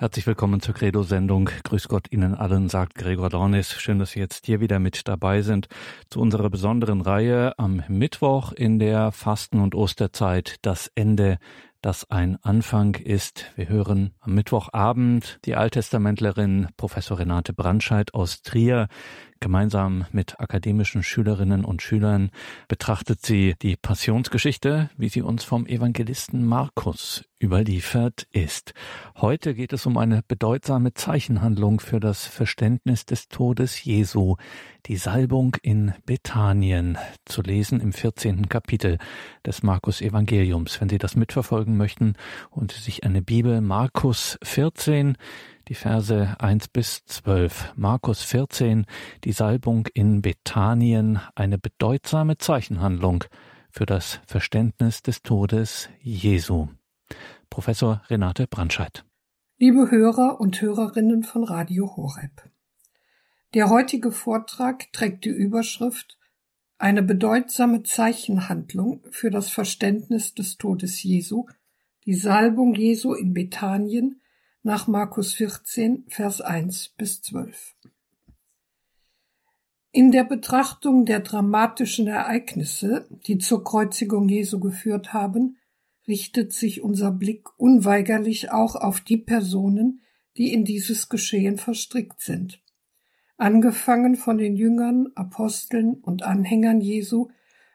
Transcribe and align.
Herzlich 0.00 0.28
willkommen 0.28 0.60
zur 0.60 0.76
Credo-Sendung. 0.76 1.50
Grüß 1.64 1.88
Gott 1.88 2.12
Ihnen 2.12 2.36
allen, 2.36 2.68
sagt 2.68 2.94
Gregor 2.94 3.30
Dornis. 3.30 3.72
Schön, 3.72 3.98
dass 3.98 4.12
Sie 4.12 4.20
jetzt 4.20 4.46
hier 4.46 4.60
wieder 4.60 4.78
mit 4.78 5.08
dabei 5.08 5.42
sind 5.42 5.66
zu 6.08 6.20
unserer 6.20 6.50
besonderen 6.50 7.00
Reihe 7.00 7.58
am 7.58 7.82
Mittwoch 7.88 8.52
in 8.52 8.78
der 8.78 9.10
Fasten- 9.10 9.60
und 9.60 9.74
Osterzeit, 9.74 10.58
das 10.62 10.88
Ende 10.94 11.38
das 11.80 12.08
ein 12.10 12.38
Anfang 12.42 12.94
ist. 12.94 13.46
Wir 13.56 13.68
hören 13.68 14.14
am 14.20 14.34
Mittwochabend 14.34 15.40
die 15.44 15.56
Alttestamentlerin 15.56 16.68
Professor 16.76 17.18
Renate 17.18 17.52
Brandscheid 17.52 18.14
aus 18.14 18.42
Trier. 18.42 18.86
Gemeinsam 19.40 20.06
mit 20.12 20.40
akademischen 20.40 21.02
Schülerinnen 21.02 21.64
und 21.64 21.82
Schülern 21.82 22.30
betrachtet 22.66 23.24
sie 23.24 23.54
die 23.62 23.76
Passionsgeschichte, 23.76 24.90
wie 24.96 25.08
sie 25.08 25.22
uns 25.22 25.44
vom 25.44 25.66
Evangelisten 25.66 26.44
Markus 26.44 27.24
überliefert 27.40 28.26
ist. 28.32 28.74
Heute 29.16 29.54
geht 29.54 29.72
es 29.72 29.86
um 29.86 29.96
eine 29.96 30.22
bedeutsame 30.26 30.94
Zeichenhandlung 30.94 31.78
für 31.78 32.00
das 32.00 32.26
Verständnis 32.26 33.06
des 33.06 33.28
Todes 33.28 33.84
Jesu, 33.84 34.36
die 34.86 34.96
Salbung 34.96 35.56
in 35.62 35.94
Bethanien, 36.04 36.98
zu 37.24 37.42
lesen 37.42 37.80
im 37.80 37.92
14. 37.92 38.48
Kapitel 38.48 38.98
des 39.46 39.62
Markus 39.62 40.00
Evangeliums. 40.00 40.80
Wenn 40.80 40.88
Sie 40.88 40.98
das 40.98 41.14
mitverfolgen 41.14 41.76
möchten 41.76 42.14
und 42.50 42.72
sich 42.72 43.04
eine 43.04 43.22
Bibel 43.22 43.60
Markus 43.60 44.38
14 44.42 45.16
die 45.68 45.74
Verse 45.74 46.34
1 46.38 46.68
bis 46.68 47.04
12. 47.04 47.74
Markus 47.76 48.22
14, 48.22 48.86
die 49.24 49.32
Salbung 49.32 49.86
in 49.92 50.22
Bethanien, 50.22 51.20
eine 51.34 51.58
bedeutsame 51.58 52.38
Zeichenhandlung 52.38 53.24
für 53.70 53.84
das 53.84 54.20
Verständnis 54.26 55.02
des 55.02 55.22
Todes 55.22 55.90
Jesu. 56.00 56.68
Professor 57.50 58.02
Renate 58.08 58.46
Brandscheid. 58.46 59.04
Liebe 59.58 59.90
Hörer 59.90 60.40
und 60.40 60.60
Hörerinnen 60.60 61.22
von 61.22 61.44
Radio 61.44 61.96
Horeb. 61.96 62.48
Der 63.54 63.68
heutige 63.68 64.10
Vortrag 64.10 64.90
trägt 64.92 65.24
die 65.24 65.30
Überschrift 65.30 66.18
Eine 66.78 67.02
bedeutsame 67.02 67.82
Zeichenhandlung 67.82 69.02
für 69.10 69.30
das 69.30 69.50
Verständnis 69.50 70.32
des 70.34 70.56
Todes 70.56 71.02
Jesu, 71.02 71.46
die 72.06 72.14
Salbung 72.14 72.74
Jesu 72.74 73.12
in 73.12 73.34
Bethanien 73.34 74.22
nach 74.62 74.88
Markus 74.88 75.34
14, 75.34 76.04
Vers 76.08 76.40
1 76.40 76.90
bis 76.96 77.22
12. 77.22 77.76
In 79.92 80.10
der 80.10 80.24
Betrachtung 80.24 81.06
der 81.06 81.20
dramatischen 81.20 82.06
Ereignisse, 82.06 83.08
die 83.26 83.38
zur 83.38 83.64
Kreuzigung 83.64 84.28
Jesu 84.28 84.60
geführt 84.60 85.12
haben, 85.12 85.56
richtet 86.06 86.52
sich 86.52 86.82
unser 86.82 87.10
Blick 87.10 87.48
unweigerlich 87.58 88.50
auch 88.50 88.74
auf 88.74 89.00
die 89.00 89.16
Personen, 89.16 90.02
die 90.36 90.52
in 90.52 90.64
dieses 90.64 91.08
Geschehen 91.08 91.56
verstrickt 91.56 92.20
sind. 92.20 92.62
Angefangen 93.36 94.16
von 94.16 94.38
den 94.38 94.56
Jüngern, 94.56 95.08
Aposteln 95.14 95.94
und 95.94 96.22
Anhängern 96.22 96.80
Jesu, 96.80 97.28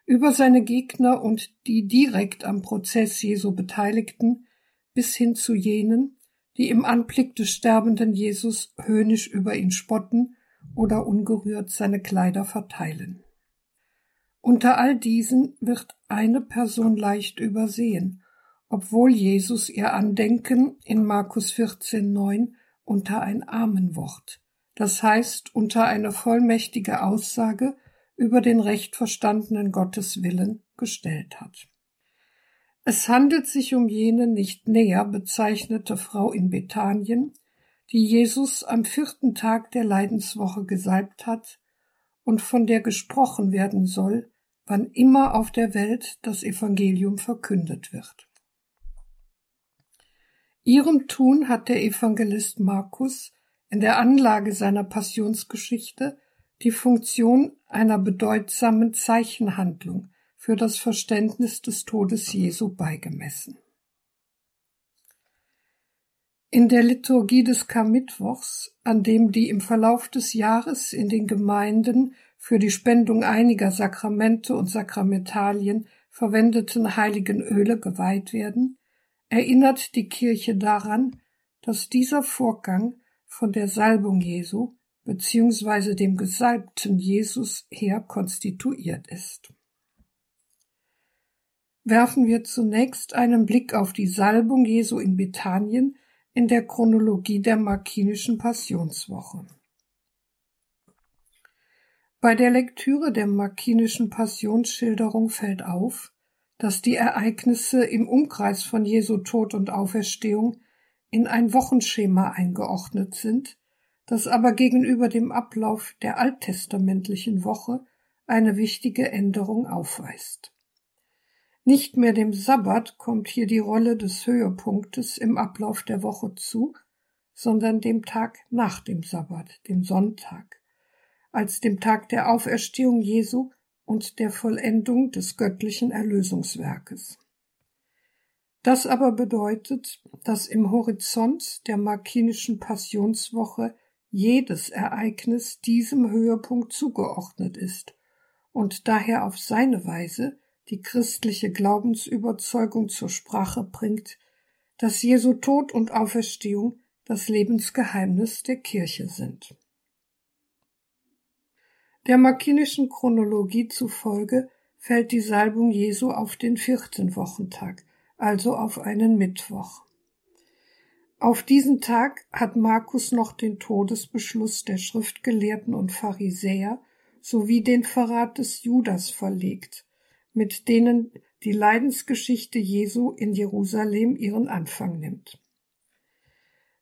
über 0.06 0.34
seine 0.34 0.64
Gegner 0.64 1.22
und 1.24 1.54
die 1.66 1.88
direkt 1.88 2.44
am 2.44 2.62
Prozess 2.62 3.22
Jesu 3.22 3.56
Beteiligten, 3.56 4.48
bis 4.94 5.16
hin 5.16 5.36
zu 5.36 5.54
jenen, 5.54 6.18
die 6.58 6.70
im 6.70 6.86
Anblick 6.86 7.36
des 7.36 7.50
sterbenden 7.50 8.14
Jesus 8.14 8.74
höhnisch 8.78 9.28
über 9.28 9.56
ihn 9.56 9.72
spotten 9.72 10.36
oder 10.76 11.06
ungerührt 11.06 11.70
seine 11.70 12.00
Kleider 12.00 12.46
verteilen. 12.46 13.24
Unter 14.42 14.78
all 14.78 14.98
diesen 14.98 15.56
wird 15.62 15.96
eine 16.10 16.42
Person 16.42 16.98
leicht 16.98 17.40
übersehen, 17.40 18.24
obwohl 18.70 19.12
Jesus 19.12 19.70
ihr 19.70 19.94
Andenken 19.94 20.78
in 20.84 21.06
Markus 21.06 21.54
14,9 21.54 22.54
unter 22.84 23.22
ein 23.22 23.48
Amenwort, 23.48 24.42
das 24.76 25.02
heißt 25.02 25.56
unter 25.56 25.86
eine 25.86 26.12
vollmächtige 26.12 27.04
Aussage 27.04 27.76
über 28.16 28.42
den 28.42 28.60
recht 28.60 28.96
verstandenen 28.96 29.72
Gotteswillen 29.72 30.64
gestellt 30.78 31.40
hat. 31.40 31.68
Es 32.86 33.08
handelt 33.08 33.48
sich 33.48 33.76
um 33.76 33.88
jene 33.88 34.28
nicht 34.28 34.68
näher 34.68 35.06
bezeichnete 35.06 35.96
Frau 35.96 36.34
in 36.34 36.50
Bethanien, 36.50 37.34
die 37.92 38.06
Jesus 38.06 38.64
am 38.64 38.84
vierten 38.84 39.36
Tag 39.36 39.72
der 39.72 39.86
Leidenswoche 39.86 40.66
gesalbt 40.66 41.26
hat 41.26 41.60
und 42.24 42.42
von 42.42 42.68
der 42.68 42.82
gesprochen 42.82 43.52
werden 43.52 43.86
soll, 43.86 44.32
wann 44.66 44.88
immer 44.92 45.36
auf 45.36 45.52
der 45.52 45.74
Welt 45.74 46.20
das 46.24 46.44
Evangelium 46.44 47.18
verkündet 47.18 47.94
wird. 47.94 48.28
Ihrem 50.64 51.08
Tun 51.08 51.50
hat 51.50 51.70
der 51.70 51.84
Evangelist 51.84 52.60
Markus 52.60 53.34
in 53.70 53.80
der 53.80 53.98
Anlage 53.98 54.54
seiner 54.54 54.84
Passionsgeschichte 54.84 56.18
die 56.62 56.72
Funktion 56.72 57.54
einer 57.68 57.98
bedeutsamen 57.98 58.94
Zeichenhandlung 58.94 60.10
für 60.44 60.58
das 60.58 60.78
Verständnis 60.78 61.62
des 61.62 61.86
Todes 61.86 62.34
Jesu 62.34 62.76
beigemessen. 62.76 63.60
In 66.50 66.68
der 66.68 66.84
Liturgie 66.84 67.46
des 67.46 67.68
Karmittwochs, 67.68 68.76
an 68.84 69.04
dem 69.04 69.32
die 69.32 69.48
im 69.48 69.62
Verlauf 69.62 70.10
des 70.10 70.34
Jahres 70.34 70.92
in 70.92 71.08
den 71.08 71.28
Gemeinden 71.28 72.16
für 72.38 72.60
die 72.60 72.72
Spendung 72.72 73.24
einiger 73.24 73.72
Sakramente 73.72 74.54
und 74.54 74.66
Sakramentalien 74.66 75.88
verwendeten 76.10 76.98
heiligen 76.98 77.42
Öle 77.42 77.80
geweiht 77.80 78.34
werden, 78.34 78.78
erinnert 79.30 79.96
die 79.96 80.10
Kirche 80.10 80.58
daran, 80.58 81.22
dass 81.62 81.88
dieser 81.88 82.22
Vorgang 82.22 82.96
von 83.26 83.54
der 83.54 83.70
Salbung 83.70 84.20
Jesu 84.20 84.76
bzw. 85.06 85.96
dem 85.96 86.18
gesalbten 86.18 87.00
Jesus 87.00 87.66
her 87.72 88.02
konstituiert 88.02 89.08
ist 89.08 89.54
werfen 91.84 92.28
wir 92.28 92.44
zunächst 92.44 93.14
einen 93.14 93.46
Blick 93.46 93.74
auf 93.74 93.94
die 93.94 94.08
Salbung 94.08 94.66
Jesu 94.66 95.00
in 95.00 95.18
Bethanien 95.18 95.98
in 96.34 96.48
der 96.48 96.66
Chronologie 96.66 97.42
der 97.42 97.58
Markinischen 97.58 98.38
Passionswoche. 98.38 99.46
Bei 102.22 102.36
der 102.36 102.52
Lektüre 102.52 103.12
der 103.12 103.28
Markinischen 103.28 104.10
Passionsschilderung 104.10 105.30
fällt 105.30 105.64
auf, 105.64 106.14
dass 106.58 106.82
die 106.82 106.96
Ereignisse 106.96 107.84
im 107.84 108.08
Umkreis 108.08 108.64
von 108.64 108.86
Jesu 108.86 109.18
Tod 109.18 109.54
und 109.54 109.70
Auferstehung 109.70 110.62
in 111.10 111.28
ein 111.28 111.54
Wochenschema 111.54 112.30
eingeordnet 112.30 113.14
sind, 113.16 113.58
das 114.06 114.28
aber 114.28 114.54
gegenüber 114.54 115.10
dem 115.10 115.34
Ablauf 115.34 115.96
der 116.02 116.18
alttestamentlichen 116.18 117.44
Woche 117.44 117.86
eine 118.26 118.56
wichtige 118.56 119.12
Änderung 119.12 119.68
aufweist. 119.68 120.53
Nicht 121.66 121.96
mehr 121.96 122.12
dem 122.12 122.34
Sabbat 122.34 122.98
kommt 122.98 123.30
hier 123.30 123.48
die 123.48 123.60
Rolle 123.60 123.96
des 123.96 124.28
Höhepunktes 124.28 125.18
im 125.18 125.38
Ablauf 125.38 125.84
der 125.84 126.04
Woche 126.04 126.36
zu, 126.36 126.74
sondern 127.34 127.80
dem 127.80 128.04
Tag 128.04 128.40
nach 128.50 128.82
dem 128.82 129.02
Sabbat, 129.02 129.62
dem 129.70 129.84
Sonntag, 129.84 130.62
als 131.32 131.62
dem 131.62 131.80
Tag 131.80 132.10
der 132.10 132.30
Auferstehung 132.30 133.02
Jesu 133.02 133.52
und 133.86 134.20
der 134.20 134.30
Vollendung 134.30 135.12
des 135.12 135.38
göttlichen 135.38 135.92
Erlösungswerkes. 135.92 137.18
Das 138.62 138.86
aber 138.86 139.14
bedeutet, 139.14 140.02
dass 140.24 140.48
im 140.48 140.72
Horizont 140.72 141.68
der 141.68 141.78
markinischen 141.78 142.60
Passionswoche 142.60 143.76
jedes 144.10 144.70
Ereignis 144.70 145.60
diesem 145.60 146.10
Höhepunkt 146.12 146.72
zugeordnet 146.72 147.58
ist 147.58 147.96
und 148.52 148.88
daher 148.88 149.26
auf 149.26 149.38
seine 149.38 149.86
Weise 149.86 150.38
die 150.70 150.82
christliche 150.82 151.52
Glaubensüberzeugung 151.52 152.90
zur 152.90 153.10
Sprache 153.10 153.64
bringt, 153.64 154.18
dass 154.78 155.02
Jesu 155.02 155.34
Tod 155.34 155.72
und 155.72 155.92
Auferstehung 155.92 156.80
das 157.06 157.28
Lebensgeheimnis 157.28 158.44
der 158.44 158.58
Kirche 158.58 159.08
sind. 159.08 159.56
Der 162.08 162.18
markinischen 162.18 162.90
Chronologie 162.90 163.68
zufolge 163.68 164.50
fällt 164.78 165.12
die 165.12 165.22
Salbung 165.22 165.72
Jesu 165.72 166.12
auf 166.12 166.36
den 166.36 166.58
vierten 166.58 167.16
Wochentag, 167.16 167.86
also 168.18 168.56
auf 168.56 168.80
einen 168.80 169.18
Mittwoch. 169.18 169.84
Auf 171.20 171.44
diesen 171.44 171.80
Tag 171.80 172.26
hat 172.34 172.58
Markus 172.58 173.14
noch 173.14 173.32
den 173.32 173.58
Todesbeschluss 173.60 174.66
der 174.66 174.78
Schriftgelehrten 174.78 175.74
und 175.74 175.94
Pharisäer 175.94 176.82
sowie 177.22 177.62
den 177.64 177.86
Verrat 177.86 178.38
des 178.40 178.64
Judas 178.64 179.10
verlegt, 179.10 179.86
mit 180.34 180.68
denen 180.68 181.12
die 181.44 181.52
Leidensgeschichte 181.52 182.60
Jesu 182.60 183.12
in 183.12 183.34
Jerusalem 183.34 184.16
ihren 184.16 184.48
Anfang 184.48 185.00
nimmt. 185.00 185.40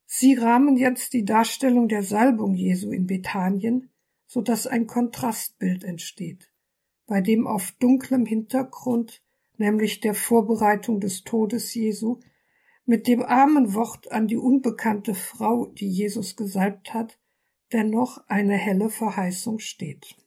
Sie 0.05 0.33
rahmen 0.33 0.77
jetzt 0.77 1.13
die 1.13 1.25
Darstellung 1.25 1.87
der 1.87 2.03
Salbung 2.03 2.53
Jesu 2.53 2.91
in 2.91 3.07
Bethanien, 3.07 3.89
so 4.27 4.41
dass 4.41 4.67
ein 4.67 4.87
Kontrastbild 4.87 5.83
entsteht, 5.83 6.51
bei 7.07 7.21
dem 7.21 7.47
auf 7.47 7.73
dunklem 7.79 8.25
Hintergrund, 8.25 9.23
nämlich 9.57 9.99
der 9.99 10.13
Vorbereitung 10.13 10.99
des 10.99 11.23
Todes 11.23 11.73
Jesu, 11.73 12.19
mit 12.85 13.07
dem 13.07 13.21
armen 13.21 13.73
Wort 13.73 14.11
an 14.11 14.27
die 14.27 14.37
unbekannte 14.37 15.13
Frau, 15.13 15.67
die 15.67 15.89
Jesus 15.89 16.35
gesalbt 16.35 16.93
hat, 16.93 17.19
dennoch 17.71 18.17
eine 18.27 18.55
helle 18.55 18.89
Verheißung 18.89 19.59
steht. 19.59 20.17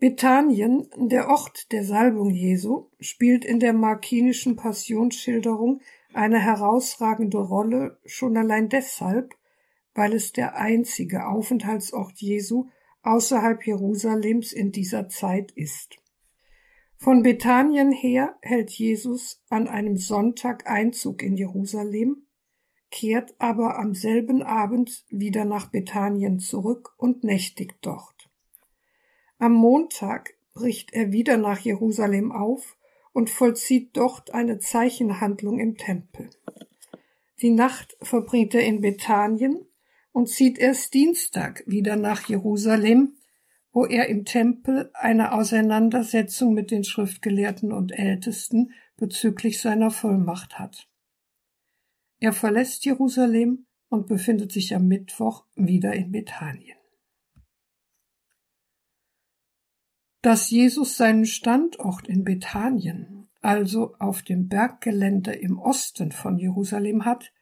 Bethanien, 0.00 0.88
der 0.96 1.28
Ort 1.28 1.70
der 1.72 1.84
Salbung 1.84 2.30
Jesu, 2.30 2.86
spielt 3.00 3.44
in 3.44 3.60
der 3.60 3.74
markinischen 3.74 4.56
Passionsschilderung 4.56 5.82
eine 6.14 6.38
herausragende 6.38 7.36
Rolle 7.36 7.98
schon 8.06 8.38
allein 8.38 8.70
deshalb, 8.70 9.34
weil 9.94 10.14
es 10.14 10.32
der 10.32 10.56
einzige 10.56 11.26
Aufenthaltsort 11.26 12.14
Jesu 12.16 12.68
außerhalb 13.02 13.66
Jerusalems 13.66 14.54
in 14.54 14.72
dieser 14.72 15.10
Zeit 15.10 15.52
ist. 15.52 15.98
Von 16.96 17.22
Bethanien 17.22 17.92
her 17.92 18.36
hält 18.40 18.70
Jesus 18.70 19.42
an 19.50 19.68
einem 19.68 19.98
Sonntag 19.98 20.66
Einzug 20.66 21.22
in 21.22 21.36
Jerusalem, 21.36 22.26
kehrt 22.90 23.34
aber 23.38 23.78
am 23.78 23.94
selben 23.94 24.42
Abend 24.42 25.04
wieder 25.10 25.44
nach 25.44 25.70
Bethanien 25.70 26.38
zurück 26.38 26.94
und 26.96 27.22
nächtigt 27.22 27.76
dort. 27.82 28.19
Am 29.40 29.54
Montag 29.54 30.34
bricht 30.52 30.92
er 30.92 31.12
wieder 31.12 31.38
nach 31.38 31.60
Jerusalem 31.60 32.30
auf 32.30 32.76
und 33.14 33.30
vollzieht 33.30 33.96
dort 33.96 34.34
eine 34.34 34.58
Zeichenhandlung 34.58 35.58
im 35.58 35.78
Tempel. 35.78 36.28
Die 37.40 37.48
Nacht 37.48 37.96
verbringt 38.02 38.54
er 38.54 38.66
in 38.66 38.82
Bethanien 38.82 39.64
und 40.12 40.28
zieht 40.28 40.58
erst 40.58 40.92
Dienstag 40.92 41.64
wieder 41.66 41.96
nach 41.96 42.28
Jerusalem, 42.28 43.16
wo 43.72 43.86
er 43.86 44.10
im 44.10 44.26
Tempel 44.26 44.90
eine 44.92 45.32
Auseinandersetzung 45.32 46.52
mit 46.52 46.70
den 46.70 46.84
Schriftgelehrten 46.84 47.72
und 47.72 47.92
Ältesten 47.92 48.74
bezüglich 48.98 49.62
seiner 49.62 49.90
Vollmacht 49.90 50.58
hat. 50.58 50.86
Er 52.18 52.34
verlässt 52.34 52.84
Jerusalem 52.84 53.64
und 53.88 54.06
befindet 54.06 54.52
sich 54.52 54.74
am 54.74 54.86
Mittwoch 54.86 55.46
wieder 55.56 55.94
in 55.94 56.12
Bethanien. 56.12 56.79
Dass 60.22 60.50
Jesus 60.50 60.98
seinen 60.98 61.24
Standort 61.24 62.06
in 62.06 62.24
Bethanien, 62.24 63.28
also 63.40 63.94
auf 63.98 64.20
dem 64.20 64.48
Berggelände 64.48 65.32
im 65.32 65.58
Osten 65.58 66.12
von 66.12 66.36
Jerusalem 66.36 67.06
hat, 67.06 67.32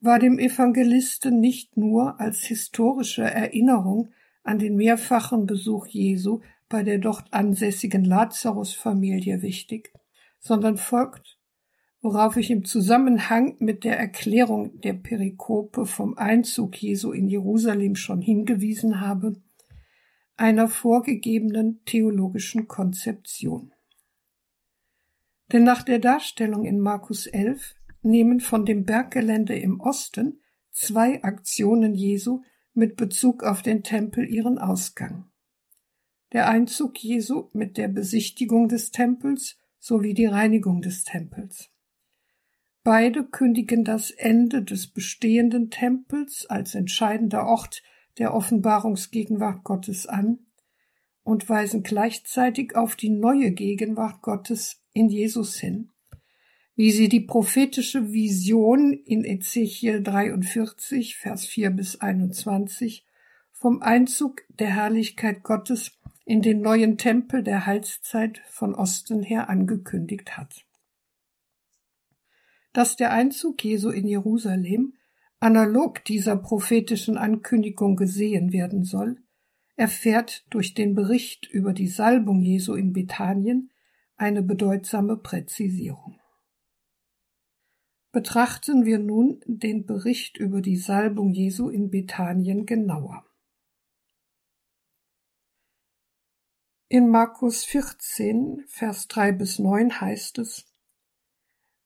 war 0.00 0.18
dem 0.18 0.40
Evangelisten 0.40 1.38
nicht 1.38 1.76
nur 1.76 2.18
als 2.18 2.40
historische 2.40 3.22
Erinnerung 3.22 4.10
an 4.42 4.58
den 4.58 4.74
mehrfachen 4.74 5.46
Besuch 5.46 5.86
Jesu 5.86 6.40
bei 6.68 6.82
der 6.82 6.98
dort 6.98 7.32
ansässigen 7.32 8.04
Lazarus-Familie 8.04 9.42
wichtig, 9.42 9.92
sondern 10.40 10.78
folgt, 10.78 11.38
worauf 12.00 12.36
ich 12.36 12.50
im 12.50 12.64
Zusammenhang 12.64 13.54
mit 13.60 13.84
der 13.84 13.98
Erklärung 13.98 14.80
der 14.80 14.94
Perikope 14.94 15.86
vom 15.86 16.16
Einzug 16.16 16.80
Jesu 16.82 17.12
in 17.12 17.28
Jerusalem 17.28 17.94
schon 17.94 18.20
hingewiesen 18.20 19.00
habe, 19.00 19.36
einer 20.40 20.68
vorgegebenen 20.68 21.84
theologischen 21.84 22.66
Konzeption. 22.66 23.74
Denn 25.52 25.64
nach 25.64 25.82
der 25.82 25.98
Darstellung 25.98 26.64
in 26.64 26.80
Markus 26.80 27.26
11 27.26 27.74
nehmen 28.00 28.40
von 28.40 28.64
dem 28.64 28.84
Berggelände 28.84 29.58
im 29.58 29.80
Osten 29.80 30.40
zwei 30.70 31.22
Aktionen 31.22 31.94
Jesu 31.94 32.40
mit 32.72 32.96
Bezug 32.96 33.42
auf 33.42 33.60
den 33.60 33.82
Tempel 33.82 34.26
ihren 34.26 34.58
Ausgang. 34.58 35.30
Der 36.32 36.48
Einzug 36.48 36.98
Jesu 36.98 37.50
mit 37.52 37.76
der 37.76 37.88
Besichtigung 37.88 38.68
des 38.68 38.92
Tempels 38.92 39.58
sowie 39.78 40.14
die 40.14 40.26
Reinigung 40.26 40.80
des 40.80 41.04
Tempels. 41.04 41.68
Beide 42.82 43.24
kündigen 43.24 43.84
das 43.84 44.10
Ende 44.10 44.62
des 44.62 44.86
bestehenden 44.86 45.68
Tempels 45.68 46.46
als 46.48 46.74
entscheidender 46.74 47.44
Ort 47.44 47.82
der 48.20 48.34
Offenbarungsgegenwart 48.34 49.64
Gottes 49.64 50.06
an 50.06 50.38
und 51.24 51.48
weisen 51.48 51.82
gleichzeitig 51.82 52.76
auf 52.76 52.94
die 52.94 53.08
neue 53.08 53.50
Gegenwart 53.50 54.20
Gottes 54.20 54.82
in 54.92 55.08
Jesus 55.08 55.56
hin, 55.56 55.90
wie 56.76 56.90
sie 56.90 57.08
die 57.08 57.20
prophetische 57.20 58.12
Vision 58.12 58.92
in 58.92 59.24
Ezechiel 59.24 60.02
43, 60.02 61.16
Vers 61.16 61.46
4 61.46 61.70
bis 61.70 61.96
21 61.96 63.06
vom 63.52 63.80
Einzug 63.80 64.42
der 64.50 64.74
Herrlichkeit 64.74 65.42
Gottes 65.42 65.98
in 66.26 66.42
den 66.42 66.60
neuen 66.60 66.98
Tempel 66.98 67.42
der 67.42 67.64
Heilszeit 67.64 68.42
von 68.50 68.74
Osten 68.74 69.22
her 69.22 69.48
angekündigt 69.48 70.36
hat. 70.36 70.66
Dass 72.74 72.96
der 72.96 73.12
Einzug 73.12 73.64
Jesu 73.64 73.88
in 73.88 74.06
Jerusalem 74.06 74.92
analog 75.40 76.04
dieser 76.04 76.36
prophetischen 76.36 77.16
Ankündigung 77.16 77.96
gesehen 77.96 78.52
werden 78.52 78.84
soll, 78.84 79.22
erfährt 79.76 80.44
durch 80.50 80.74
den 80.74 80.94
Bericht 80.94 81.48
über 81.50 81.72
die 81.72 81.88
Salbung 81.88 82.42
Jesu 82.42 82.74
in 82.74 82.92
Bethanien 82.92 83.70
eine 84.16 84.42
bedeutsame 84.42 85.16
Präzisierung. 85.16 86.20
Betrachten 88.12 88.84
wir 88.84 88.98
nun 88.98 89.40
den 89.46 89.86
Bericht 89.86 90.36
über 90.36 90.60
die 90.60 90.76
Salbung 90.76 91.32
Jesu 91.32 91.70
in 91.70 91.90
Bethanien 91.90 92.66
genauer. 92.66 93.24
In 96.88 97.08
Markus 97.08 97.64
14, 97.64 98.64
Vers 98.66 99.06
3 99.08 99.32
bis 99.32 99.60
9 99.60 100.00
heißt 100.00 100.38
es, 100.38 100.69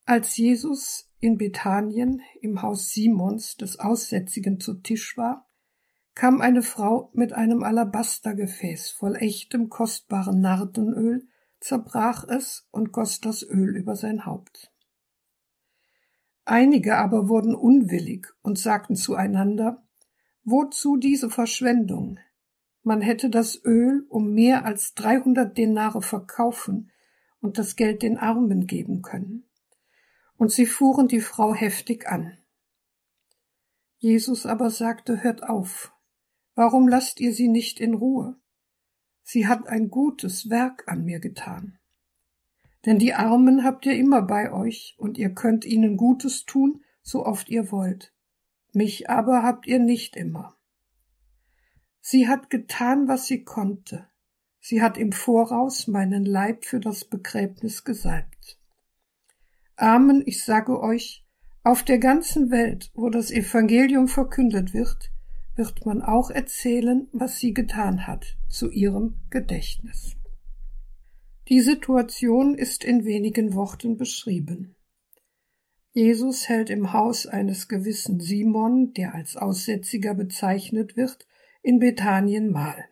als 0.05 0.37
Jesus 0.37 1.09
in 1.19 1.37
Bethanien 1.37 2.21
im 2.39 2.61
Haus 2.61 2.91
Simons 2.91 3.57
des 3.57 3.79
Aussätzigen 3.79 4.59
zu 4.59 4.75
Tisch 4.75 5.17
war, 5.17 5.49
kam 6.13 6.41
eine 6.41 6.61
Frau 6.61 7.09
mit 7.13 7.33
einem 7.33 7.63
Alabastergefäß 7.63 8.91
voll 8.91 9.15
echtem 9.15 9.69
kostbaren 9.69 10.39
Nardenöl, 10.39 11.27
zerbrach 11.59 12.23
es 12.27 12.67
und 12.71 12.91
goss 12.91 13.19
das 13.19 13.41
Öl 13.41 13.75
über 13.75 13.95
sein 13.95 14.27
Haupt. 14.27 14.71
Einige 16.45 16.97
aber 16.97 17.27
wurden 17.27 17.55
unwillig 17.55 18.27
und 18.43 18.59
sagten 18.59 18.95
zueinander, 18.95 19.81
Wozu 20.43 20.97
diese 20.97 21.31
Verschwendung? 21.31 22.19
Man 22.83 23.01
hätte 23.01 23.31
das 23.31 23.59
Öl 23.65 24.05
um 24.09 24.35
mehr 24.35 24.63
als 24.63 24.93
dreihundert 24.93 25.57
Denare 25.57 26.03
verkaufen 26.03 26.91
und 27.41 27.57
das 27.57 27.75
Geld 27.75 28.03
den 28.03 28.19
Armen 28.19 28.67
geben 28.67 29.01
können 29.01 29.45
und 30.37 30.51
sie 30.51 30.65
fuhren 30.65 31.07
die 31.07 31.21
Frau 31.21 31.53
heftig 31.53 32.07
an. 32.07 32.37
Jesus 33.97 34.45
aber 34.45 34.69
sagte, 34.69 35.23
hört 35.23 35.43
auf, 35.43 35.93
warum 36.53 36.87
lasst 36.87 37.19
ihr 37.19 37.33
sie 37.33 37.47
nicht 37.47 37.79
in 37.79 37.93
Ruhe? 37.93 38.37
Sie 39.23 39.47
hat 39.47 39.67
ein 39.67 39.89
gutes 39.89 40.49
Werk 40.49 40.83
an 40.87 41.05
mir 41.05 41.19
getan. 41.19 41.79
Denn 42.85 42.99
die 42.99 43.13
Armen 43.13 43.63
habt 43.63 43.85
ihr 43.87 43.95
immer 43.95 44.21
bei 44.21 44.51
euch, 44.51 44.95
und 44.99 45.17
ihr 45.17 45.33
könnt 45.33 45.65
ihnen 45.65 45.97
Gutes 45.97 46.45
tun, 46.45 46.83
so 47.01 47.25
oft 47.25 47.49
ihr 47.49 47.71
wollt. 47.71 48.13
Mich 48.73 49.09
aber 49.09 49.41
habt 49.41 49.65
ihr 49.65 49.79
nicht 49.79 50.15
immer. 50.15 50.55
Sie 52.01 52.27
hat 52.27 52.51
getan, 52.51 53.07
was 53.07 53.25
sie 53.25 53.43
konnte. 53.43 54.07
Sie 54.59 54.83
hat 54.83 54.97
im 54.97 55.11
Voraus 55.11 55.87
meinen 55.87 56.25
Leib 56.25 56.65
für 56.65 56.79
das 56.79 57.05
Begräbnis 57.05 57.83
gesalbt. 57.83 58.59
Amen, 59.77 60.23
ich 60.25 60.43
sage 60.43 60.79
euch, 60.79 61.25
auf 61.63 61.83
der 61.83 61.97
ganzen 61.97 62.51
Welt, 62.51 62.91
wo 62.93 63.09
das 63.09 63.31
Evangelium 63.31 64.07
verkündet 64.07 64.73
wird, 64.73 65.11
wird 65.55 65.85
man 65.85 66.01
auch 66.01 66.29
erzählen, 66.29 67.07
was 67.11 67.39
sie 67.39 67.53
getan 67.53 68.07
hat, 68.07 68.37
zu 68.47 68.69
ihrem 68.69 69.15
Gedächtnis. 69.29 70.15
Die 71.47 71.61
Situation 71.61 72.55
ist 72.55 72.83
in 72.83 73.05
wenigen 73.05 73.53
Worten 73.53 73.97
beschrieben. 73.97 74.75
Jesus 75.93 76.49
hält 76.49 76.69
im 76.69 76.91
Haus 76.91 77.25
eines 77.25 77.67
gewissen 77.67 78.19
Simon, 78.19 78.93
der 78.93 79.15
als 79.15 79.37
Aussätziger 79.37 80.13
bezeichnet 80.13 80.97
wird, 80.97 81.25
in 81.61 81.79
Bethanien 81.79 82.51
Mahl. 82.51 82.85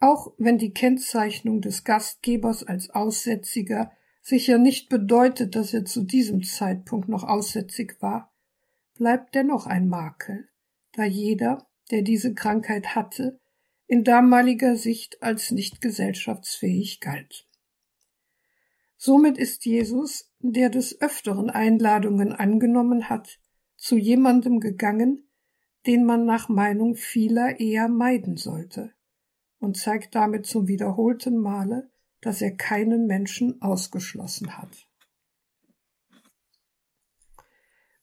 Auch 0.00 0.32
wenn 0.38 0.58
die 0.58 0.72
Kennzeichnung 0.72 1.60
des 1.60 1.84
Gastgebers 1.84 2.64
als 2.64 2.90
Aussätziger 2.90 3.92
sicher 4.24 4.56
nicht 4.56 4.88
bedeutet, 4.88 5.54
dass 5.54 5.74
er 5.74 5.84
zu 5.84 6.02
diesem 6.02 6.42
Zeitpunkt 6.42 7.08
noch 7.08 7.24
aussätzig 7.24 8.00
war, 8.00 8.32
bleibt 8.94 9.34
dennoch 9.34 9.66
ein 9.66 9.86
Makel, 9.86 10.48
da 10.92 11.04
jeder, 11.04 11.66
der 11.90 12.00
diese 12.00 12.32
Krankheit 12.32 12.94
hatte, 12.96 13.38
in 13.86 14.02
damaliger 14.02 14.76
Sicht 14.76 15.22
als 15.22 15.50
nicht 15.50 15.82
gesellschaftsfähig 15.82 17.00
galt. 17.00 17.46
Somit 18.96 19.36
ist 19.36 19.66
Jesus, 19.66 20.32
der 20.38 20.70
des 20.70 21.02
Öfteren 21.02 21.50
Einladungen 21.50 22.32
angenommen 22.32 23.10
hat, 23.10 23.38
zu 23.76 23.98
jemandem 23.98 24.58
gegangen, 24.58 25.28
den 25.86 26.06
man 26.06 26.24
nach 26.24 26.48
Meinung 26.48 26.94
vieler 26.94 27.60
eher 27.60 27.88
meiden 27.88 28.38
sollte, 28.38 28.94
und 29.58 29.76
zeigt 29.76 30.14
damit 30.14 30.46
zum 30.46 30.66
wiederholten 30.66 31.36
Male, 31.36 31.90
dass 32.24 32.40
er 32.40 32.56
keinen 32.56 33.06
Menschen 33.06 33.60
ausgeschlossen 33.60 34.56
hat. 34.56 34.88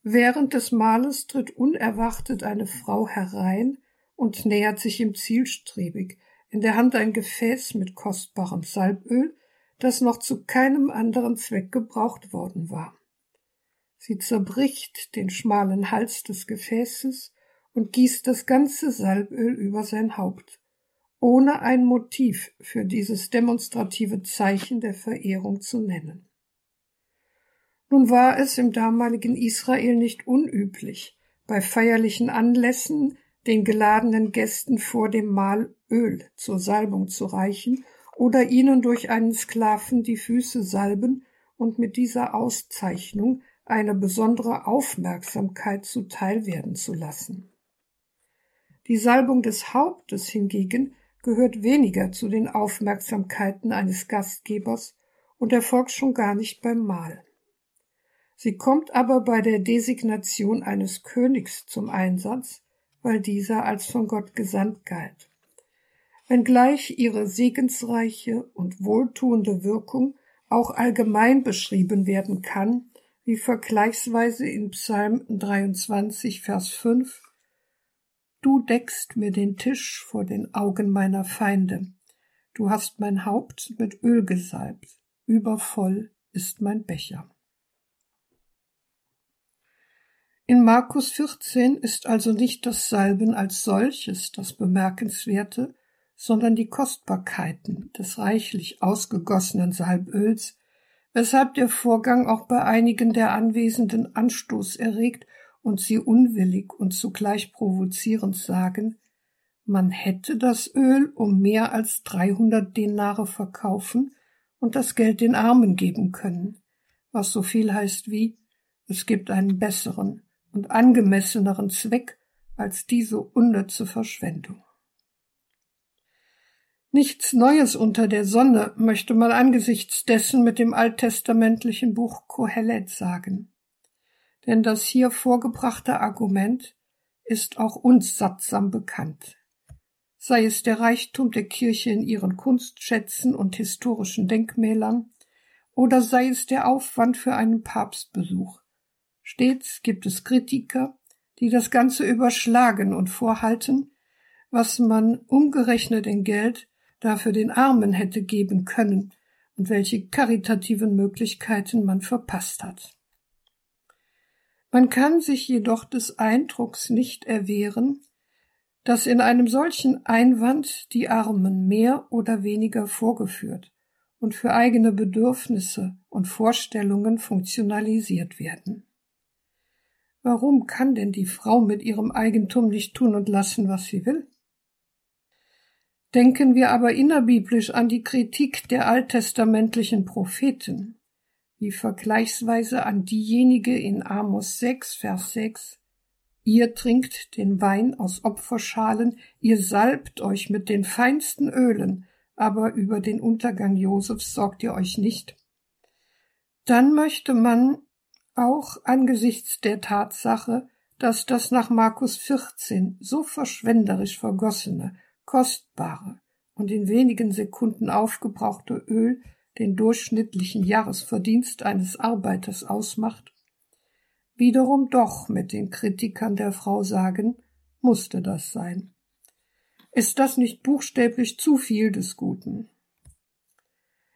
Während 0.03 0.53
des 0.53 0.71
Mahles 0.71 1.27
tritt 1.27 1.51
unerwartet 1.51 2.43
eine 2.43 2.67
Frau 2.67 3.07
herein 3.07 3.77
und 4.15 4.45
nähert 4.45 4.79
sich 4.79 4.99
ihm 4.99 5.15
zielstrebig, 5.15 6.19
in 6.49 6.61
der 6.61 6.75
Hand 6.75 6.95
ein 6.95 7.13
Gefäß 7.13 7.75
mit 7.75 7.95
kostbarem 7.95 8.63
Salböl, 8.63 9.35
das 9.79 10.01
noch 10.01 10.17
zu 10.17 10.43
keinem 10.43 10.91
anderen 10.91 11.35
Zweck 11.37 11.71
gebraucht 11.71 12.33
worden 12.33 12.69
war. 12.69 12.95
Sie 13.97 14.17
zerbricht 14.17 15.15
den 15.15 15.29
schmalen 15.29 15.89
Hals 15.91 16.23
des 16.23 16.45
Gefäßes 16.45 17.33
und 17.73 17.93
gießt 17.93 18.27
das 18.27 18.45
ganze 18.45 18.91
Salböl 18.91 19.53
über 19.53 19.83
sein 19.83 20.17
Haupt, 20.17 20.60
ohne 21.21 21.61
ein 21.61 21.85
Motiv 21.85 22.51
für 22.59 22.83
dieses 22.83 23.29
demonstrative 23.29 24.23
Zeichen 24.23 24.81
der 24.81 24.95
Verehrung 24.95 25.61
zu 25.61 25.79
nennen. 25.79 26.27
Nun 27.91 28.09
war 28.09 28.39
es 28.39 28.57
im 28.57 28.71
damaligen 28.71 29.35
Israel 29.35 29.95
nicht 29.95 30.25
unüblich, 30.25 31.19
bei 31.45 31.61
feierlichen 31.61 32.29
Anlässen 32.29 33.17
den 33.45 33.63
geladenen 33.63 34.31
Gästen 34.31 34.79
vor 34.79 35.09
dem 35.09 35.27
Mahl 35.27 35.75
Öl 35.91 36.25
zur 36.35 36.57
Salbung 36.57 37.07
zu 37.07 37.25
reichen 37.25 37.85
oder 38.17 38.49
ihnen 38.49 38.81
durch 38.81 39.11
einen 39.11 39.33
Sklaven 39.33 40.01
die 40.01 40.17
Füße 40.17 40.63
salben 40.63 41.25
und 41.55 41.77
mit 41.77 41.97
dieser 41.97 42.33
Auszeichnung 42.33 43.43
eine 43.65 43.93
besondere 43.93 44.65
Aufmerksamkeit 44.65 45.85
zuteil 45.85 46.47
werden 46.47 46.73
zu 46.73 46.95
lassen. 46.95 47.51
Die 48.87 48.97
Salbung 48.97 49.43
des 49.43 49.75
Hauptes 49.75 50.27
hingegen 50.27 50.95
gehört 51.23 51.63
weniger 51.63 52.11
zu 52.11 52.29
den 52.29 52.47
Aufmerksamkeiten 52.47 53.71
eines 53.71 54.07
Gastgebers 54.07 54.95
und 55.37 55.53
erfolgt 55.53 55.91
schon 55.91 56.13
gar 56.13 56.35
nicht 56.35 56.61
beim 56.61 56.79
Mahl. 56.79 57.23
Sie 58.35 58.57
kommt 58.57 58.95
aber 58.95 59.21
bei 59.21 59.41
der 59.41 59.59
Designation 59.59 60.63
eines 60.63 61.03
Königs 61.03 61.65
zum 61.67 61.89
Einsatz, 61.89 62.63
weil 63.03 63.19
dieser 63.19 63.65
als 63.65 63.85
von 63.85 64.07
Gott 64.07 64.35
gesandt 64.35 64.85
galt. 64.85 65.29
Wenngleich 66.27 66.97
ihre 66.97 67.27
segensreiche 67.27 68.43
und 68.53 68.83
wohltuende 68.83 69.63
Wirkung 69.63 70.15
auch 70.49 70.71
allgemein 70.71 71.43
beschrieben 71.43 72.07
werden 72.07 72.41
kann, 72.41 72.89
wie 73.25 73.37
vergleichsweise 73.37 74.47
in 74.47 74.71
Psalm 74.71 75.23
23, 75.29 76.41
Vers 76.41 76.69
5, 76.69 77.21
Du 78.41 78.59
deckst 78.59 79.17
mir 79.17 79.31
den 79.31 79.55
Tisch 79.55 80.03
vor 80.03 80.25
den 80.25 80.51
Augen 80.55 80.89
meiner 80.89 81.23
Feinde. 81.23 81.85
Du 82.55 82.71
hast 82.71 82.99
mein 82.99 83.23
Haupt 83.25 83.75
mit 83.77 84.01
Öl 84.03 84.25
gesalbt. 84.25 84.89
Übervoll 85.27 86.11
ist 86.31 86.59
mein 86.59 86.83
Becher. 86.83 87.29
In 90.47 90.63
Markus 90.63 91.11
14 91.11 91.77
ist 91.77 92.07
also 92.07 92.33
nicht 92.33 92.65
das 92.65 92.89
Salben 92.89 93.35
als 93.35 93.63
solches 93.63 94.31
das 94.31 94.53
Bemerkenswerte, 94.53 95.75
sondern 96.15 96.55
die 96.55 96.67
Kostbarkeiten 96.67 97.91
des 97.97 98.17
reichlich 98.17 98.81
ausgegossenen 98.81 99.71
Salböls, 99.71 100.57
weshalb 101.13 101.53
der 101.53 101.69
Vorgang 101.69 102.27
auch 102.27 102.47
bei 102.47 102.63
einigen 102.63 103.13
der 103.13 103.31
Anwesenden 103.31 104.15
Anstoß 104.15 104.77
erregt 104.77 105.25
und 105.61 105.79
sie 105.79 105.99
unwillig 105.99 106.73
und 106.73 106.91
zugleich 106.91 107.53
provozierend 107.53 108.35
sagen, 108.35 108.97
man 109.65 109.91
hätte 109.91 110.37
das 110.37 110.73
Öl 110.73 111.11
um 111.15 111.39
mehr 111.39 111.71
als 111.71 112.03
dreihundert 112.03 112.75
Denare 112.75 113.27
verkaufen 113.27 114.15
und 114.59 114.75
das 114.75 114.95
Geld 114.95 115.21
den 115.21 115.35
Armen 115.35 115.75
geben 115.75 116.11
können, 116.11 116.61
was 117.11 117.31
so 117.31 117.43
viel 117.43 117.73
heißt 117.73 118.09
wie 118.09 118.37
es 118.87 119.05
gibt 119.05 119.31
einen 119.31 119.57
besseren 119.57 120.23
und 120.51 120.71
angemesseneren 120.71 121.69
Zweck 121.69 122.19
als 122.57 122.85
diese 122.85 123.21
unnütze 123.21 123.85
Verschwendung. 123.85 124.61
Nichts 126.91 127.31
Neues 127.31 127.77
unter 127.77 128.09
der 128.09 128.25
Sonne 128.25 128.73
möchte 128.75 129.13
man 129.13 129.31
angesichts 129.31 130.03
dessen 130.03 130.43
mit 130.43 130.59
dem 130.59 130.73
alttestamentlichen 130.73 131.93
Buch 131.93 132.27
Kohelet 132.27 132.89
sagen 132.89 133.50
denn 134.45 134.63
das 134.63 134.83
hier 134.83 135.11
vorgebrachte 135.11 135.99
Argument 135.99 136.75
ist 137.23 137.57
auch 137.57 137.75
uns 137.75 138.17
sattsam 138.17 138.71
bekannt. 138.71 139.37
Sei 140.17 140.45
es 140.45 140.63
der 140.63 140.79
Reichtum 140.79 141.31
der 141.31 141.47
Kirche 141.47 141.91
in 141.91 142.01
ihren 142.01 142.37
Kunstschätzen 142.37 143.33
und 143.33 143.55
historischen 143.55 144.27
Denkmälern, 144.27 145.11
oder 145.73 146.01
sei 146.01 146.27
es 146.27 146.45
der 146.45 146.67
Aufwand 146.67 147.17
für 147.17 147.35
einen 147.35 147.63
Papstbesuch. 147.63 148.61
Stets 149.23 149.81
gibt 149.81 150.05
es 150.05 150.23
Kritiker, 150.23 150.97
die 151.39 151.49
das 151.49 151.71
Ganze 151.71 152.05
überschlagen 152.05 152.93
und 152.93 153.09
vorhalten, 153.09 153.95
was 154.51 154.79
man 154.79 155.17
umgerechnet 155.27 156.05
in 156.05 156.23
Geld 156.23 156.67
dafür 156.99 157.31
den 157.31 157.49
Armen 157.49 157.93
hätte 157.93 158.21
geben 158.21 158.65
können 158.65 159.13
und 159.55 159.69
welche 159.69 160.07
karitativen 160.07 160.95
Möglichkeiten 160.95 161.85
man 161.85 162.01
verpasst 162.01 162.63
hat. 162.63 162.95
Man 164.71 164.89
kann 164.89 165.19
sich 165.19 165.47
jedoch 165.49 165.83
des 165.83 166.17
Eindrucks 166.17 166.89
nicht 166.89 167.25
erwehren, 167.25 168.01
dass 168.85 169.05
in 169.05 169.19
einem 169.19 169.47
solchen 169.47 170.05
Einwand 170.05 170.93
die 170.93 171.09
Armen 171.09 171.67
mehr 171.67 172.07
oder 172.09 172.43
weniger 172.43 172.87
vorgeführt 172.87 173.71
und 174.19 174.33
für 174.33 174.53
eigene 174.53 174.93
Bedürfnisse 174.93 175.97
und 176.09 176.25
Vorstellungen 176.25 177.19
funktionalisiert 177.19 178.39
werden. 178.39 178.87
Warum 180.23 180.67
kann 180.67 180.95
denn 180.95 181.11
die 181.11 181.25
Frau 181.25 181.61
mit 181.61 181.83
ihrem 181.83 182.11
Eigentum 182.11 182.69
nicht 182.69 182.95
tun 182.95 183.15
und 183.15 183.27
lassen, 183.27 183.67
was 183.67 183.85
sie 183.85 184.05
will? 184.05 184.27
Denken 186.13 186.55
wir 186.55 186.71
aber 186.71 186.93
innerbiblisch 186.93 187.71
an 187.71 187.89
die 187.89 188.03
Kritik 188.03 188.67
der 188.69 188.87
alttestamentlichen 188.87 190.05
Propheten 190.05 191.00
wie 191.61 191.71
vergleichsweise 191.71 192.87
an 192.87 193.05
diejenige 193.05 193.77
in 193.77 194.01
Amos 194.01 194.57
6, 194.57 194.95
Vers 194.95 195.33
6. 195.33 195.79
Ihr 196.43 196.73
trinkt 196.73 197.37
den 197.37 197.61
Wein 197.61 197.93
aus 197.99 198.25
Opferschalen, 198.25 199.19
ihr 199.39 199.61
salbt 199.61 200.21
euch 200.21 200.49
mit 200.49 200.69
den 200.69 200.83
feinsten 200.83 201.49
Ölen, 201.49 202.07
aber 202.35 202.73
über 202.73 202.99
den 202.99 203.21
Untergang 203.21 203.75
Josefs 203.75 204.33
sorgt 204.33 204.63
ihr 204.63 204.73
euch 204.73 204.97
nicht. 204.97 205.37
Dann 206.65 206.93
möchte 206.93 207.35
man 207.35 207.77
auch 208.33 208.77
angesichts 208.83 209.61
der 209.61 209.81
Tatsache, 209.81 210.67
dass 210.97 211.27
das 211.27 211.51
nach 211.51 211.69
Markus 211.69 212.17
14 212.17 212.97
so 212.99 213.21
verschwenderisch 213.21 214.17
vergossene, 214.17 214.95
kostbare 215.25 216.19
und 216.55 216.71
in 216.71 216.87
wenigen 216.87 217.31
Sekunden 217.31 217.91
aufgebrauchte 217.91 218.83
Öl 218.87 219.21
den 219.61 219.75
durchschnittlichen 219.75 220.63
Jahresverdienst 220.63 221.61
eines 221.61 221.99
Arbeiters 221.99 222.63
ausmacht, 222.63 223.31
wiederum 224.33 224.89
doch 224.89 225.29
mit 225.29 225.53
den 225.53 225.69
Kritikern 225.69 226.35
der 226.35 226.51
Frau 226.51 226.81
sagen, 226.81 227.35
musste 227.79 228.23
das 228.23 228.51
sein. 228.51 228.95
Ist 229.91 230.17
das 230.17 230.37
nicht 230.37 230.63
buchstäblich 230.63 231.37
zu 231.37 231.57
viel 231.57 231.91
des 231.91 232.17
Guten? 232.17 232.69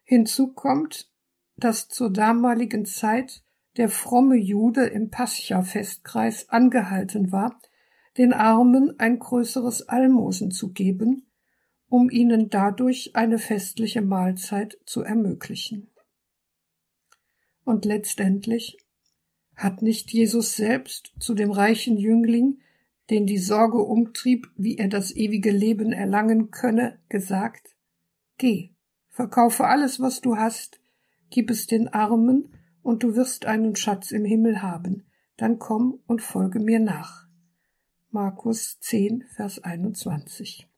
Hinzu 0.04 0.48
kommt, 0.48 1.12
dass 1.58 1.90
zur 1.90 2.12
damaligen 2.12 2.86
Zeit 2.86 3.44
der 3.78 3.90
fromme 3.90 4.38
Jude 4.38 4.86
im 4.88 5.12
Pascha-Festkreis 5.12 6.50
angehalten 6.50 7.32
war, 7.32 7.60
den 8.18 8.34
Armen 8.34 9.00
ein 9.00 9.20
größeres 9.20 9.90
Almosen 9.90 10.50
zu 10.50 10.72
geben, 10.72 11.25
um 11.88 12.10
ihnen 12.10 12.50
dadurch 12.50 13.16
eine 13.16 13.38
festliche 13.38 14.02
Mahlzeit 14.02 14.78
zu 14.86 15.02
ermöglichen. 15.02 15.92
Und 17.64 17.86
letztendlich 17.86 18.78
hat 19.56 19.82
nicht 19.82 20.12
Jesus 20.12 20.56
selbst 20.56 21.14
zu 21.20 21.34
dem 21.34 21.52
reichen 21.52 21.98
Jüngling, 21.98 22.60
den 23.10 23.26
die 23.26 23.38
Sorge 23.38 23.78
umtrieb, 23.78 24.48
wie 24.56 24.78
er 24.78 24.88
das 24.88 25.16
ewige 25.16 25.52
Leben 25.52 25.92
erlangen 25.92 26.52
könne, 26.52 27.00
gesagt 27.10 27.76
Geh, 28.38 28.72
verkaufe 29.10 29.66
alles, 29.66 30.00
was 30.00 30.22
du 30.22 30.36
hast, 30.36 30.82
gib 31.30 31.50
es 31.50 31.68
den 31.68 31.88
Armen, 31.88 32.52
und 32.86 33.02
du 33.02 33.16
wirst 33.16 33.48
einen 33.48 33.76
Schatz 33.76 34.12
im 34.12 34.26
Himmel 34.26 34.62
haben, 34.62 35.06
dann 35.38 35.58
komm 35.58 36.00
und 36.06 36.22
folge 36.22 36.60
mir 36.60 36.80
nach. 36.80 37.28
Markus 38.12 38.80
10, 38.80 39.24
Vers 39.36 39.64
21. 39.64 40.70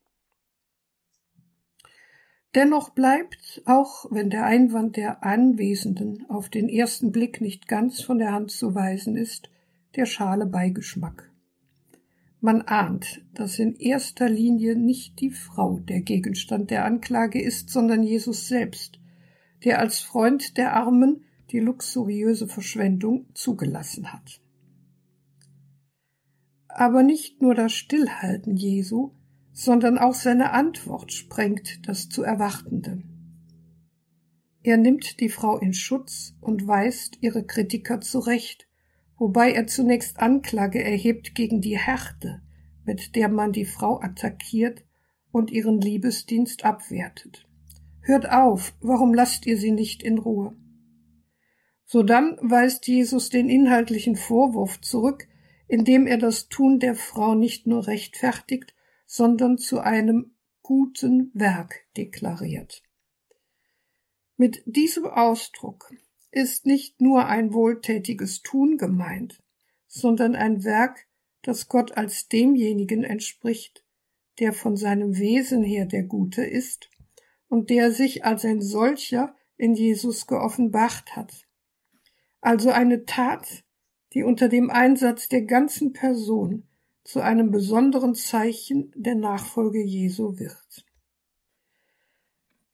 Dennoch 2.57 2.89
bleibt, 2.89 3.61
auch 3.65 4.07
wenn 4.09 4.31
der 4.31 4.45
Einwand 4.47 4.97
der 4.97 5.23
Anwesenden 5.23 6.25
auf 6.27 6.49
den 6.49 6.69
ersten 6.69 7.11
Blick 7.11 7.39
nicht 7.39 7.67
ganz 7.67 8.01
von 8.01 8.17
der 8.17 8.31
Hand 8.31 8.49
zu 8.49 8.73
weisen 8.73 9.15
ist, 9.15 9.51
der 9.95 10.07
schale 10.07 10.47
Beigeschmack. 10.47 11.31
Man 12.41 12.63
ahnt, 12.63 13.23
dass 13.35 13.59
in 13.59 13.75
erster 13.75 14.27
Linie 14.27 14.75
nicht 14.75 15.21
die 15.21 15.29
Frau 15.29 15.77
der 15.81 16.01
Gegenstand 16.01 16.71
der 16.71 16.83
Anklage 16.83 17.39
ist, 17.39 17.69
sondern 17.69 18.01
Jesus 18.01 18.47
selbst, 18.47 18.99
der 19.63 19.77
als 19.77 19.99
Freund 19.99 20.57
der 20.57 20.73
Armen 20.73 21.25
die 21.51 21.59
luxuriöse 21.59 22.47
Verschwendung 22.47 23.27
zugelassen 23.35 24.11
hat. 24.11 24.41
Aber 26.67 27.03
nicht 27.03 27.39
nur 27.39 27.53
das 27.53 27.73
Stillhalten 27.73 28.55
Jesu, 28.55 29.11
sondern 29.57 29.97
auch 29.97 30.13
seine 30.13 30.51
Antwort 30.51 31.11
sprengt 31.11 31.87
das 31.87 32.09
zu 32.09 32.21
Erwartende. 32.21 33.01
Er 34.61 34.77
nimmt 34.77 35.19
die 35.19 35.29
Frau 35.29 35.57
in 35.57 35.73
Schutz 35.73 36.35
und 36.41 36.67
weist 36.67 37.17
ihre 37.21 37.43
Kritiker 37.43 37.99
zurecht, 37.99 38.67
wobei 39.17 39.51
er 39.51 39.65
zunächst 39.65 40.19
Anklage 40.19 40.83
erhebt 40.83 41.33
gegen 41.33 41.59
die 41.59 41.75
Härte, 41.75 42.43
mit 42.85 43.15
der 43.15 43.29
man 43.29 43.51
die 43.51 43.65
Frau 43.65 43.99
attackiert 43.99 44.85
und 45.31 45.49
ihren 45.49 45.81
Liebesdienst 45.81 46.63
abwertet. 46.63 47.47
Hört 48.01 48.29
auf, 48.29 48.75
warum 48.79 49.11
lasst 49.11 49.47
ihr 49.47 49.57
sie 49.57 49.71
nicht 49.71 50.03
in 50.03 50.19
Ruhe? 50.19 50.55
Sodann 51.83 52.37
weist 52.43 52.87
Jesus 52.87 53.29
den 53.29 53.49
inhaltlichen 53.49 54.17
Vorwurf 54.17 54.81
zurück, 54.81 55.27
indem 55.67 56.05
er 56.05 56.19
das 56.19 56.47
Tun 56.47 56.79
der 56.79 56.93
Frau 56.93 57.33
nicht 57.33 57.65
nur 57.65 57.87
rechtfertigt, 57.87 58.75
sondern 59.07 59.57
zu 59.57 59.79
einem 59.79 60.35
guten 60.61 61.31
Werk 61.33 61.87
deklariert. 61.95 62.83
Mit 64.35 64.61
diesem 64.65 65.05
Ausdruck 65.05 65.91
ist 66.29 66.65
nicht 66.65 67.01
nur 67.01 67.25
ein 67.25 67.53
wohltätiges 67.53 68.43
Tun 68.43 68.77
gemeint, 68.77 69.41
sondern 69.87 70.35
ein 70.35 70.63
Werk, 70.63 71.07
das 71.41 71.69
Gott 71.69 71.97
als 71.97 72.27
demjenigen 72.27 73.03
entspricht, 73.03 73.83
der 74.39 74.53
von 74.53 74.75
seinem 74.75 75.17
Wesen 75.17 75.63
her 75.63 75.85
der 75.85 76.03
Gute 76.03 76.43
ist 76.43 76.89
und 77.47 77.69
der 77.69 77.91
sich 77.91 78.25
als 78.25 78.43
ein 78.43 78.61
solcher 78.61 79.35
in 79.55 79.73
Jesus 79.73 80.27
geoffenbart 80.27 81.15
hat. 81.15 81.47
Also 82.41 82.69
eine 82.69 83.05
Tat, 83.05 83.63
die 84.13 84.23
unter 84.23 84.49
dem 84.49 84.69
Einsatz 84.69 85.29
der 85.29 85.43
ganzen 85.43 85.93
Person 85.93 86.67
zu 87.07 87.21
einem 87.21 87.51
besonderen 87.51 88.15
Zeichen 88.15 88.91
der 88.93 89.15
Nachfolge 89.15 89.81
Jesu 89.81 90.39
wird. 90.39 90.85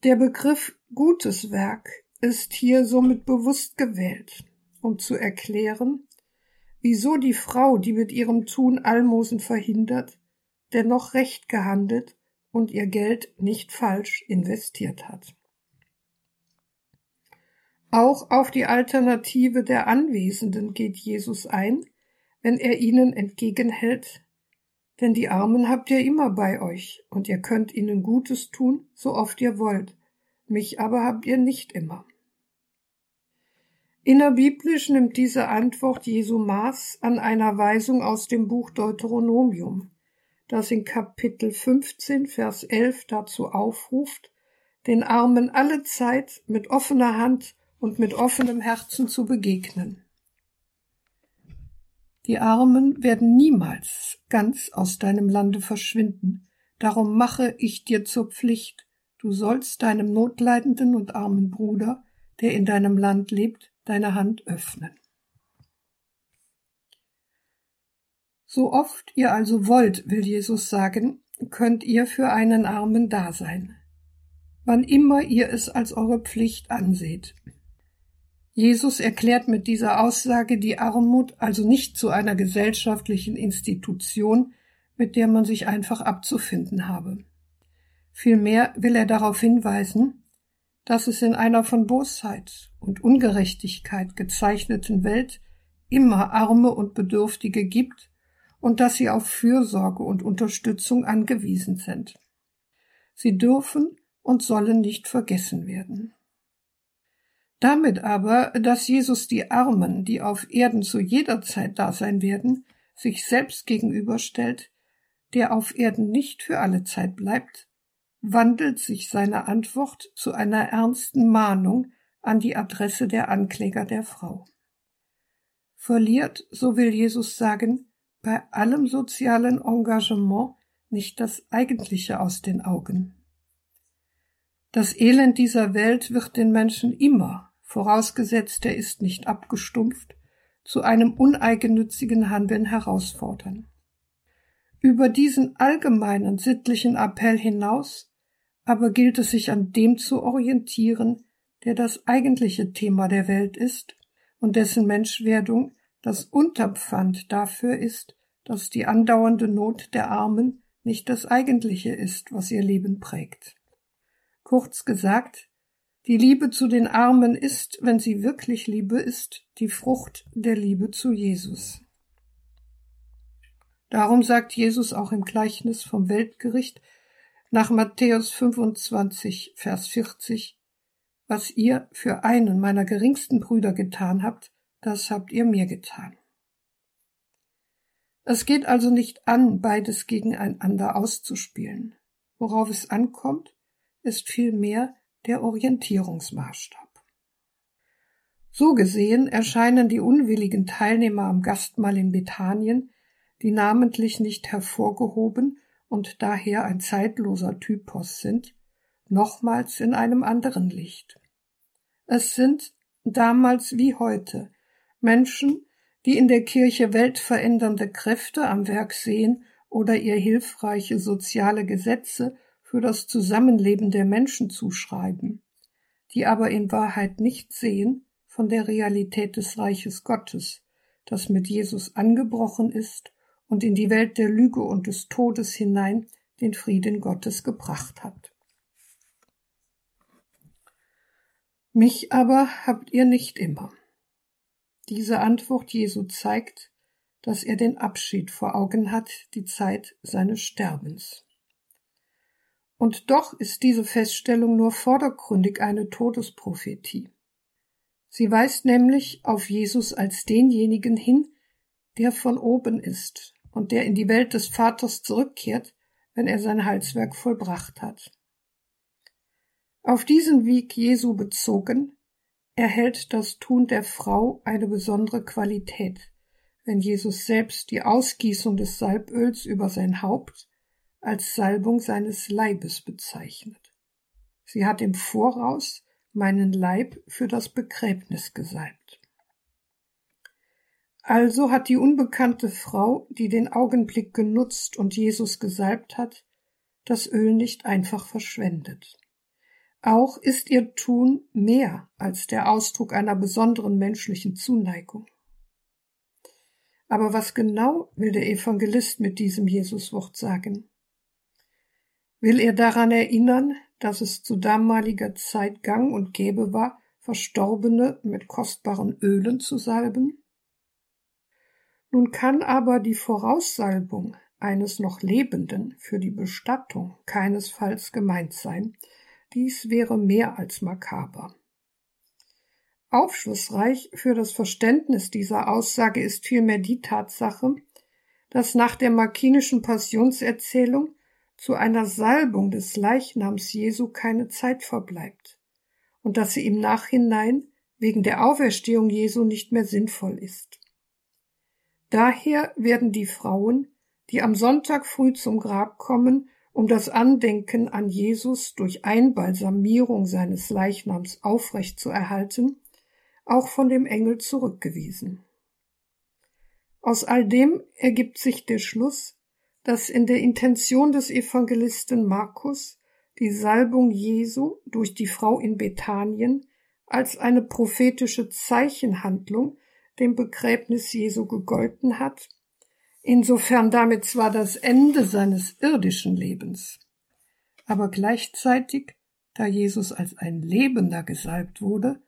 Der 0.04 0.16
Begriff 0.16 0.76
gutes 0.96 1.52
Werk 1.52 1.88
ist 2.20 2.52
hier 2.52 2.84
somit 2.84 3.26
bewusst 3.26 3.78
gewählt, 3.78 4.44
um 4.82 4.98
zu 4.98 5.14
erklären, 5.14 6.08
wieso 6.82 7.18
die 7.18 7.36
Frau, 7.36 7.78
die 7.78 7.94
mit 7.94 8.12
ihrem 8.12 8.48
Tun 8.48 8.80
Almosen 8.80 9.40
verhindert, 9.40 10.18
dennoch 10.74 11.14
recht 11.14 11.48
gehandelt 11.48 12.18
und 12.50 12.72
ihr 12.72 12.88
Geld 12.88 13.40
nicht 13.40 13.72
falsch 13.72 14.24
investiert 14.28 15.08
hat. 15.10 15.36
Auch 17.92 18.32
auf 18.32 18.50
die 18.50 18.66
Alternative 18.66 19.64
der 19.64 19.86
Anwesenden 19.86 20.74
geht 20.74 20.98
Jesus 20.98 21.46
ein, 21.46 21.86
wenn 22.42 22.58
er 22.58 22.80
ihnen 22.80 23.14
entgegenhält, 23.14 24.23
denn 25.02 25.14
die 25.14 25.30
Armen 25.30 25.70
habt 25.70 25.90
ihr 25.90 26.00
immer 26.00 26.30
bei 26.30 26.62
euch, 26.62 27.04
und 27.10 27.28
ihr 27.28 27.40
könnt 27.40 27.74
ihnen 27.74 28.04
Gutes 28.04 28.52
tun, 28.52 28.88
so 28.94 29.14
oft 29.14 29.42
ihr 29.42 29.58
wollt, 29.58 29.96
mich 30.48 30.80
aber 30.80 31.04
habt 31.04 31.26
ihr 31.26 31.38
nicht 31.38 31.72
immer. 31.72 32.06
Innerbiblisch 34.04 34.90
nimmt 34.90 35.16
diese 35.16 35.48
Antwort 35.48 36.06
Jesu 36.06 36.38
Maß 36.38 37.00
an 37.02 37.20
einer 37.20 37.58
Weisung 37.58 38.04
aus 38.04 38.28
dem 38.28 38.50
Buch 38.50 38.70
Deuteronomium, 38.70 39.92
das 40.50 40.72
in 40.72 40.84
Kapitel 40.84 41.52
15, 41.52 42.28
Vers 42.28 42.64
11 42.64 43.06
dazu 43.06 43.48
aufruft, 43.48 44.32
den 44.88 45.04
Armen 45.04 45.50
alle 45.50 45.84
Zeit 45.84 46.44
mit 46.48 46.70
offener 46.70 47.18
Hand 47.18 47.56
und 47.80 47.98
mit 47.98 48.14
offenem 48.14 48.60
Herzen 48.60 49.08
zu 49.08 49.26
begegnen. 49.26 50.03
Die 52.26 52.40
Armen 52.40 53.04
werden 53.04 53.36
niemals 53.36 54.20
ganz 54.30 54.70
aus 54.72 54.98
deinem 54.98 55.28
Lande 55.28 55.60
verschwinden, 55.60 56.48
darum 56.80 57.18
mache 57.18 57.56
ich 57.58 57.84
dir 57.84 58.06
zur 58.06 58.30
Pflicht, 58.32 58.88
du 59.20 59.34
sollst 59.34 59.84
deinem 59.84 60.14
notleidenden 60.14 60.96
und 60.96 61.16
armen 61.16 61.52
Bruder, 61.52 62.04
der 62.40 62.54
in 62.54 62.66
deinem 62.66 62.98
Land 62.98 63.32
lebt, 63.32 63.74
deine 63.86 64.16
Hand 64.16 64.48
öffnen. 64.48 64.92
So 68.46 68.72
oft 68.72 69.12
ihr 69.16 69.34
also 69.34 69.68
wollt, 69.68 70.10
will 70.10 70.26
Jesus 70.26 70.70
sagen, 70.70 71.24
könnt 71.50 71.84
ihr 71.84 72.06
für 72.06 72.32
einen 72.32 72.66
Armen 72.66 73.10
da 73.10 73.34
sein, 73.34 73.76
wann 74.64 74.84
immer 74.84 75.24
ihr 75.24 75.50
es 75.50 75.70
als 75.70 75.92
eure 75.92 76.20
Pflicht 76.20 76.72
anseht. 76.72 77.36
Jesus 78.54 79.00
erklärt 79.00 79.48
mit 79.48 79.66
dieser 79.66 80.00
Aussage 80.00 80.60
die 80.60 80.78
Armut 80.78 81.34
also 81.40 81.68
nicht 81.68 81.98
zu 81.98 82.10
einer 82.10 82.36
gesellschaftlichen 82.36 83.36
Institution, 83.36 84.54
mit 84.96 85.16
der 85.16 85.28
man 85.28 85.44
sich 85.44 85.68
einfach 85.68 86.02
abzufinden 86.02 86.88
habe. 86.88 87.18
Vielmehr 88.12 88.74
will 88.78 88.96
er 88.96 89.08
darauf 89.08 89.40
hinweisen, 89.40 90.24
dass 90.86 91.08
es 91.08 91.24
in 91.24 91.34
einer 91.34 91.64
von 91.64 91.88
Bosheit 91.88 92.72
und 92.80 93.04
Ungerechtigkeit 93.04 94.16
gezeichneten 94.16 95.04
Welt 95.04 95.42
immer 95.90 96.32
Arme 96.32 96.72
und 96.72 96.94
Bedürftige 96.94 97.66
gibt 97.66 98.12
und 98.60 98.80
dass 98.80 98.96
sie 98.96 99.10
auf 99.10 99.26
Fürsorge 99.28 100.04
und 100.04 100.22
Unterstützung 100.22 101.06
angewiesen 101.06 101.78
sind. 101.78 102.20
Sie 103.16 103.38
dürfen 103.38 103.98
und 104.22 104.44
sollen 104.44 104.82
nicht 104.82 105.08
vergessen 105.08 105.66
werden. 105.66 106.14
Damit 107.64 108.04
aber, 108.04 108.48
dass 108.60 108.90
Jesus 108.90 109.30
die 109.30 109.50
Armen, 109.50 110.04
die 110.04 110.20
auf 110.20 110.48
Erden 110.50 110.84
zu 110.84 111.00
jeder 111.00 111.42
Zeit 111.42 111.80
da 111.80 111.94
sein 111.94 112.22
werden, 112.22 112.66
sich 112.94 113.26
selbst 113.26 113.66
gegenüberstellt, 113.66 114.70
der 115.34 115.54
auf 115.54 115.74
Erden 115.80 116.10
nicht 116.10 116.44
für 116.44 116.60
alle 116.60 116.84
Zeit 116.84 117.16
bleibt, 117.16 117.70
wandelt 118.20 118.80
sich 118.80 119.08
seine 119.08 119.48
Antwort 119.48 120.12
zu 120.14 120.34
einer 120.34 120.74
ernsten 120.74 121.30
Mahnung 121.30 121.94
an 122.22 122.42
die 122.42 122.58
Adresse 122.58 123.08
der 123.08 123.30
Ankläger 123.30 123.86
der 123.86 124.04
Frau. 124.04 124.44
Verliert, 125.78 126.46
so 126.52 126.76
will 126.76 126.94
Jesus 126.94 127.38
sagen, 127.38 127.94
bei 128.22 128.44
allem 128.52 128.88
sozialen 128.88 129.62
Engagement 129.62 130.56
nicht 130.90 131.22
das 131.22 131.46
Eigentliche 131.50 132.20
aus 132.20 132.42
den 132.42 132.60
Augen. 132.60 133.16
Das 134.74 135.00
Elend 135.00 135.38
dieser 135.38 135.74
Welt 135.74 136.14
wird 136.14 136.36
den 136.36 136.52
Menschen 136.52 136.92
immer, 136.92 137.53
vorausgesetzt 137.74 138.66
er 138.66 138.76
ist 138.76 139.02
nicht 139.02 139.26
abgestumpft, 139.26 140.16
zu 140.64 140.84
einem 140.84 141.14
uneigennützigen 141.14 142.30
Handeln 142.30 142.66
herausfordern. 142.66 143.66
Über 144.80 145.10
diesen 145.10 145.56
allgemeinen 145.58 146.38
sittlichen 146.38 146.96
Appell 146.96 147.38
hinaus 147.38 148.12
aber 148.64 148.92
gilt 148.92 149.18
es 149.18 149.32
sich 149.32 149.50
an 149.52 149.72
dem 149.72 149.98
zu 149.98 150.22
orientieren, 150.22 151.26
der 151.66 151.74
das 151.74 152.08
eigentliche 152.08 152.74
Thema 152.74 153.08
der 153.08 153.28
Welt 153.28 153.58
ist 153.58 153.98
und 154.40 154.56
dessen 154.56 154.86
Menschwerdung 154.86 155.74
das 156.04 156.26
Unterpfand 156.26 157.32
dafür 157.32 157.76
ist, 157.76 158.16
dass 158.44 158.70
die 158.70 158.86
andauernde 158.86 159.48
Not 159.48 159.90
der 159.96 160.12
Armen 160.12 160.62
nicht 160.84 161.10
das 161.10 161.26
eigentliche 161.26 161.94
ist, 161.94 162.32
was 162.32 162.52
ihr 162.52 162.62
Leben 162.62 163.00
prägt. 163.00 163.56
Kurz 164.44 164.86
gesagt, 164.86 165.50
die 166.06 166.18
Liebe 166.18 166.50
zu 166.50 166.68
den 166.68 166.88
Armen 166.88 167.36
ist, 167.36 167.80
wenn 167.82 168.00
sie 168.00 168.24
wirklich 168.24 168.68
Liebe 168.68 169.00
ist, 169.00 169.46
die 169.58 169.70
Frucht 169.70 170.26
der 170.34 170.56
Liebe 170.56 170.92
zu 170.92 171.12
Jesus. 171.12 171.82
Darum 173.90 174.24
sagt 174.24 174.54
Jesus 174.54 174.92
auch 174.92 175.12
im 175.12 175.24
Gleichnis 175.24 175.84
vom 175.84 176.10
Weltgericht, 176.10 176.82
nach 177.52 177.70
Matthäus 177.70 178.32
25, 178.32 179.54
Vers 179.56 179.88
40, 179.88 180.60
was 181.28 181.52
ihr 181.52 181.88
für 181.92 182.24
einen 182.24 182.60
meiner 182.60 182.84
geringsten 182.84 183.40
Brüder 183.40 183.72
getan 183.72 184.24
habt, 184.24 184.52
das 184.82 185.12
habt 185.12 185.32
ihr 185.32 185.46
mir 185.46 185.68
getan. 185.68 186.18
Es 188.26 188.46
geht 188.46 188.66
also 188.66 188.90
nicht 188.90 189.28
an, 189.28 189.62
beides 189.62 190.08
gegeneinander 190.08 190.96
auszuspielen. 190.96 191.96
Worauf 192.40 192.70
es 192.70 192.90
ankommt, 192.90 193.56
ist 194.02 194.30
vielmehr 194.30 194.96
der 195.26 195.44
Orientierungsmaßstab. 195.44 196.90
So 198.52 198.76
gesehen 198.76 199.28
erscheinen 199.28 199.90
die 199.90 200.00
unwilligen 200.00 200.66
Teilnehmer 200.66 201.24
am 201.24 201.42
Gastmahl 201.42 201.98
in 201.98 202.12
Bethanien, 202.12 202.92
die 203.42 203.52
namentlich 203.52 204.20
nicht 204.20 204.52
hervorgehoben 204.52 205.58
und 205.90 206.22
daher 206.22 206.64
ein 206.64 206.80
zeitloser 206.80 207.60
Typos 207.60 208.20
sind, 208.20 208.56
nochmals 209.10 209.80
in 209.80 209.94
einem 209.94 210.24
anderen 210.24 210.70
Licht. 210.70 211.20
Es 212.06 212.36
sind, 212.36 212.74
damals 213.04 213.78
wie 213.78 213.96
heute, 213.96 214.52
Menschen, 215.02 215.66
die 216.06 216.18
in 216.18 216.28
der 216.28 216.44
Kirche 216.44 216.94
weltverändernde 216.94 217.90
Kräfte 217.90 218.48
am 218.48 218.68
Werk 218.68 218.94
sehen 218.94 219.46
oder 219.70 219.96
ihr 219.96 220.16
hilfreiche 220.16 221.00
soziale 221.00 221.66
Gesetze 221.66 222.38
für 222.74 222.82
das 222.82 223.06
Zusammenleben 223.06 223.92
der 223.92 224.04
Menschen 224.04 224.50
zuschreiben, 224.50 225.44
die 226.16 226.26
aber 226.26 226.50
in 226.50 226.72
Wahrheit 226.72 227.20
nicht 227.20 227.54
sehen 227.54 228.08
von 228.26 228.50
der 228.50 228.68
Realität 228.68 229.38
des 229.38 229.60
Reiches 229.60 230.04
Gottes, 230.04 230.64
das 231.06 231.30
mit 231.30 231.48
Jesus 231.48 231.96
angebrochen 231.96 232.72
ist 232.72 233.14
und 233.48 233.64
in 233.64 233.76
die 233.76 233.92
Welt 233.92 234.18
der 234.18 234.28
Lüge 234.28 234.64
und 234.64 234.88
des 234.88 235.08
Todes 235.08 235.54
hinein 235.54 236.08
den 236.42 236.56
Frieden 236.56 237.00
Gottes 237.00 237.44
gebracht 237.44 238.04
hat. 238.04 238.34
Mich 241.74 242.12
aber 242.12 242.48
habt 242.66 242.92
ihr 242.92 243.06
nicht 243.06 243.38
immer. 243.38 243.72
Diese 244.90 245.20
Antwort 245.20 245.72
Jesu 245.72 246.06
zeigt, 246.06 246.72
dass 247.22 247.44
er 247.44 247.56
den 247.56 247.78
Abschied 247.78 248.32
vor 248.32 248.56
Augen 248.56 248.92
hat, 248.92 249.12
die 249.36 249.46
Zeit 249.46 249.96
seines 250.02 250.42
Sterbens. 250.42 251.24
Und 252.78 253.10
doch 253.10 253.34
ist 253.34 253.64
diese 253.64 253.84
Feststellung 253.84 254.58
nur 254.58 254.72
vordergründig 254.72 255.62
eine 255.62 255.90
Todesprophetie. 255.90 257.10
Sie 258.10 258.30
weist 258.30 258.66
nämlich 258.66 259.22
auf 259.24 259.50
Jesus 259.50 259.94
als 259.94 260.26
denjenigen 260.26 260.98
hin, 260.98 261.30
der 261.98 262.12
von 262.12 262.38
oben 262.38 262.80
ist 262.80 263.34
und 263.52 263.72
der 263.72 263.86
in 263.86 263.96
die 263.96 264.08
Welt 264.08 264.34
des 264.34 264.48
Vaters 264.48 265.02
zurückkehrt, 265.02 265.76
wenn 266.14 266.28
er 266.28 266.40
sein 266.40 266.66
Heilswerk 266.66 267.16
vollbracht 267.16 267.82
hat. 267.82 268.12
Auf 269.82 270.06
diesen 270.06 270.46
Weg 270.46 270.78
Jesu 270.78 271.16
bezogen, 271.16 271.98
erhält 272.56 273.14
das 273.14 273.40
Tun 273.40 273.68
der 273.68 273.84
Frau 273.84 274.42
eine 274.46 274.68
besondere 274.68 275.26
Qualität, 275.26 276.12
wenn 276.66 276.80
Jesus 276.80 277.26
selbst 277.26 277.72
die 277.72 277.82
Ausgießung 277.82 278.58
des 278.58 278.78
Salböls 278.78 279.46
über 279.46 279.70
sein 279.70 280.02
Haupt 280.02 280.48
als 281.04 281.36
Salbung 281.36 281.80
seines 281.80 282.30
Leibes 282.30 282.82
bezeichnet. 282.82 283.74
Sie 284.46 284.66
hat 284.66 284.82
im 284.82 284.94
Voraus 284.94 285.84
meinen 286.14 286.54
Leib 286.54 286.96
für 287.08 287.28
das 287.28 287.50
Begräbnis 287.50 288.34
gesalbt. 288.34 289.02
Also 291.02 291.52
hat 291.52 291.68
die 291.68 291.76
unbekannte 291.76 292.48
Frau, 292.48 293.08
die 293.10 293.28
den 293.28 293.50
Augenblick 293.50 294.14
genutzt 294.14 294.78
und 294.78 294.96
Jesus 294.96 295.40
gesalbt 295.40 295.98
hat, 295.98 296.24
das 296.86 297.12
Öl 297.12 297.34
nicht 297.34 297.66
einfach 297.66 298.08
verschwendet. 298.08 298.98
Auch 299.82 300.18
ist 300.18 300.50
ihr 300.50 300.76
Tun 300.76 301.28
mehr 301.34 301.90
als 301.98 302.28
der 302.28 302.50
Ausdruck 302.50 302.94
einer 302.94 303.18
besonderen 303.18 303.78
menschlichen 303.78 304.36
Zuneigung. 304.36 305.06
Aber 306.88 307.12
was 307.12 307.34
genau 307.34 307.92
will 307.98 308.14
der 308.14 308.30
Evangelist 308.30 309.02
mit 309.02 309.20
diesem 309.20 309.48
Jesuswort 309.48 310.16
sagen? 310.16 310.70
Will 312.24 312.40
er 312.40 312.54
daran 312.54 312.92
erinnern, 312.92 313.58
dass 313.80 314.00
es 314.00 314.24
zu 314.24 314.38
damaliger 314.38 315.14
Zeit 315.14 315.62
gang 315.62 315.94
und 315.94 316.14
gäbe 316.14 316.54
war, 316.54 316.82
Verstorbene 317.00 318.00
mit 318.04 318.30
kostbaren 318.30 318.98
Ölen 319.02 319.42
zu 319.42 319.58
salben? 319.58 320.24
Nun 321.92 322.12
kann 322.12 322.42
aber 322.42 322.80
die 322.80 322.94
Voraussalbung 322.94 324.16
eines 324.40 324.80
noch 324.80 325.02
Lebenden 325.02 325.76
für 325.80 326.00
die 326.00 326.12
Bestattung 326.12 326.96
keinesfalls 327.06 327.92
gemeint 327.92 328.32
sein, 328.32 328.78
dies 329.34 329.70
wäre 329.70 329.98
mehr 329.98 330.40
als 330.40 330.62
makaber. 330.62 331.36
Aufschlussreich 332.90 333.90
für 333.96 334.14
das 334.14 334.32
Verständnis 334.32 335.12
dieser 335.12 335.50
Aussage 335.50 336.02
ist 336.02 336.26
vielmehr 336.26 336.60
die 336.60 336.80
Tatsache, 336.80 337.56
dass 338.30 338.56
nach 338.56 338.78
der 338.78 338.92
markinischen 338.92 339.62
Passionserzählung 339.62 340.96
zu 341.44 341.56
einer 341.56 341.86
Salbung 341.86 342.52
des 342.52 342.78
Leichnams 342.78 343.52
Jesu 343.52 343.90
keine 343.90 344.30
Zeit 344.30 344.64
verbleibt 344.64 345.38
und 346.02 346.16
dass 346.16 346.32
sie 346.32 346.46
im 346.46 346.62
Nachhinein 346.62 347.50
wegen 347.78 348.02
der 348.02 348.26
Auferstehung 348.26 348.90
Jesu 348.90 349.26
nicht 349.26 349.52
mehr 349.52 349.66
sinnvoll 349.66 350.18
ist. 350.20 350.62
Daher 351.90 352.54
werden 352.56 352.94
die 352.94 353.06
Frauen, 353.06 353.68
die 354.10 354.22
am 354.22 354.36
Sonntag 354.36 354.86
früh 354.86 355.12
zum 355.12 355.38
Grab 355.42 355.78
kommen, 355.80 356.30
um 356.54 356.68
das 356.68 356.88
Andenken 356.88 357.68
an 357.68 357.90
Jesus 357.90 358.56
durch 358.56 358.86
Einbalsamierung 358.86 360.06
seines 360.06 360.50
Leichnams 360.50 361.26
aufrecht 361.26 361.78
zu 361.78 361.90
erhalten, 361.90 362.62
auch 363.26 363.50
von 363.50 363.68
dem 363.68 363.86
Engel 363.86 364.18
zurückgewiesen. 364.18 365.26
Aus 366.80 367.04
all 367.04 367.28
dem 367.28 367.62
ergibt 367.76 368.18
sich 368.18 368.46
der 368.46 368.60
Schluss, 368.60 369.18
dass 369.64 369.90
in 369.90 370.06
der 370.06 370.20
Intention 370.20 370.92
des 370.92 371.10
Evangelisten 371.10 372.06
Markus 372.06 372.80
die 373.20 373.32
Salbung 373.32 373.92
Jesu 373.92 374.58
durch 374.66 374.94
die 374.94 375.08
Frau 375.08 375.40
in 375.40 375.58
Bethanien 375.58 376.48
als 376.86 377.18
eine 377.18 377.42
prophetische 377.42 378.30
Zeichenhandlung 378.30 379.58
dem 380.00 380.16
Begräbnis 380.16 380.92
Jesu 380.94 381.26
gegolten 381.26 382.00
hat 382.00 382.30
insofern 383.04 383.70
damit 383.70 384.06
zwar 384.06 384.32
das 384.32 384.56
Ende 384.56 385.06
seines 385.06 385.58
irdischen 385.60 386.16
Lebens, 386.16 386.80
aber 387.66 387.92
gleichzeitig, 387.92 388.96
da 389.36 389.46
Jesus 389.46 389.92
als 389.92 390.18
ein 390.18 390.42
Lebender 390.42 391.04
gesalbt 391.04 391.62
wurde, 391.62 392.02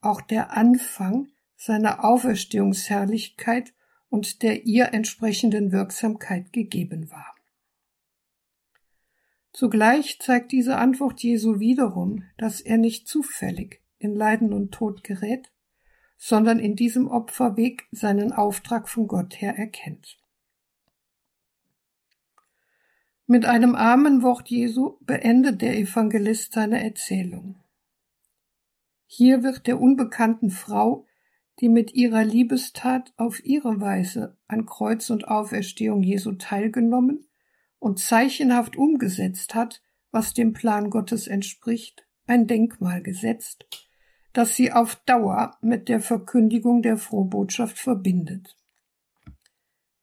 auch 0.00 0.20
der 0.20 0.56
Anfang 0.56 1.28
seiner 1.56 2.04
Auferstehungsherrlichkeit 2.04 3.72
und 4.12 4.42
der 4.42 4.66
ihr 4.66 4.92
entsprechenden 4.92 5.72
Wirksamkeit 5.72 6.52
gegeben 6.52 7.10
war. 7.10 7.34
Zugleich 9.54 10.18
zeigt 10.20 10.52
diese 10.52 10.76
Antwort 10.76 11.22
Jesu 11.22 11.60
wiederum, 11.60 12.22
dass 12.36 12.60
er 12.60 12.76
nicht 12.76 13.08
zufällig 13.08 13.80
in 13.98 14.14
Leiden 14.14 14.52
und 14.52 14.70
Tod 14.70 15.02
gerät, 15.02 15.50
sondern 16.18 16.58
in 16.58 16.76
diesem 16.76 17.08
Opferweg 17.08 17.88
seinen 17.90 18.32
Auftrag 18.32 18.86
von 18.90 19.08
Gott 19.08 19.40
her 19.40 19.56
erkennt. 19.56 20.18
Mit 23.26 23.46
einem 23.46 23.74
armen 23.74 24.22
Wort 24.22 24.50
Jesu 24.50 24.98
beendet 25.00 25.62
der 25.62 25.78
Evangelist 25.78 26.52
seine 26.52 26.84
Erzählung. 26.84 27.56
Hier 29.06 29.42
wird 29.42 29.66
der 29.66 29.80
unbekannten 29.80 30.50
Frau, 30.50 31.06
die 31.60 31.68
mit 31.68 31.94
ihrer 31.94 32.24
Liebestat 32.24 33.12
auf 33.16 33.44
ihre 33.44 33.80
Weise 33.80 34.36
an 34.48 34.66
Kreuz 34.66 35.10
und 35.10 35.28
Auferstehung 35.28 36.02
Jesu 36.02 36.32
teilgenommen 36.32 37.26
und 37.78 37.98
zeichenhaft 37.98 38.76
umgesetzt 38.76 39.54
hat, 39.54 39.82
was 40.10 40.34
dem 40.34 40.52
Plan 40.52 40.90
Gottes 40.90 41.26
entspricht, 41.26 42.06
ein 42.26 42.46
Denkmal 42.46 43.02
gesetzt, 43.02 43.66
das 44.32 44.54
sie 44.54 44.72
auf 44.72 44.96
Dauer 45.06 45.56
mit 45.60 45.88
der 45.88 46.00
Verkündigung 46.00 46.82
der 46.82 46.96
Frohbotschaft 46.96 47.78
verbindet. 47.78 48.56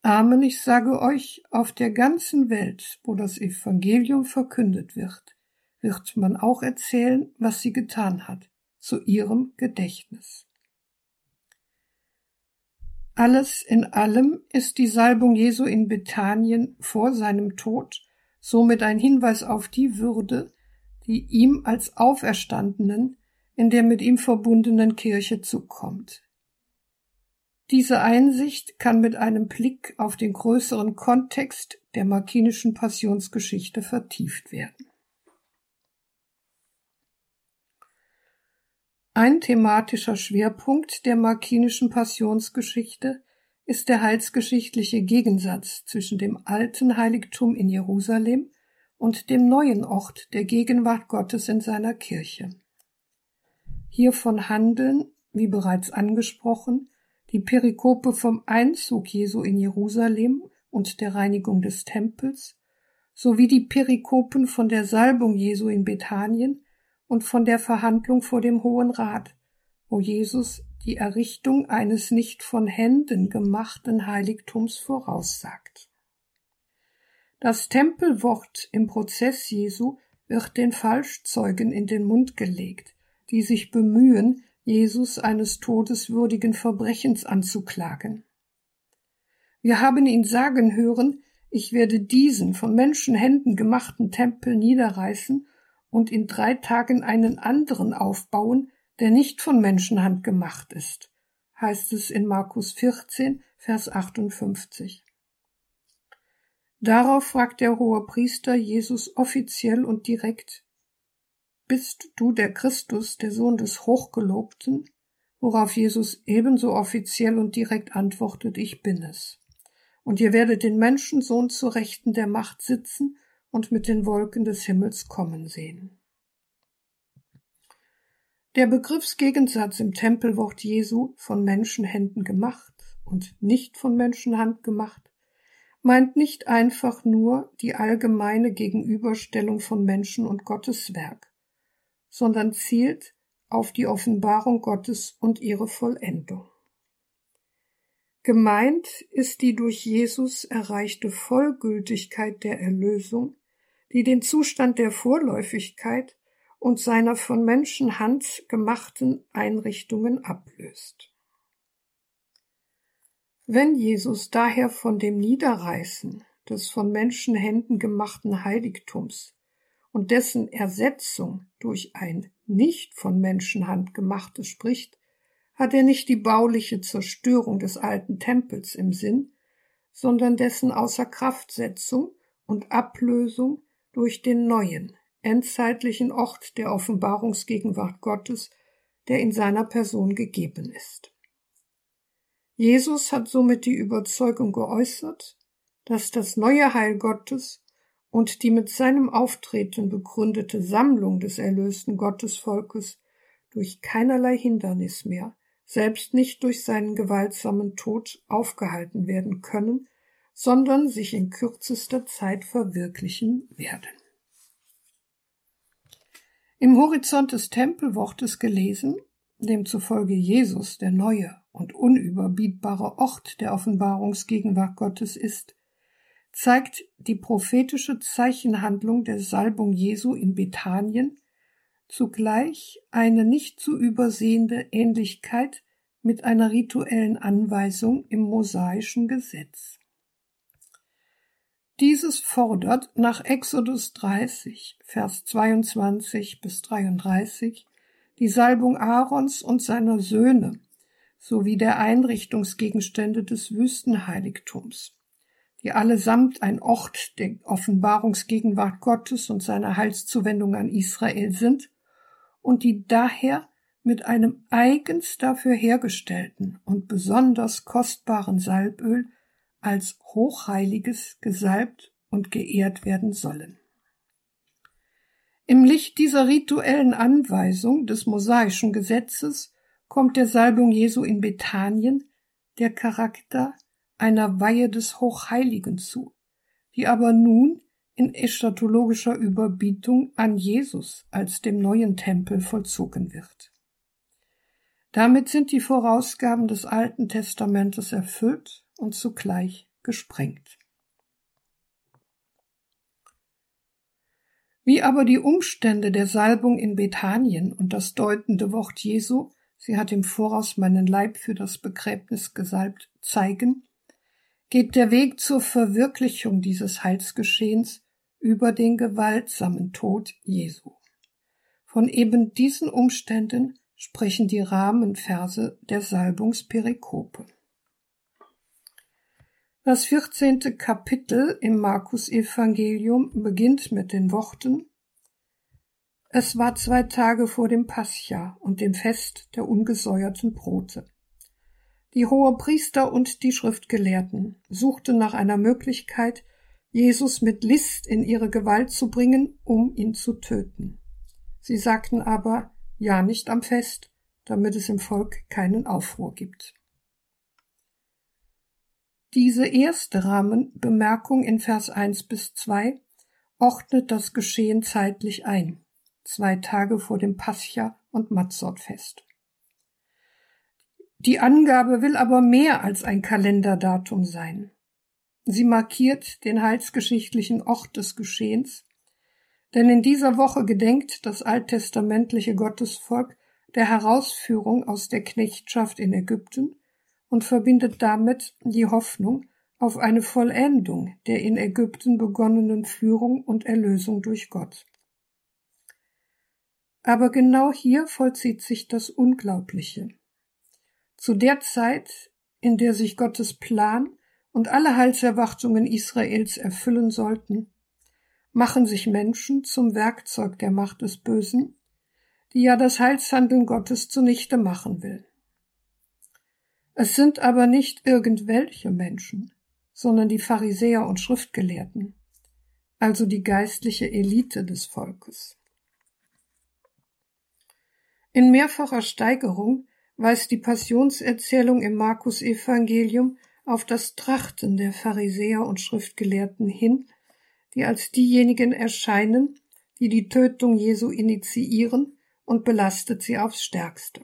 Amen, 0.02 0.42
ich 0.42 0.62
sage 0.62 1.00
euch, 1.00 1.42
auf 1.50 1.72
der 1.72 1.90
ganzen 1.90 2.48
Welt, 2.48 3.00
wo 3.04 3.14
das 3.14 3.38
Evangelium 3.38 4.24
verkündet 4.24 4.96
wird, 4.96 5.36
wird 5.80 6.16
man 6.16 6.36
auch 6.36 6.62
erzählen, 6.62 7.34
was 7.38 7.60
sie 7.60 7.72
getan 7.72 8.26
hat, 8.26 8.50
zu 8.78 9.02
ihrem 9.02 9.52
Gedächtnis. 9.56 10.49
Alles 13.20 13.60
in 13.60 13.84
allem 13.84 14.40
ist 14.50 14.78
die 14.78 14.86
Salbung 14.86 15.36
Jesu 15.36 15.66
in 15.66 15.88
Bethanien 15.88 16.74
vor 16.80 17.12
seinem 17.12 17.54
Tod 17.54 18.00
somit 18.40 18.82
ein 18.82 18.98
Hinweis 18.98 19.42
auf 19.42 19.68
die 19.68 19.98
Würde, 19.98 20.54
die 21.06 21.26
ihm 21.28 21.60
als 21.64 21.98
Auferstandenen 21.98 23.18
in 23.56 23.68
der 23.68 23.82
mit 23.82 24.00
ihm 24.00 24.16
verbundenen 24.16 24.96
Kirche 24.96 25.42
zukommt. 25.42 26.22
Diese 27.70 28.00
Einsicht 28.00 28.78
kann 28.78 29.02
mit 29.02 29.16
einem 29.16 29.48
Blick 29.48 29.92
auf 29.98 30.16
den 30.16 30.32
größeren 30.32 30.96
Kontext 30.96 31.76
der 31.94 32.06
markinischen 32.06 32.72
Passionsgeschichte 32.72 33.82
vertieft 33.82 34.50
werden. 34.50 34.89
Ein 39.12 39.40
thematischer 39.40 40.14
Schwerpunkt 40.14 41.04
der 41.04 41.16
markinischen 41.16 41.90
Passionsgeschichte 41.90 43.24
ist 43.66 43.88
der 43.88 44.02
heilsgeschichtliche 44.02 45.02
Gegensatz 45.02 45.84
zwischen 45.84 46.16
dem 46.16 46.38
alten 46.44 46.96
Heiligtum 46.96 47.56
in 47.56 47.68
Jerusalem 47.68 48.50
und 48.98 49.28
dem 49.28 49.48
neuen 49.48 49.84
Ort 49.84 50.32
der 50.32 50.44
Gegenwart 50.44 51.08
Gottes 51.08 51.48
in 51.48 51.60
seiner 51.60 51.94
Kirche. 51.94 52.50
Hiervon 53.88 54.48
handeln, 54.48 55.06
wie 55.32 55.48
bereits 55.48 55.90
angesprochen, 55.90 56.90
die 57.32 57.40
Perikope 57.40 58.12
vom 58.12 58.44
Einzug 58.46 59.08
Jesu 59.08 59.42
in 59.42 59.56
Jerusalem 59.56 60.44
und 60.70 61.00
der 61.00 61.16
Reinigung 61.16 61.62
des 61.62 61.84
Tempels, 61.84 62.56
sowie 63.12 63.48
die 63.48 63.62
Perikopen 63.62 64.46
von 64.46 64.68
der 64.68 64.84
Salbung 64.84 65.36
Jesu 65.36 65.68
in 65.68 65.84
Bethanien 65.84 66.64
und 67.10 67.24
von 67.24 67.44
der 67.44 67.58
Verhandlung 67.58 68.22
vor 68.22 68.40
dem 68.40 68.62
Hohen 68.62 68.92
Rat, 68.92 69.34
wo 69.88 69.98
Jesus 69.98 70.62
die 70.84 70.96
Errichtung 70.96 71.68
eines 71.68 72.12
nicht 72.12 72.44
von 72.44 72.68
Händen 72.68 73.30
gemachten 73.30 74.06
Heiligtums 74.06 74.78
voraussagt. 74.78 75.90
Das 77.40 77.68
Tempelwort 77.68 78.68
im 78.70 78.86
Prozess 78.86 79.50
Jesu 79.50 79.98
wird 80.28 80.56
den 80.56 80.70
Falschzeugen 80.70 81.72
in 81.72 81.88
den 81.88 82.04
Mund 82.04 82.36
gelegt, 82.36 82.94
die 83.30 83.42
sich 83.42 83.72
bemühen, 83.72 84.44
Jesus 84.62 85.18
eines 85.18 85.58
todeswürdigen 85.58 86.54
Verbrechens 86.54 87.24
anzuklagen. 87.24 88.22
Wir 89.62 89.80
haben 89.80 90.06
ihn 90.06 90.22
sagen 90.22 90.76
hören, 90.76 91.24
ich 91.50 91.72
werde 91.72 91.98
diesen 91.98 92.54
von 92.54 92.76
Menschenhänden 92.76 93.56
gemachten 93.56 94.12
Tempel 94.12 94.54
niederreißen 94.54 95.48
und 95.90 96.10
in 96.10 96.26
drei 96.26 96.54
Tagen 96.54 97.02
einen 97.02 97.38
anderen 97.38 97.92
aufbauen, 97.92 98.70
der 99.00 99.10
nicht 99.10 99.40
von 99.42 99.60
Menschenhand 99.60 100.24
gemacht 100.24 100.72
ist, 100.72 101.10
heißt 101.60 101.92
es 101.92 102.10
in 102.10 102.26
Markus 102.26 102.72
14, 102.72 103.42
Vers 103.56 103.88
58. 103.88 105.04
Darauf 106.80 107.24
fragt 107.24 107.60
der 107.60 107.78
hohe 107.78 108.06
Priester 108.06 108.54
Jesus 108.54 109.16
offiziell 109.16 109.84
und 109.84 110.06
direkt, 110.06 110.64
Bist 111.68 112.10
du 112.16 112.32
der 112.32 112.54
Christus, 112.54 113.18
der 113.18 113.30
Sohn 113.30 113.58
des 113.58 113.86
Hochgelobten? 113.86 114.88
Worauf 115.40 115.76
Jesus 115.76 116.22
ebenso 116.26 116.72
offiziell 116.72 117.38
und 117.38 117.56
direkt 117.56 117.96
antwortet, 117.96 118.58
ich 118.58 118.82
bin 118.82 119.02
es. 119.02 119.38
Und 120.04 120.20
ihr 120.20 120.32
werdet 120.32 120.62
den 120.62 120.78
Menschensohn 120.78 121.50
zu 121.50 121.68
Rechten 121.68 122.12
der 122.12 122.26
Macht 122.26 122.62
sitzen 122.62 123.16
und 123.50 123.72
mit 123.72 123.88
den 123.88 124.06
Wolken 124.06 124.44
des 124.44 124.64
Himmels 124.64 125.08
kommen 125.08 125.46
sehen. 125.46 125.98
Der 128.56 128.66
Begriffsgegensatz 128.66 129.78
im 129.78 129.92
Tempelwort 129.92 130.62
Jesu 130.62 131.14
von 131.16 131.44
Menschenhänden 131.44 132.24
gemacht 132.24 132.74
und 133.04 133.36
nicht 133.40 133.76
von 133.76 133.96
Menschenhand 133.96 134.62
gemacht 134.62 135.10
meint 135.82 136.16
nicht 136.16 136.48
einfach 136.48 137.04
nur 137.04 137.52
die 137.60 137.74
allgemeine 137.74 138.52
Gegenüberstellung 138.52 139.60
von 139.60 139.84
Menschen 139.84 140.26
und 140.26 140.44
Gottes 140.44 140.94
Werk, 140.94 141.32
sondern 142.08 142.52
zielt 142.52 143.14
auf 143.48 143.72
die 143.72 143.86
Offenbarung 143.86 144.60
Gottes 144.60 145.16
und 145.20 145.40
ihre 145.40 145.68
Vollendung. 145.68 146.48
Gemeint 148.22 148.86
ist 149.10 149.40
die 149.40 149.56
durch 149.56 149.86
Jesus 149.86 150.44
erreichte 150.44 151.10
Vollgültigkeit 151.10 152.44
der 152.44 152.60
Erlösung, 152.60 153.36
die 153.92 154.04
den 154.04 154.22
Zustand 154.22 154.78
der 154.78 154.90
Vorläufigkeit 154.90 156.16
und 156.58 156.78
seiner 156.78 157.16
von 157.16 157.44
Menschenhand 157.44 158.44
gemachten 158.48 159.24
Einrichtungen 159.32 160.24
ablöst. 160.24 161.12
Wenn 163.46 163.74
Jesus 163.74 164.30
daher 164.30 164.68
von 164.68 164.98
dem 164.98 165.18
Niederreißen 165.18 166.24
des 166.48 166.70
von 166.70 166.92
Menschenhänden 166.92 167.78
gemachten 167.78 168.44
Heiligtums 168.44 169.34
und 169.92 170.10
dessen 170.12 170.48
Ersetzung 170.52 171.46
durch 171.58 171.90
ein 171.94 172.30
nicht 172.46 172.94
von 172.94 173.20
Menschenhand 173.20 173.92
gemachtes 173.94 174.46
spricht, 174.46 174.98
hat 175.54 175.74
er 175.74 175.82
nicht 175.82 176.08
die 176.08 176.16
bauliche 176.16 176.80
Zerstörung 176.80 177.58
des 177.58 177.76
alten 177.76 178.18
Tempels 178.18 178.74
im 178.74 178.92
Sinn, 178.92 179.32
sondern 179.92 180.36
dessen 180.36 180.70
Außerkraftsetzung 180.70 182.12
und 182.46 182.70
Ablösung 182.70 183.62
durch 183.92 184.22
den 184.22 184.46
neuen, 184.46 184.96
endzeitlichen 185.22 186.12
Ort 186.12 186.56
der 186.56 186.72
Offenbarungsgegenwart 186.72 188.00
Gottes, 188.00 188.50
der 189.08 189.20
in 189.20 189.32
seiner 189.32 189.64
Person 189.64 190.14
gegeben 190.14 190.70
ist. 190.70 191.12
Jesus 192.56 193.12
hat 193.12 193.28
somit 193.28 193.64
die 193.64 193.74
Überzeugung 193.74 194.52
geäußert, 194.52 195.38
dass 195.84 196.10
das 196.10 196.36
neue 196.36 196.74
Heil 196.74 196.98
Gottes 196.98 197.64
und 198.10 198.42
die 198.42 198.50
mit 198.50 198.68
seinem 198.68 199.08
Auftreten 199.08 199.88
begründete 199.88 200.62
Sammlung 200.62 201.20
des 201.20 201.38
erlösten 201.38 201.96
Gottesvolkes 201.96 203.00
durch 203.50 203.80
keinerlei 203.80 204.36
Hindernis 204.36 205.04
mehr, 205.04 205.36
selbst 205.64 206.14
nicht 206.14 206.42
durch 206.42 206.64
seinen 206.64 206.94
gewaltsamen 206.94 207.76
Tod 207.76 208.22
aufgehalten 208.28 209.06
werden 209.06 209.40
können, 209.40 209.88
sondern 210.42 210.88
sich 210.88 211.12
in 211.12 211.28
kürzester 211.28 212.06
Zeit 212.06 212.46
verwirklichen 212.46 213.46
werden. 213.50 213.90
Im 216.58 216.78
Horizont 216.78 217.32
des 217.32 217.50
Tempelwortes 217.50 218.38
gelesen, 218.38 218.96
demzufolge 219.36 220.14
Jesus 220.14 220.78
der 220.78 220.92
neue 220.92 221.36
und 221.52 221.74
unüberbietbare 221.74 222.96
Ort 222.96 223.42
der 223.42 223.52
Offenbarungsgegenwart 223.52 224.76
Gottes 224.76 225.14
ist, 225.14 225.56
zeigt 226.32 226.84
die 226.96 227.16
prophetische 227.16 227.98
Zeichenhandlung 227.98 229.04
der 229.04 229.20
Salbung 229.20 229.74
Jesu 229.74 230.14
in 230.14 230.34
Bethanien 230.34 231.18
zugleich 231.86 232.80
eine 232.90 233.26
nicht 233.26 233.60
zu 233.60 233.76
übersehende 233.76 234.68
Ähnlichkeit 234.72 235.62
mit 236.00 236.24
einer 236.24 236.50
rituellen 236.50 237.18
Anweisung 237.18 238.06
im 238.08 238.20
mosaischen 238.20 239.06
Gesetz. 239.06 239.79
Dieses 241.80 242.20
fordert 242.20 242.90
nach 242.94 243.24
Exodus 243.24 243.94
30, 243.94 244.78
Vers 244.84 245.24
22 245.24 246.42
bis 246.42 246.60
33 246.60 247.66
die 248.18 248.28
Salbung 248.28 248.76
Aarons 248.76 249.40
und 249.40 249.62
seiner 249.62 249.98
Söhne 249.98 250.60
sowie 251.18 251.56
der 251.56 251.78
Einrichtungsgegenstände 251.78 253.24
des 253.24 253.54
Wüstenheiligtums, 253.54 254.94
die 255.62 255.72
allesamt 255.72 256.42
ein 256.42 256.60
Ort 256.60 257.18
der 257.18 257.36
Offenbarungsgegenwart 257.44 258.80
Gottes 258.80 259.30
und 259.30 259.42
seiner 259.42 259.78
Heilszuwendung 259.78 260.56
an 260.56 260.68
Israel 260.68 261.32
sind 261.32 261.70
und 262.42 262.62
die 262.62 262.86
daher 262.86 263.48
mit 263.82 264.04
einem 264.04 264.44
eigens 264.50 265.16
dafür 265.16 265.54
hergestellten 265.54 266.58
und 266.66 266.88
besonders 266.88 267.64
kostbaren 267.64 268.38
Salböl 268.38 269.06
als 269.60 269.98
Hochheiliges 270.14 271.18
gesalbt 271.20 271.92
und 272.08 272.30
geehrt 272.30 272.84
werden 272.84 273.12
sollen. 273.12 273.58
Im 275.46 275.64
Licht 275.64 275.98
dieser 275.98 276.28
rituellen 276.28 276.94
Anweisung 276.94 277.86
des 277.86 278.06
mosaischen 278.06 278.72
Gesetzes 278.72 279.52
kommt 279.88 280.16
der 280.16 280.26
Salbung 280.26 280.70
Jesu 280.70 281.02
in 281.02 281.20
Bethanien 281.20 282.04
der 282.58 282.70
Charakter 282.72 283.54
einer 283.98 284.40
Weihe 284.40 284.68
des 284.68 285.00
Hochheiligen 285.00 285.78
zu, 285.78 286.14
die 286.76 286.86
aber 286.86 287.12
nun 287.12 287.60
in 287.94 288.14
eschatologischer 288.14 289.14
Überbietung 289.14 290.12
an 290.16 290.38
Jesus 290.38 291.06
als 291.10 291.42
dem 291.42 291.58
neuen 291.58 291.96
Tempel 291.96 292.40
vollzogen 292.40 293.12
wird. 293.12 293.52
Damit 294.92 295.28
sind 295.28 295.52
die 295.52 295.60
Vorausgaben 295.60 296.48
des 296.48 296.64
Alten 296.64 297.08
Testamentes 297.08 297.92
erfüllt 297.92 298.64
und 298.80 298.94
zugleich 298.94 299.68
gesprengt. 299.82 300.58
Wie 304.64 304.82
aber 304.82 305.04
die 305.04 305.18
Umstände 305.18 305.90
der 305.90 306.06
Salbung 306.06 306.58
in 306.58 306.76
Bethanien 306.76 307.52
und 307.52 307.72
das 307.72 307.94
deutende 307.94 308.52
Wort 308.52 308.80
Jesu, 308.80 309.30
sie 309.56 309.76
hat 309.76 309.90
im 309.90 310.04
Voraus 310.04 310.56
meinen 310.56 310.86
Leib 310.86 311.16
für 311.16 311.34
das 311.34 311.58
Begräbnis 311.58 312.34
gesalbt, 312.34 312.90
zeigen, 313.00 313.68
geht 314.48 314.74
der 314.74 314.90
Weg 314.90 315.20
zur 315.20 315.40
Verwirklichung 315.40 316.42
dieses 316.42 316.84
Heilsgeschehens 316.84 317.82
über 318.18 318.52
den 318.52 318.76
gewaltsamen 318.76 319.72
Tod 319.72 320.14
Jesu. 320.22 320.72
Von 321.64 321.88
eben 321.88 322.34
diesen 322.34 322.68
Umständen 322.68 323.58
sprechen 323.76 324.28
die 324.28 324.40
Rahmenverse 324.40 325.58
der 325.62 325.80
Salbungsperikope. 325.80 327.26
Das 329.62 329.84
vierzehnte 329.84 330.56
Kapitel 330.56 331.36
im 331.42 331.58
Markus-Evangelium 331.58 333.22
beginnt 333.22 333.72
mit 333.72 333.92
den 333.92 334.10
Worten 334.10 334.70
Es 336.08 336.38
war 336.38 336.54
zwei 336.54 336.84
Tage 336.84 337.26
vor 337.26 337.46
dem 337.46 337.66
Pascha 337.66 338.38
und 338.40 338.62
dem 338.62 338.72
Fest 338.72 339.28
der 339.36 339.46
ungesäuerten 339.46 340.32
Brote. 340.32 340.86
Die 341.92 342.06
Hohepriester 342.06 342.90
und 342.90 343.22
die 343.22 343.32
Schriftgelehrten 343.32 344.40
suchten 344.48 344.96
nach 344.96 345.12
einer 345.12 345.36
Möglichkeit, 345.36 346.24
Jesus 346.70 347.20
mit 347.20 347.44
List 347.44 347.86
in 347.86 348.02
ihre 348.02 348.30
Gewalt 348.30 348.70
zu 348.70 348.88
bringen, 348.88 349.38
um 349.44 349.74
ihn 349.74 349.92
zu 349.92 350.14
töten. 350.14 350.80
Sie 351.42 351.58
sagten 351.58 352.00
aber, 352.00 352.54
ja 352.78 353.02
nicht 353.02 353.28
am 353.28 353.42
Fest, 353.42 353.92
damit 354.24 354.56
es 354.56 354.70
im 354.70 354.78
Volk 354.78 355.28
keinen 355.28 355.66
Aufruhr 355.66 356.14
gibt. 356.14 356.54
Diese 359.14 359.44
erste 359.44 360.04
Rahmenbemerkung 360.04 361.24
in 361.24 361.40
Vers 361.40 361.68
1 361.68 362.04
bis 362.04 362.32
2 362.34 362.80
ordnet 363.40 363.90
das 363.90 364.12
Geschehen 364.12 364.62
zeitlich 364.62 365.26
ein, 365.26 365.64
zwei 366.04 366.36
Tage 366.36 366.78
vor 366.78 366.96
dem 366.96 367.16
Pascha 367.16 367.76
und 367.90 368.12
Matzortfest. 368.12 369.04
Die 371.00 371.18
Angabe 371.18 371.82
will 371.82 371.96
aber 371.96 372.20
mehr 372.20 372.62
als 372.62 372.84
ein 372.84 373.02
Kalenderdatum 373.02 374.04
sein. 374.04 374.52
Sie 375.24 375.44
markiert 375.44 376.24
den 376.24 376.40
heilsgeschichtlichen 376.40 377.42
Ort 377.42 377.76
des 377.76 377.96
Geschehens, 377.96 378.64
denn 379.54 379.68
in 379.68 379.82
dieser 379.82 380.18
Woche 380.18 380.44
gedenkt 380.44 381.04
das 381.04 381.22
alttestamentliche 381.22 382.36
Gottesvolk 382.36 383.16
der 383.56 383.68
Herausführung 383.68 384.68
aus 384.68 384.88
der 384.88 385.02
Knechtschaft 385.02 385.80
in 385.80 385.92
Ägypten 385.92 386.59
und 387.10 387.24
verbindet 387.24 387.82
damit 387.82 388.34
die 388.42 388.64
Hoffnung 388.64 389.26
auf 389.58 389.76
eine 389.76 390.00
Vollendung 390.00 390.96
der 391.06 391.20
in 391.20 391.36
Ägypten 391.36 391.98
begonnenen 391.98 392.64
Führung 392.64 393.22
und 393.22 393.44
Erlösung 393.44 394.00
durch 394.00 394.30
Gott. 394.30 394.64
Aber 396.82 397.10
genau 397.10 397.52
hier 397.52 397.86
vollzieht 397.86 398.40
sich 398.40 398.68
das 398.68 398.88
Unglaubliche. 398.88 399.88
Zu 400.96 401.14
der 401.14 401.40
Zeit, 401.40 402.10
in 402.40 402.56
der 402.56 402.72
sich 402.72 402.96
Gottes 402.96 403.34
Plan 403.34 403.90
und 404.32 404.48
alle 404.48 404.76
Heilserwartungen 404.76 405.66
Israels 405.66 406.38
erfüllen 406.38 406.90
sollten, 406.90 407.52
machen 408.32 408.64
sich 408.64 408.86
Menschen 408.86 409.44
zum 409.44 409.74
Werkzeug 409.74 410.38
der 410.38 410.52
Macht 410.52 410.80
des 410.80 410.96
Bösen, 410.96 411.58
die 412.32 412.42
ja 412.42 412.56
das 412.56 412.78
Heilshandeln 412.78 413.44
Gottes 413.44 413.88
zunichte 413.88 414.38
machen 414.38 414.82
will. 414.82 415.09
Es 416.82 416.96
sind 416.96 417.18
aber 417.18 417.46
nicht 417.46 417.82
irgendwelche 417.84 418.70
Menschen, 418.70 419.34
sondern 419.74 420.08
die 420.08 420.18
Pharisäer 420.18 420.86
und 420.86 420.98
Schriftgelehrten, 420.98 421.92
also 422.78 423.04
die 423.04 423.22
geistliche 423.22 423.92
Elite 423.92 424.46
des 424.46 424.64
Volkes. 424.64 425.36
In 428.14 428.30
mehrfacher 428.30 428.80
Steigerung 428.80 429.68
weist 429.98 430.30
die 430.30 430.38
Passionserzählung 430.38 431.60
im 431.60 431.74
Markus 431.74 432.22
Evangelium 432.22 433.18
auf 433.44 433.66
das 433.66 433.94
Trachten 433.94 434.56
der 434.56 434.72
Pharisäer 434.72 435.44
und 435.44 435.60
Schriftgelehrten 435.60 436.48
hin, 436.48 436.86
die 437.54 437.66
als 437.66 437.90
diejenigen 437.90 438.54
erscheinen, 438.54 439.38
die 439.80 439.90
die 439.90 440.08
Tötung 440.08 440.56
Jesu 440.56 440.88
initiieren 440.88 441.98
und 442.24 442.46
belastet 442.46 443.02
sie 443.02 443.18
aufs 443.18 443.42
stärkste. 443.44 444.00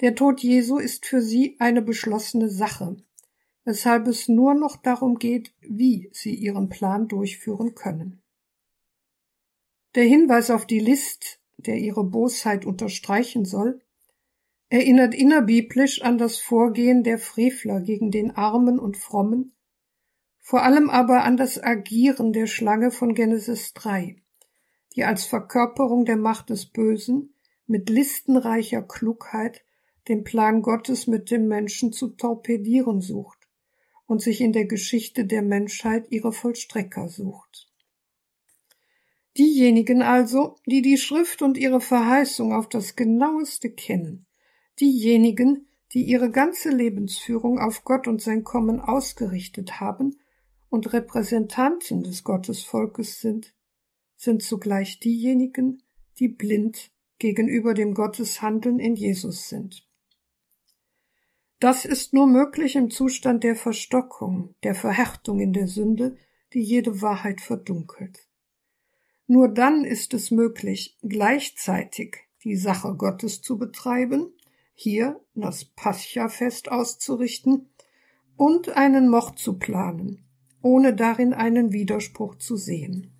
Der 0.00 0.14
Tod 0.14 0.40
Jesu 0.40 0.78
ist 0.78 1.06
für 1.06 1.20
sie 1.20 1.56
eine 1.58 1.82
beschlossene 1.82 2.48
Sache, 2.48 2.96
weshalb 3.64 4.06
es 4.06 4.28
nur 4.28 4.54
noch 4.54 4.76
darum 4.76 5.18
geht, 5.18 5.52
wie 5.60 6.08
sie 6.12 6.34
ihren 6.34 6.68
Plan 6.68 7.08
durchführen 7.08 7.74
können. 7.74 8.22
Der 9.96 10.04
Hinweis 10.04 10.50
auf 10.50 10.66
die 10.66 10.78
List, 10.78 11.40
der 11.56 11.78
ihre 11.78 12.04
Bosheit 12.04 12.64
unterstreichen 12.64 13.44
soll, 13.44 13.82
erinnert 14.68 15.14
innerbiblisch 15.14 16.02
an 16.02 16.18
das 16.18 16.38
Vorgehen 16.38 17.02
der 17.02 17.18
Frevler 17.18 17.80
gegen 17.80 18.12
den 18.12 18.30
Armen 18.30 18.78
und 18.78 18.96
Frommen, 18.96 19.56
vor 20.38 20.62
allem 20.62 20.90
aber 20.90 21.24
an 21.24 21.36
das 21.36 21.62
Agieren 21.62 22.32
der 22.32 22.46
Schlange 22.46 22.90
von 22.90 23.14
Genesis 23.14 23.74
3, 23.74 24.16
die 24.94 25.04
als 25.04 25.24
Verkörperung 25.24 26.04
der 26.04 26.16
Macht 26.16 26.50
des 26.50 26.66
Bösen 26.66 27.34
mit 27.66 27.90
listenreicher 27.90 28.82
Klugheit 28.82 29.64
den 30.08 30.24
Plan 30.24 30.62
Gottes 30.62 31.06
mit 31.06 31.30
dem 31.30 31.48
Menschen 31.48 31.92
zu 31.92 32.08
torpedieren 32.08 33.00
sucht 33.00 33.38
und 34.06 34.22
sich 34.22 34.40
in 34.40 34.52
der 34.52 34.64
Geschichte 34.64 35.26
der 35.26 35.42
Menschheit 35.42 36.06
ihre 36.10 36.32
Vollstrecker 36.32 37.08
sucht. 37.08 37.70
Diejenigen 39.36 40.02
also, 40.02 40.56
die 40.66 40.82
die 40.82 40.96
Schrift 40.96 41.42
und 41.42 41.58
ihre 41.58 41.80
Verheißung 41.80 42.52
auf 42.52 42.68
das 42.68 42.96
genaueste 42.96 43.70
kennen, 43.70 44.26
diejenigen, 44.80 45.68
die 45.92 46.02
ihre 46.04 46.30
ganze 46.30 46.70
Lebensführung 46.70 47.58
auf 47.58 47.84
Gott 47.84 48.08
und 48.08 48.20
sein 48.20 48.44
Kommen 48.44 48.80
ausgerichtet 48.80 49.80
haben 49.80 50.18
und 50.70 50.92
Repräsentanten 50.92 52.02
des 52.02 52.24
Gottesvolkes 52.24 53.20
sind, 53.20 53.54
sind 54.16 54.42
zugleich 54.42 54.98
diejenigen, 55.00 55.82
die 56.18 56.28
blind 56.28 56.90
gegenüber 57.18 57.74
dem 57.74 57.94
Gotteshandeln 57.94 58.78
in 58.78 58.96
Jesus 58.96 59.48
sind. 59.48 59.87
Das 61.60 61.84
ist 61.84 62.14
nur 62.14 62.28
möglich 62.28 62.76
im 62.76 62.90
Zustand 62.90 63.42
der 63.42 63.56
Verstockung, 63.56 64.54
der 64.62 64.76
Verhärtung 64.76 65.40
in 65.40 65.52
der 65.52 65.66
Sünde, 65.66 66.16
die 66.52 66.60
jede 66.60 67.02
Wahrheit 67.02 67.40
verdunkelt. 67.40 68.28
Nur 69.26 69.48
dann 69.48 69.84
ist 69.84 70.14
es 70.14 70.30
möglich, 70.30 70.96
gleichzeitig 71.02 72.16
die 72.44 72.56
Sache 72.56 72.94
Gottes 72.94 73.42
zu 73.42 73.58
betreiben, 73.58 74.32
hier 74.72 75.20
das 75.34 75.64
Pascha-Fest 75.64 76.70
auszurichten 76.70 77.68
und 78.36 78.70
einen 78.70 79.08
Mord 79.08 79.38
zu 79.40 79.58
planen, 79.58 80.24
ohne 80.62 80.94
darin 80.94 81.34
einen 81.34 81.72
Widerspruch 81.72 82.36
zu 82.36 82.56
sehen. 82.56 83.10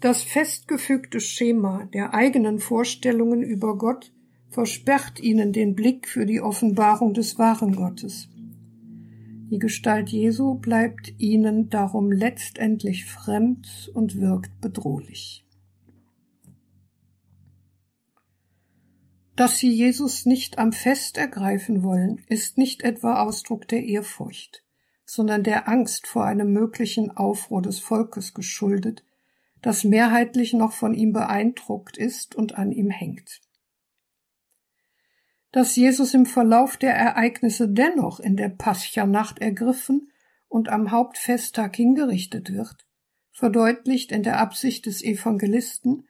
Das 0.00 0.22
festgefügte 0.22 1.20
Schema 1.20 1.84
der 1.92 2.14
eigenen 2.14 2.58
Vorstellungen 2.58 3.42
über 3.42 3.76
Gott 3.76 4.12
versperrt 4.48 5.20
ihnen 5.20 5.52
den 5.52 5.74
Blick 5.74 6.08
für 6.08 6.26
die 6.26 6.40
Offenbarung 6.40 7.14
des 7.14 7.38
wahren 7.38 7.74
Gottes. 7.76 8.28
Die 9.50 9.58
Gestalt 9.58 10.08
Jesu 10.08 10.54
bleibt 10.54 11.14
ihnen 11.18 11.70
darum 11.70 12.10
letztendlich 12.10 13.04
fremd 13.04 13.90
und 13.94 14.20
wirkt 14.20 14.60
bedrohlich. 14.60 15.44
Dass 19.36 19.58
sie 19.58 19.70
Jesus 19.70 20.24
nicht 20.24 20.58
am 20.58 20.72
Fest 20.72 21.18
ergreifen 21.18 21.82
wollen, 21.82 22.22
ist 22.28 22.56
nicht 22.56 22.82
etwa 22.82 23.22
Ausdruck 23.22 23.68
der 23.68 23.84
Ehrfurcht, 23.84 24.64
sondern 25.04 25.44
der 25.44 25.68
Angst 25.68 26.06
vor 26.06 26.24
einem 26.24 26.52
möglichen 26.52 27.10
Aufruhr 27.10 27.60
des 27.60 27.78
Volkes 27.78 28.32
geschuldet, 28.32 29.04
das 29.60 29.84
mehrheitlich 29.84 30.54
noch 30.54 30.72
von 30.72 30.94
ihm 30.94 31.12
beeindruckt 31.12 31.98
ist 31.98 32.34
und 32.34 32.56
an 32.56 32.72
ihm 32.72 32.90
hängt 32.90 33.45
dass 35.56 35.74
Jesus 35.74 36.12
im 36.12 36.26
Verlauf 36.26 36.76
der 36.76 36.94
Ereignisse 36.94 37.66
dennoch 37.66 38.20
in 38.20 38.36
der 38.36 38.50
Pascha-Nacht 38.50 39.38
ergriffen 39.38 40.12
und 40.48 40.68
am 40.68 40.90
Hauptfesttag 40.90 41.76
hingerichtet 41.76 42.52
wird, 42.52 42.86
verdeutlicht 43.32 44.12
in 44.12 44.22
der 44.22 44.38
Absicht 44.38 44.84
des 44.84 45.02
Evangelisten, 45.02 46.06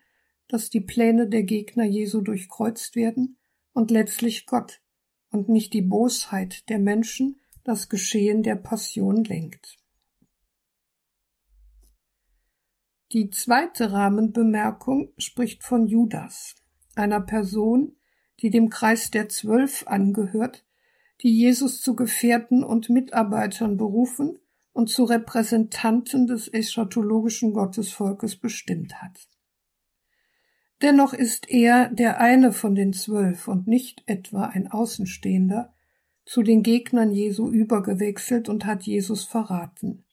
dass 0.49 0.69
die 0.69 0.81
Pläne 0.81 1.29
der 1.29 1.45
Gegner 1.45 1.85
Jesu 1.85 2.23
durchkreuzt 2.23 2.97
werden 2.97 3.39
und 3.73 3.93
letztlich 3.93 4.47
Gott 4.47 4.83
und 5.31 5.49
nicht 5.49 5.75
die 5.75 5.83
Bosheit 5.83 6.69
der 6.69 6.81
Menschen 6.81 7.39
das 7.63 7.89
Geschehen 7.89 8.43
der 8.43 8.57
Passion 8.57 9.23
lenkt. 9.23 9.79
Die 13.13 13.31
zweite 13.31 13.93
Rahmenbemerkung 13.93 15.13
spricht 15.19 15.63
von 15.63 15.87
Judas, 15.87 16.57
einer 16.97 17.21
Person, 17.21 17.97
die 18.41 18.51
dem 18.51 18.71
Kreis 18.71 19.11
der 19.11 19.29
Zwölf 19.29 19.87
angehört, 19.87 20.65
die 21.23 21.35
Jesus 21.35 21.81
zu 21.81 21.97
Gefährten 21.97 22.63
und 22.63 22.91
Mitarbeitern 22.91 23.77
berufen 23.77 24.39
und 24.73 24.91
zu 24.91 25.05
Repräsentanten 25.05 26.27
des 26.27 26.53
eschatologischen 26.53 27.55
Gottesvolkes 27.55 28.37
bestimmt 28.37 29.01
hat. 29.01 29.29
Dennoch 30.83 31.15
ist 31.15 31.49
er 31.51 31.89
der 31.89 32.21
eine 32.21 32.53
von 32.53 32.75
den 32.75 32.93
Zwölf 32.93 33.49
und 33.49 33.67
nicht 33.67 34.03
etwa 34.07 34.45
ein 34.45 34.71
Außenstehender, 34.71 35.73
zu 36.27 36.43
den 36.43 36.63
Gegnern 36.63 37.13
Jesu 37.13 37.49
übergewechselt 37.49 38.49
und 38.49 38.67
hat 38.67 38.83
Jesus 38.83 39.25
verraten. 39.25 40.05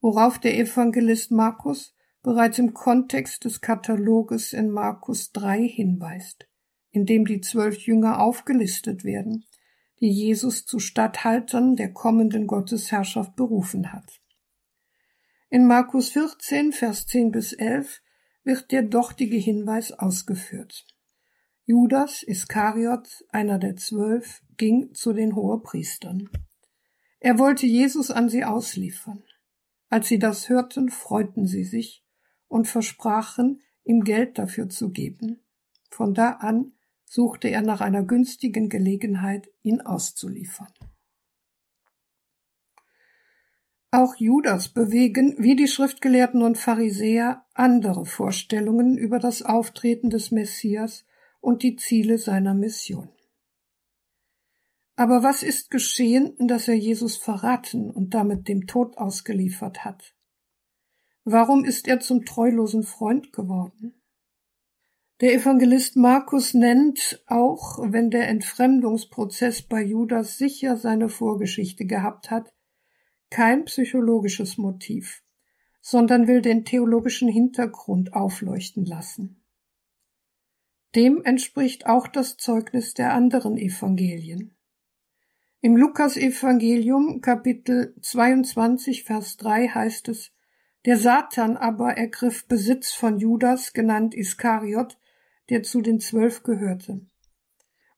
Worauf 0.00 0.38
der 0.38 0.58
Evangelist 0.58 1.30
Markus 1.30 1.94
bereits 2.22 2.58
im 2.58 2.74
Kontext 2.74 3.44
des 3.44 3.60
Kataloges 3.60 4.52
in 4.52 4.70
Markus 4.70 5.32
3 5.32 5.66
hinweist 5.66 6.48
in 6.92 7.06
dem 7.06 7.24
die 7.24 7.40
zwölf 7.40 7.86
Jünger 7.86 8.20
aufgelistet 8.20 9.02
werden, 9.02 9.44
die 10.00 10.10
Jesus 10.10 10.64
zu 10.66 10.78
Statthaltern 10.78 11.76
der 11.76 11.92
kommenden 11.92 12.46
Gottesherrschaft 12.46 13.34
berufen 13.34 13.92
hat. 13.92 14.20
In 15.48 15.66
Markus 15.66 16.10
14, 16.10 16.72
Vers 16.72 17.06
10 17.06 17.30
bis 17.30 17.52
11 17.52 18.00
wird 18.44 18.72
der 18.72 18.82
dortige 18.82 19.36
Hinweis 19.36 19.92
ausgeführt. 19.92 20.86
Judas 21.64 22.22
Iskariot, 22.22 23.24
einer 23.28 23.58
der 23.58 23.76
zwölf, 23.76 24.42
ging 24.56 24.92
zu 24.94 25.12
den 25.12 25.34
Hohepriestern. 25.36 26.28
Er 27.20 27.38
wollte 27.38 27.66
Jesus 27.66 28.10
an 28.10 28.28
sie 28.28 28.44
ausliefern. 28.44 29.22
Als 29.88 30.08
sie 30.08 30.18
das 30.18 30.48
hörten, 30.48 30.88
freuten 30.88 31.46
sie 31.46 31.64
sich 31.64 32.04
und 32.48 32.66
versprachen, 32.66 33.62
ihm 33.84 34.02
Geld 34.02 34.38
dafür 34.38 34.68
zu 34.68 34.90
geben. 34.90 35.40
Von 35.90 36.14
da 36.14 36.30
an 36.32 36.72
suchte 37.12 37.48
er 37.48 37.60
nach 37.60 37.82
einer 37.82 38.04
günstigen 38.04 38.70
Gelegenheit, 38.70 39.50
ihn 39.62 39.82
auszuliefern. 39.82 40.72
Auch 43.90 44.16
Judas 44.16 44.70
bewegen, 44.70 45.36
wie 45.36 45.54
die 45.54 45.68
Schriftgelehrten 45.68 46.42
und 46.42 46.56
Pharisäer, 46.56 47.44
andere 47.52 48.06
Vorstellungen 48.06 48.96
über 48.96 49.18
das 49.18 49.42
Auftreten 49.42 50.08
des 50.08 50.30
Messias 50.30 51.04
und 51.42 51.62
die 51.62 51.76
Ziele 51.76 52.16
seiner 52.16 52.54
Mission. 52.54 53.10
Aber 54.96 55.22
was 55.22 55.42
ist 55.42 55.70
geschehen, 55.70 56.34
dass 56.38 56.66
er 56.66 56.76
Jesus 56.76 57.18
verraten 57.18 57.90
und 57.90 58.14
damit 58.14 58.48
dem 58.48 58.66
Tod 58.66 58.96
ausgeliefert 58.96 59.84
hat? 59.84 60.14
Warum 61.24 61.66
ist 61.66 61.88
er 61.88 62.00
zum 62.00 62.24
treulosen 62.24 62.84
Freund 62.84 63.34
geworden? 63.34 64.01
Der 65.22 65.34
Evangelist 65.34 65.94
Markus 65.94 66.52
nennt, 66.52 67.22
auch 67.28 67.78
wenn 67.80 68.10
der 68.10 68.26
Entfremdungsprozess 68.26 69.62
bei 69.62 69.80
Judas 69.80 70.36
sicher 70.36 70.76
seine 70.76 71.08
Vorgeschichte 71.08 71.84
gehabt 71.84 72.32
hat, 72.32 72.52
kein 73.30 73.64
psychologisches 73.66 74.58
Motiv, 74.58 75.22
sondern 75.80 76.26
will 76.26 76.42
den 76.42 76.64
theologischen 76.64 77.28
Hintergrund 77.28 78.14
aufleuchten 78.14 78.84
lassen. 78.84 79.44
Dem 80.96 81.22
entspricht 81.22 81.86
auch 81.86 82.08
das 82.08 82.36
Zeugnis 82.36 82.92
der 82.92 83.14
anderen 83.14 83.56
Evangelien. 83.56 84.56
Im 85.60 85.76
Lukas-Evangelium 85.76 87.20
Kapitel 87.20 87.94
22 88.00 89.04
Vers 89.04 89.36
3 89.36 89.68
heißt 89.68 90.08
es, 90.08 90.32
der 90.84 90.96
Satan 90.96 91.56
aber 91.56 91.96
ergriff 91.96 92.48
Besitz 92.48 92.92
von 92.92 93.20
Judas, 93.20 93.72
genannt 93.72 94.16
Iskariot, 94.16 94.98
der 95.52 95.62
zu 95.62 95.82
den 95.82 96.00
Zwölf 96.00 96.44
gehörte. 96.44 97.06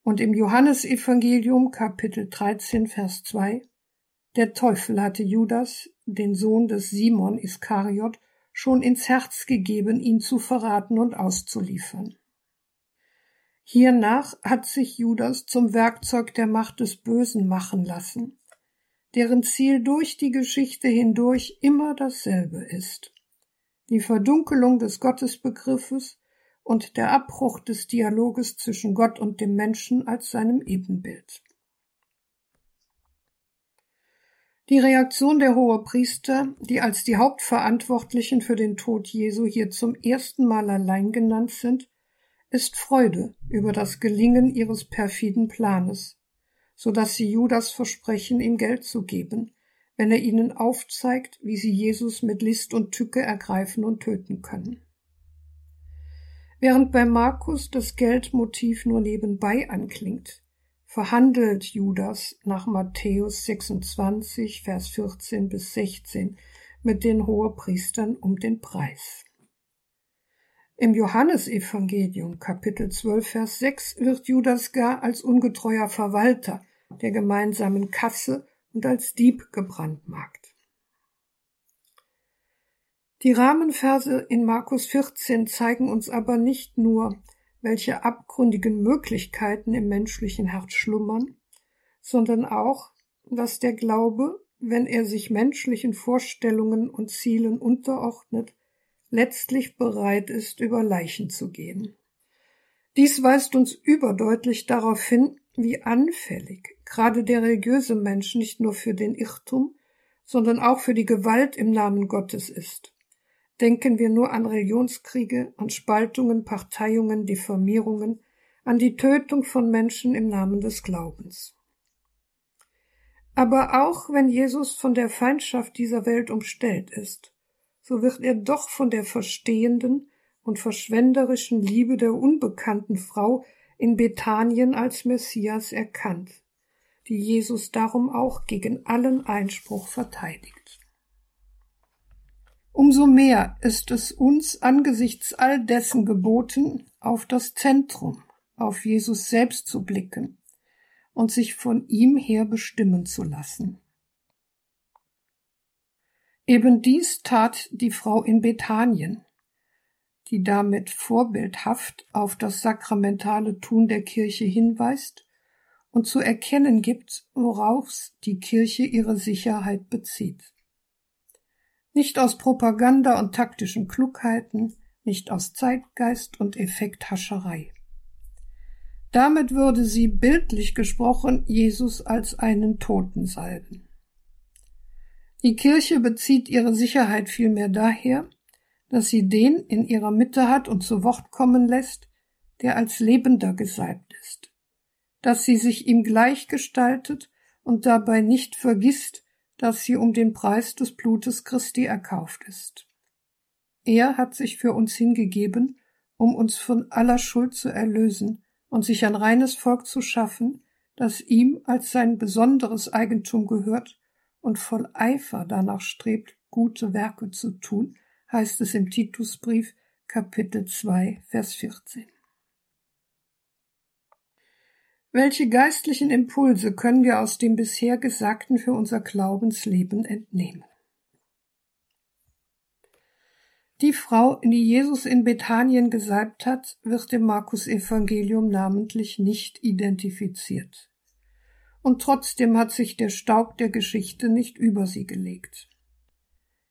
Und 0.03 0.21
im 0.21 0.35
Johannesevangelium 0.35 1.71
Kapitel 1.71 2.29
13 2.29 2.89
Vers 2.89 3.23
2 3.23 3.63
Der 4.35 4.55
Teufel 4.55 5.01
hatte 5.01 5.23
Judas, 5.23 5.89
den 6.05 6.35
Sohn 6.35 6.67
des 6.67 6.91
Simon 6.91 7.39
Iskariot, 7.39 8.19
schon 8.53 8.83
ins 8.83 9.09
Herz 9.09 9.47
gegeben, 9.47 10.01
ihn 10.01 10.19
zu 10.19 10.41
verraten 10.41 10.99
und 10.99 11.15
auszuliefern. 11.15 12.17
Hiernach 13.63 14.35
hat 14.43 14.67
sich 14.67 14.99
Judas 14.99 15.47
zum 15.47 15.73
Werkzeug 15.75 16.35
der 16.35 16.49
Macht 16.49 16.81
des 16.81 16.97
Bösen 16.97 17.47
machen 17.47 17.85
lassen, 17.85 18.41
deren 19.15 19.45
Ziel 19.45 19.81
durch 19.81 20.17
die 20.17 20.33
Geschichte 20.33 20.89
hindurch 20.89 21.59
immer 21.61 21.95
dasselbe 21.95 22.65
ist. 22.65 23.15
Die 23.91 24.01
Verdunkelung 24.01 24.81
des 24.81 24.99
Gottesbegriffes 24.99 26.19
und 26.65 26.97
der 26.97 27.13
Abbruch 27.13 27.61
des 27.61 27.87
Dialoges 27.87 28.57
zwischen 28.57 28.95
Gott 28.95 29.21
und 29.21 29.41
dem 29.41 29.55
Menschen 29.55 30.09
als 30.09 30.31
seinem 30.31 30.63
Ebenbild. 30.63 31.43
Die 34.71 34.79
Reaktion 34.79 35.39
der 35.39 35.55
Hohepriester, 35.55 36.55
die 36.59 36.81
als 36.81 37.05
die 37.05 37.19
Hauptverantwortlichen 37.19 38.41
für 38.41 38.57
den 38.57 38.79
Tod 38.79 39.07
Jesu 39.09 39.45
hier 39.45 39.69
zum 39.69 39.95
ersten 39.95 40.47
Mal 40.47 40.71
allein 40.71 41.13
genannt 41.13 41.51
sind, 41.51 41.91
ist 42.49 42.75
Freude 42.75 43.35
über 43.51 43.73
das 43.73 44.01
Gelingen 44.01 44.55
ihres 44.55 44.87
perfiden 44.87 45.49
Planes, 45.49 46.17
so 46.75 46.93
dass 46.93 47.15
sie 47.15 47.31
Judas 47.31 47.73
versprechen, 47.73 48.41
ihm 48.41 48.57
Geld 48.57 48.85
zu 48.85 49.03
geben, 49.03 49.53
wenn 49.99 50.11
er 50.11 50.21
ihnen 50.21 50.51
aufzeigt, 50.53 51.39
wie 51.43 51.59
sie 51.59 51.73
Jesus 51.73 52.23
mit 52.23 52.41
List 52.41 52.73
und 52.73 52.93
Tücke 52.93 53.21
ergreifen 53.21 53.85
und 53.85 54.01
töten 54.01 54.41
können. 54.41 54.84
Während 56.67 56.93
bei 56.93 57.05
Markus 57.05 57.71
das 57.71 57.95
Geldmotiv 57.95 58.87
nur 58.87 59.03
nebenbei 59.03 59.69
anklingt, 59.69 60.43
verhandelt 60.87 61.63
Judas 61.63 62.39
nach 62.43 62.67
Matthäus 62.67 63.45
26, 63.45 64.63
Vers 64.63 64.89
14 64.89 65.51
bis 65.51 65.75
16 65.75 66.39
mit 66.83 67.05
den 67.05 67.27
Hohepriestern 67.27 68.17
um 68.17 68.37
den 68.37 68.63
Preis. 68.63 69.27
Im 70.79 70.95
Johannesevangelium 70.95 72.39
Kapitel 72.39 72.89
12 72.89 73.27
Vers 73.27 73.59
6 73.59 74.01
wird 74.01 74.27
Judas 74.27 74.73
gar 74.73 75.03
als 75.03 75.21
ungetreuer 75.21 75.91
Verwalter 75.91 76.63
der 77.03 77.11
gemeinsamen 77.11 77.91
Kasse 77.91 78.47
und 78.73 78.87
als 78.87 79.13
Dieb 79.13 79.53
gebrandmarkt. 79.53 80.44
Die 83.25 83.33
Rahmenverse 83.33 84.27
in 84.29 84.45
Markus 84.45 84.85
14 84.85 85.47
zeigen 85.47 85.89
uns 85.91 86.11
aber 86.11 86.37
nicht 86.37 86.77
nur, 86.77 87.17
welche 87.63 88.05
abgründigen 88.05 88.83
Möglichkeiten 88.83 89.73
im 89.73 89.89
menschlichen 89.89 90.49
Herz 90.49 90.75
schlummern, 90.75 91.35
sondern 92.03 92.45
auch, 92.45 92.93
dass 93.25 93.61
der 93.61 93.73
Glaube, 93.73 94.45
wenn 94.59 94.85
er 94.85 95.07
sich 95.07 95.31
menschlichen 95.31 95.95
Vorstellungen 95.95 96.91
und 96.91 97.11
Zielen 97.11 97.57
unterordnet, 97.59 98.55
letztlich 99.09 99.79
bereit 99.79 100.29
ist, 100.29 100.61
über 100.61 100.85
Leichen 100.85 101.31
zu 101.31 101.51
gehen. 101.51 101.97
Dies 102.99 103.23
weist 103.23 103.57
uns 103.57 103.73
überdeutlich 103.73 104.67
darauf 104.67 105.01
hin, 105.01 105.41
wie 105.57 105.83
anfällig 105.83 106.77
gerade 106.85 107.25
der 107.25 107.41
religiöse 107.41 107.95
Mensch 107.95 108.35
nicht 108.35 108.61
nur 108.61 108.75
für 108.75 108.93
den 108.93 109.15
Irrtum, 109.15 109.77
sondern 110.27 110.59
auch 110.59 110.81
für 110.81 110.93
die 110.93 111.07
Gewalt 111.07 111.57
im 111.57 111.71
Namen 111.71 112.07
Gottes 112.07 112.51
ist. 112.51 112.94
Denken 113.65 113.99
wir 113.99 114.11
nur 114.11 114.31
an 114.31 114.45
Religionskriege, 114.45 115.55
an 115.57 115.71
Spaltungen, 115.71 116.45
Parteiungen, 116.45 117.25
Diffamierungen, 117.25 118.21
an 118.63 118.79
die 118.79 118.95
Tötung 118.97 119.43
von 119.43 119.71
Menschen 119.71 120.15
im 120.15 120.29
Namen 120.29 120.61
des 120.61 120.83
Glaubens. 120.83 121.57
Aber 123.35 123.83
auch 123.83 124.11
wenn 124.11 124.29
Jesus 124.29 124.75
von 124.75 124.93
der 124.93 125.09
Feindschaft 125.09 125.79
dieser 125.79 126.05
Welt 126.05 126.31
umstellt 126.31 126.91
ist, 126.91 127.33
so 127.81 128.03
wird 128.03 128.21
er 128.21 128.35
doch 128.35 128.69
von 128.69 128.91
der 128.91 129.05
verstehenden 129.05 130.11
und 130.43 130.59
verschwenderischen 130.59 131.63
Liebe 131.63 131.97
der 131.97 132.13
unbekannten 132.13 132.97
Frau 132.97 133.47
in 133.79 133.97
Bethanien 133.97 134.75
als 134.75 135.07
Messias 135.07 135.73
erkannt, 135.73 136.43
die 137.09 137.17
Jesus 137.17 137.71
darum 137.71 138.11
auch 138.11 138.45
gegen 138.45 138.85
allen 138.85 139.25
Einspruch 139.25 139.89
verteidigt. 139.89 140.84
Umso 142.75 143.07
mehr 143.07 143.57
ist 143.61 143.93
es 143.93 144.11
uns 144.11 144.61
angesichts 144.61 145.33
all 145.33 145.65
dessen 145.65 146.05
geboten, 146.05 146.91
auf 146.99 147.25
das 147.25 147.55
Zentrum, 147.55 148.25
auf 148.57 148.85
Jesus 148.85 149.29
selbst 149.29 149.69
zu 149.69 149.85
blicken 149.85 150.39
und 151.13 151.31
sich 151.31 151.55
von 151.55 151.87
ihm 151.87 152.17
her 152.17 152.45
bestimmen 152.45 153.07
zu 153.07 153.23
lassen. 153.23 153.79
Eben 156.49 156.83
dies 156.83 157.23
tat 157.23 157.69
die 157.71 157.93
Frau 157.93 158.25
in 158.25 158.41
Bethanien, 158.41 159.25
die 160.27 160.43
damit 160.43 160.91
vorbildhaft 160.91 162.09
auf 162.13 162.35
das 162.35 162.61
sakramentale 162.61 163.61
Tun 163.61 163.87
der 163.87 164.03
Kirche 164.03 164.47
hinweist 164.47 165.29
und 165.93 166.09
zu 166.09 166.19
erkennen 166.19 166.83
gibt, 166.83 167.29
worauf 167.35 168.11
die 168.25 168.41
Kirche 168.41 168.83
ihre 168.83 169.17
Sicherheit 169.17 169.89
bezieht. 169.91 170.54
Nicht 171.95 172.19
aus 172.19 172.37
Propaganda 172.37 173.19
und 173.19 173.35
taktischen 173.35 173.89
Klugheiten, 173.89 174.75
nicht 175.05 175.31
aus 175.31 175.55
Zeitgeist 175.55 176.41
und 176.41 176.57
Effekthascherei. 176.57 177.73
Damit 179.13 179.53
würde 179.53 179.85
sie 179.85 180.09
bildlich 180.09 180.75
gesprochen 180.75 181.45
Jesus 181.47 182.05
als 182.05 182.37
einen 182.37 182.81
Toten 182.81 183.27
salben. 183.27 183.89
Die 185.45 185.55
Kirche 185.55 186.01
bezieht 186.01 186.49
ihre 186.49 186.75
Sicherheit 186.75 187.29
vielmehr 187.29 187.69
daher, 187.69 188.29
dass 188.89 189.09
sie 189.09 189.29
den 189.29 189.59
in 189.59 189.87
ihrer 189.87 190.11
Mitte 190.11 190.49
hat 190.49 190.69
und 190.69 190.83
zu 190.83 191.05
Wort 191.05 191.31
kommen 191.31 191.69
lässt, 191.69 192.09
der 192.63 192.77
als 192.77 192.99
Lebender 192.99 193.53
gesalbt 193.53 194.15
ist, 194.21 194.53
dass 195.23 195.45
sie 195.45 195.57
sich 195.57 195.87
ihm 195.87 196.03
gleichgestaltet 196.03 197.31
und 197.63 197.87
dabei 197.87 198.21
nicht 198.21 198.57
vergisst, 198.57 199.24
dass 199.57 199.85
sie 199.85 199.97
um 199.97 200.13
den 200.13 200.33
Preis 200.33 200.75
des 200.75 200.93
Blutes 200.97 201.45
Christi 201.45 201.85
erkauft 201.85 202.45
ist. 202.47 202.87
Er 203.85 204.17
hat 204.17 204.35
sich 204.35 204.59
für 204.59 204.73
uns 204.73 204.95
hingegeben, 204.95 205.79
um 206.17 206.35
uns 206.35 206.57
von 206.57 206.91
aller 206.91 207.19
Schuld 207.19 207.55
zu 207.55 207.69
erlösen 207.69 208.43
und 208.69 208.85
sich 208.85 209.05
ein 209.05 209.15
reines 209.15 209.55
Volk 209.55 209.87
zu 209.87 210.01
schaffen, 210.01 210.63
das 210.97 211.21
ihm 211.21 211.61
als 211.65 211.91
sein 211.91 212.19
besonderes 212.19 212.93
Eigentum 212.93 213.47
gehört 213.47 213.99
und 214.41 214.59
voll 214.59 214.89
Eifer 214.95 215.45
danach 215.45 215.81
strebt, 215.81 216.37
gute 216.51 216.93
Werke 216.93 217.31
zu 217.31 217.53
tun, 217.53 217.97
heißt 218.31 218.61
es 218.61 218.75
im 218.75 218.91
Titusbrief 218.91 219.75
Kapitel 220.07 220.65
2, 220.67 221.23
Vers 221.27 221.55
14. 221.55 222.14
Welche 225.17 225.49
geistlichen 225.49 226.11
Impulse 226.11 226.75
können 226.75 227.05
wir 227.05 227.21
aus 227.21 227.39
dem 227.39 227.55
bisher 227.55 227.99
Gesagten 227.99 228.59
für 228.59 228.73
unser 228.73 228.99
Glaubensleben 228.99 230.05
entnehmen? 230.05 230.65
Die 233.81 233.93
Frau, 233.93 234.41
die 234.43 234.65
Jesus 234.65 235.07
in 235.07 235.23
Bethanien 235.23 235.89
gesalbt 235.89 236.47
hat, 236.47 236.79
wird 236.83 237.13
im 237.13 237.23
Markus 237.23 237.69
Evangelium 237.69 238.49
namentlich 238.49 239.21
nicht 239.21 239.63
identifiziert 239.63 240.91
und 241.81 242.03
trotzdem 242.03 242.59
hat 242.59 242.73
sich 242.73 242.97
der 242.97 243.11
Staub 243.11 243.57
der 243.57 243.69
Geschichte 243.69 244.29
nicht 244.29 244.59
über 244.59 244.89
sie 244.89 245.07
gelegt. 245.07 245.69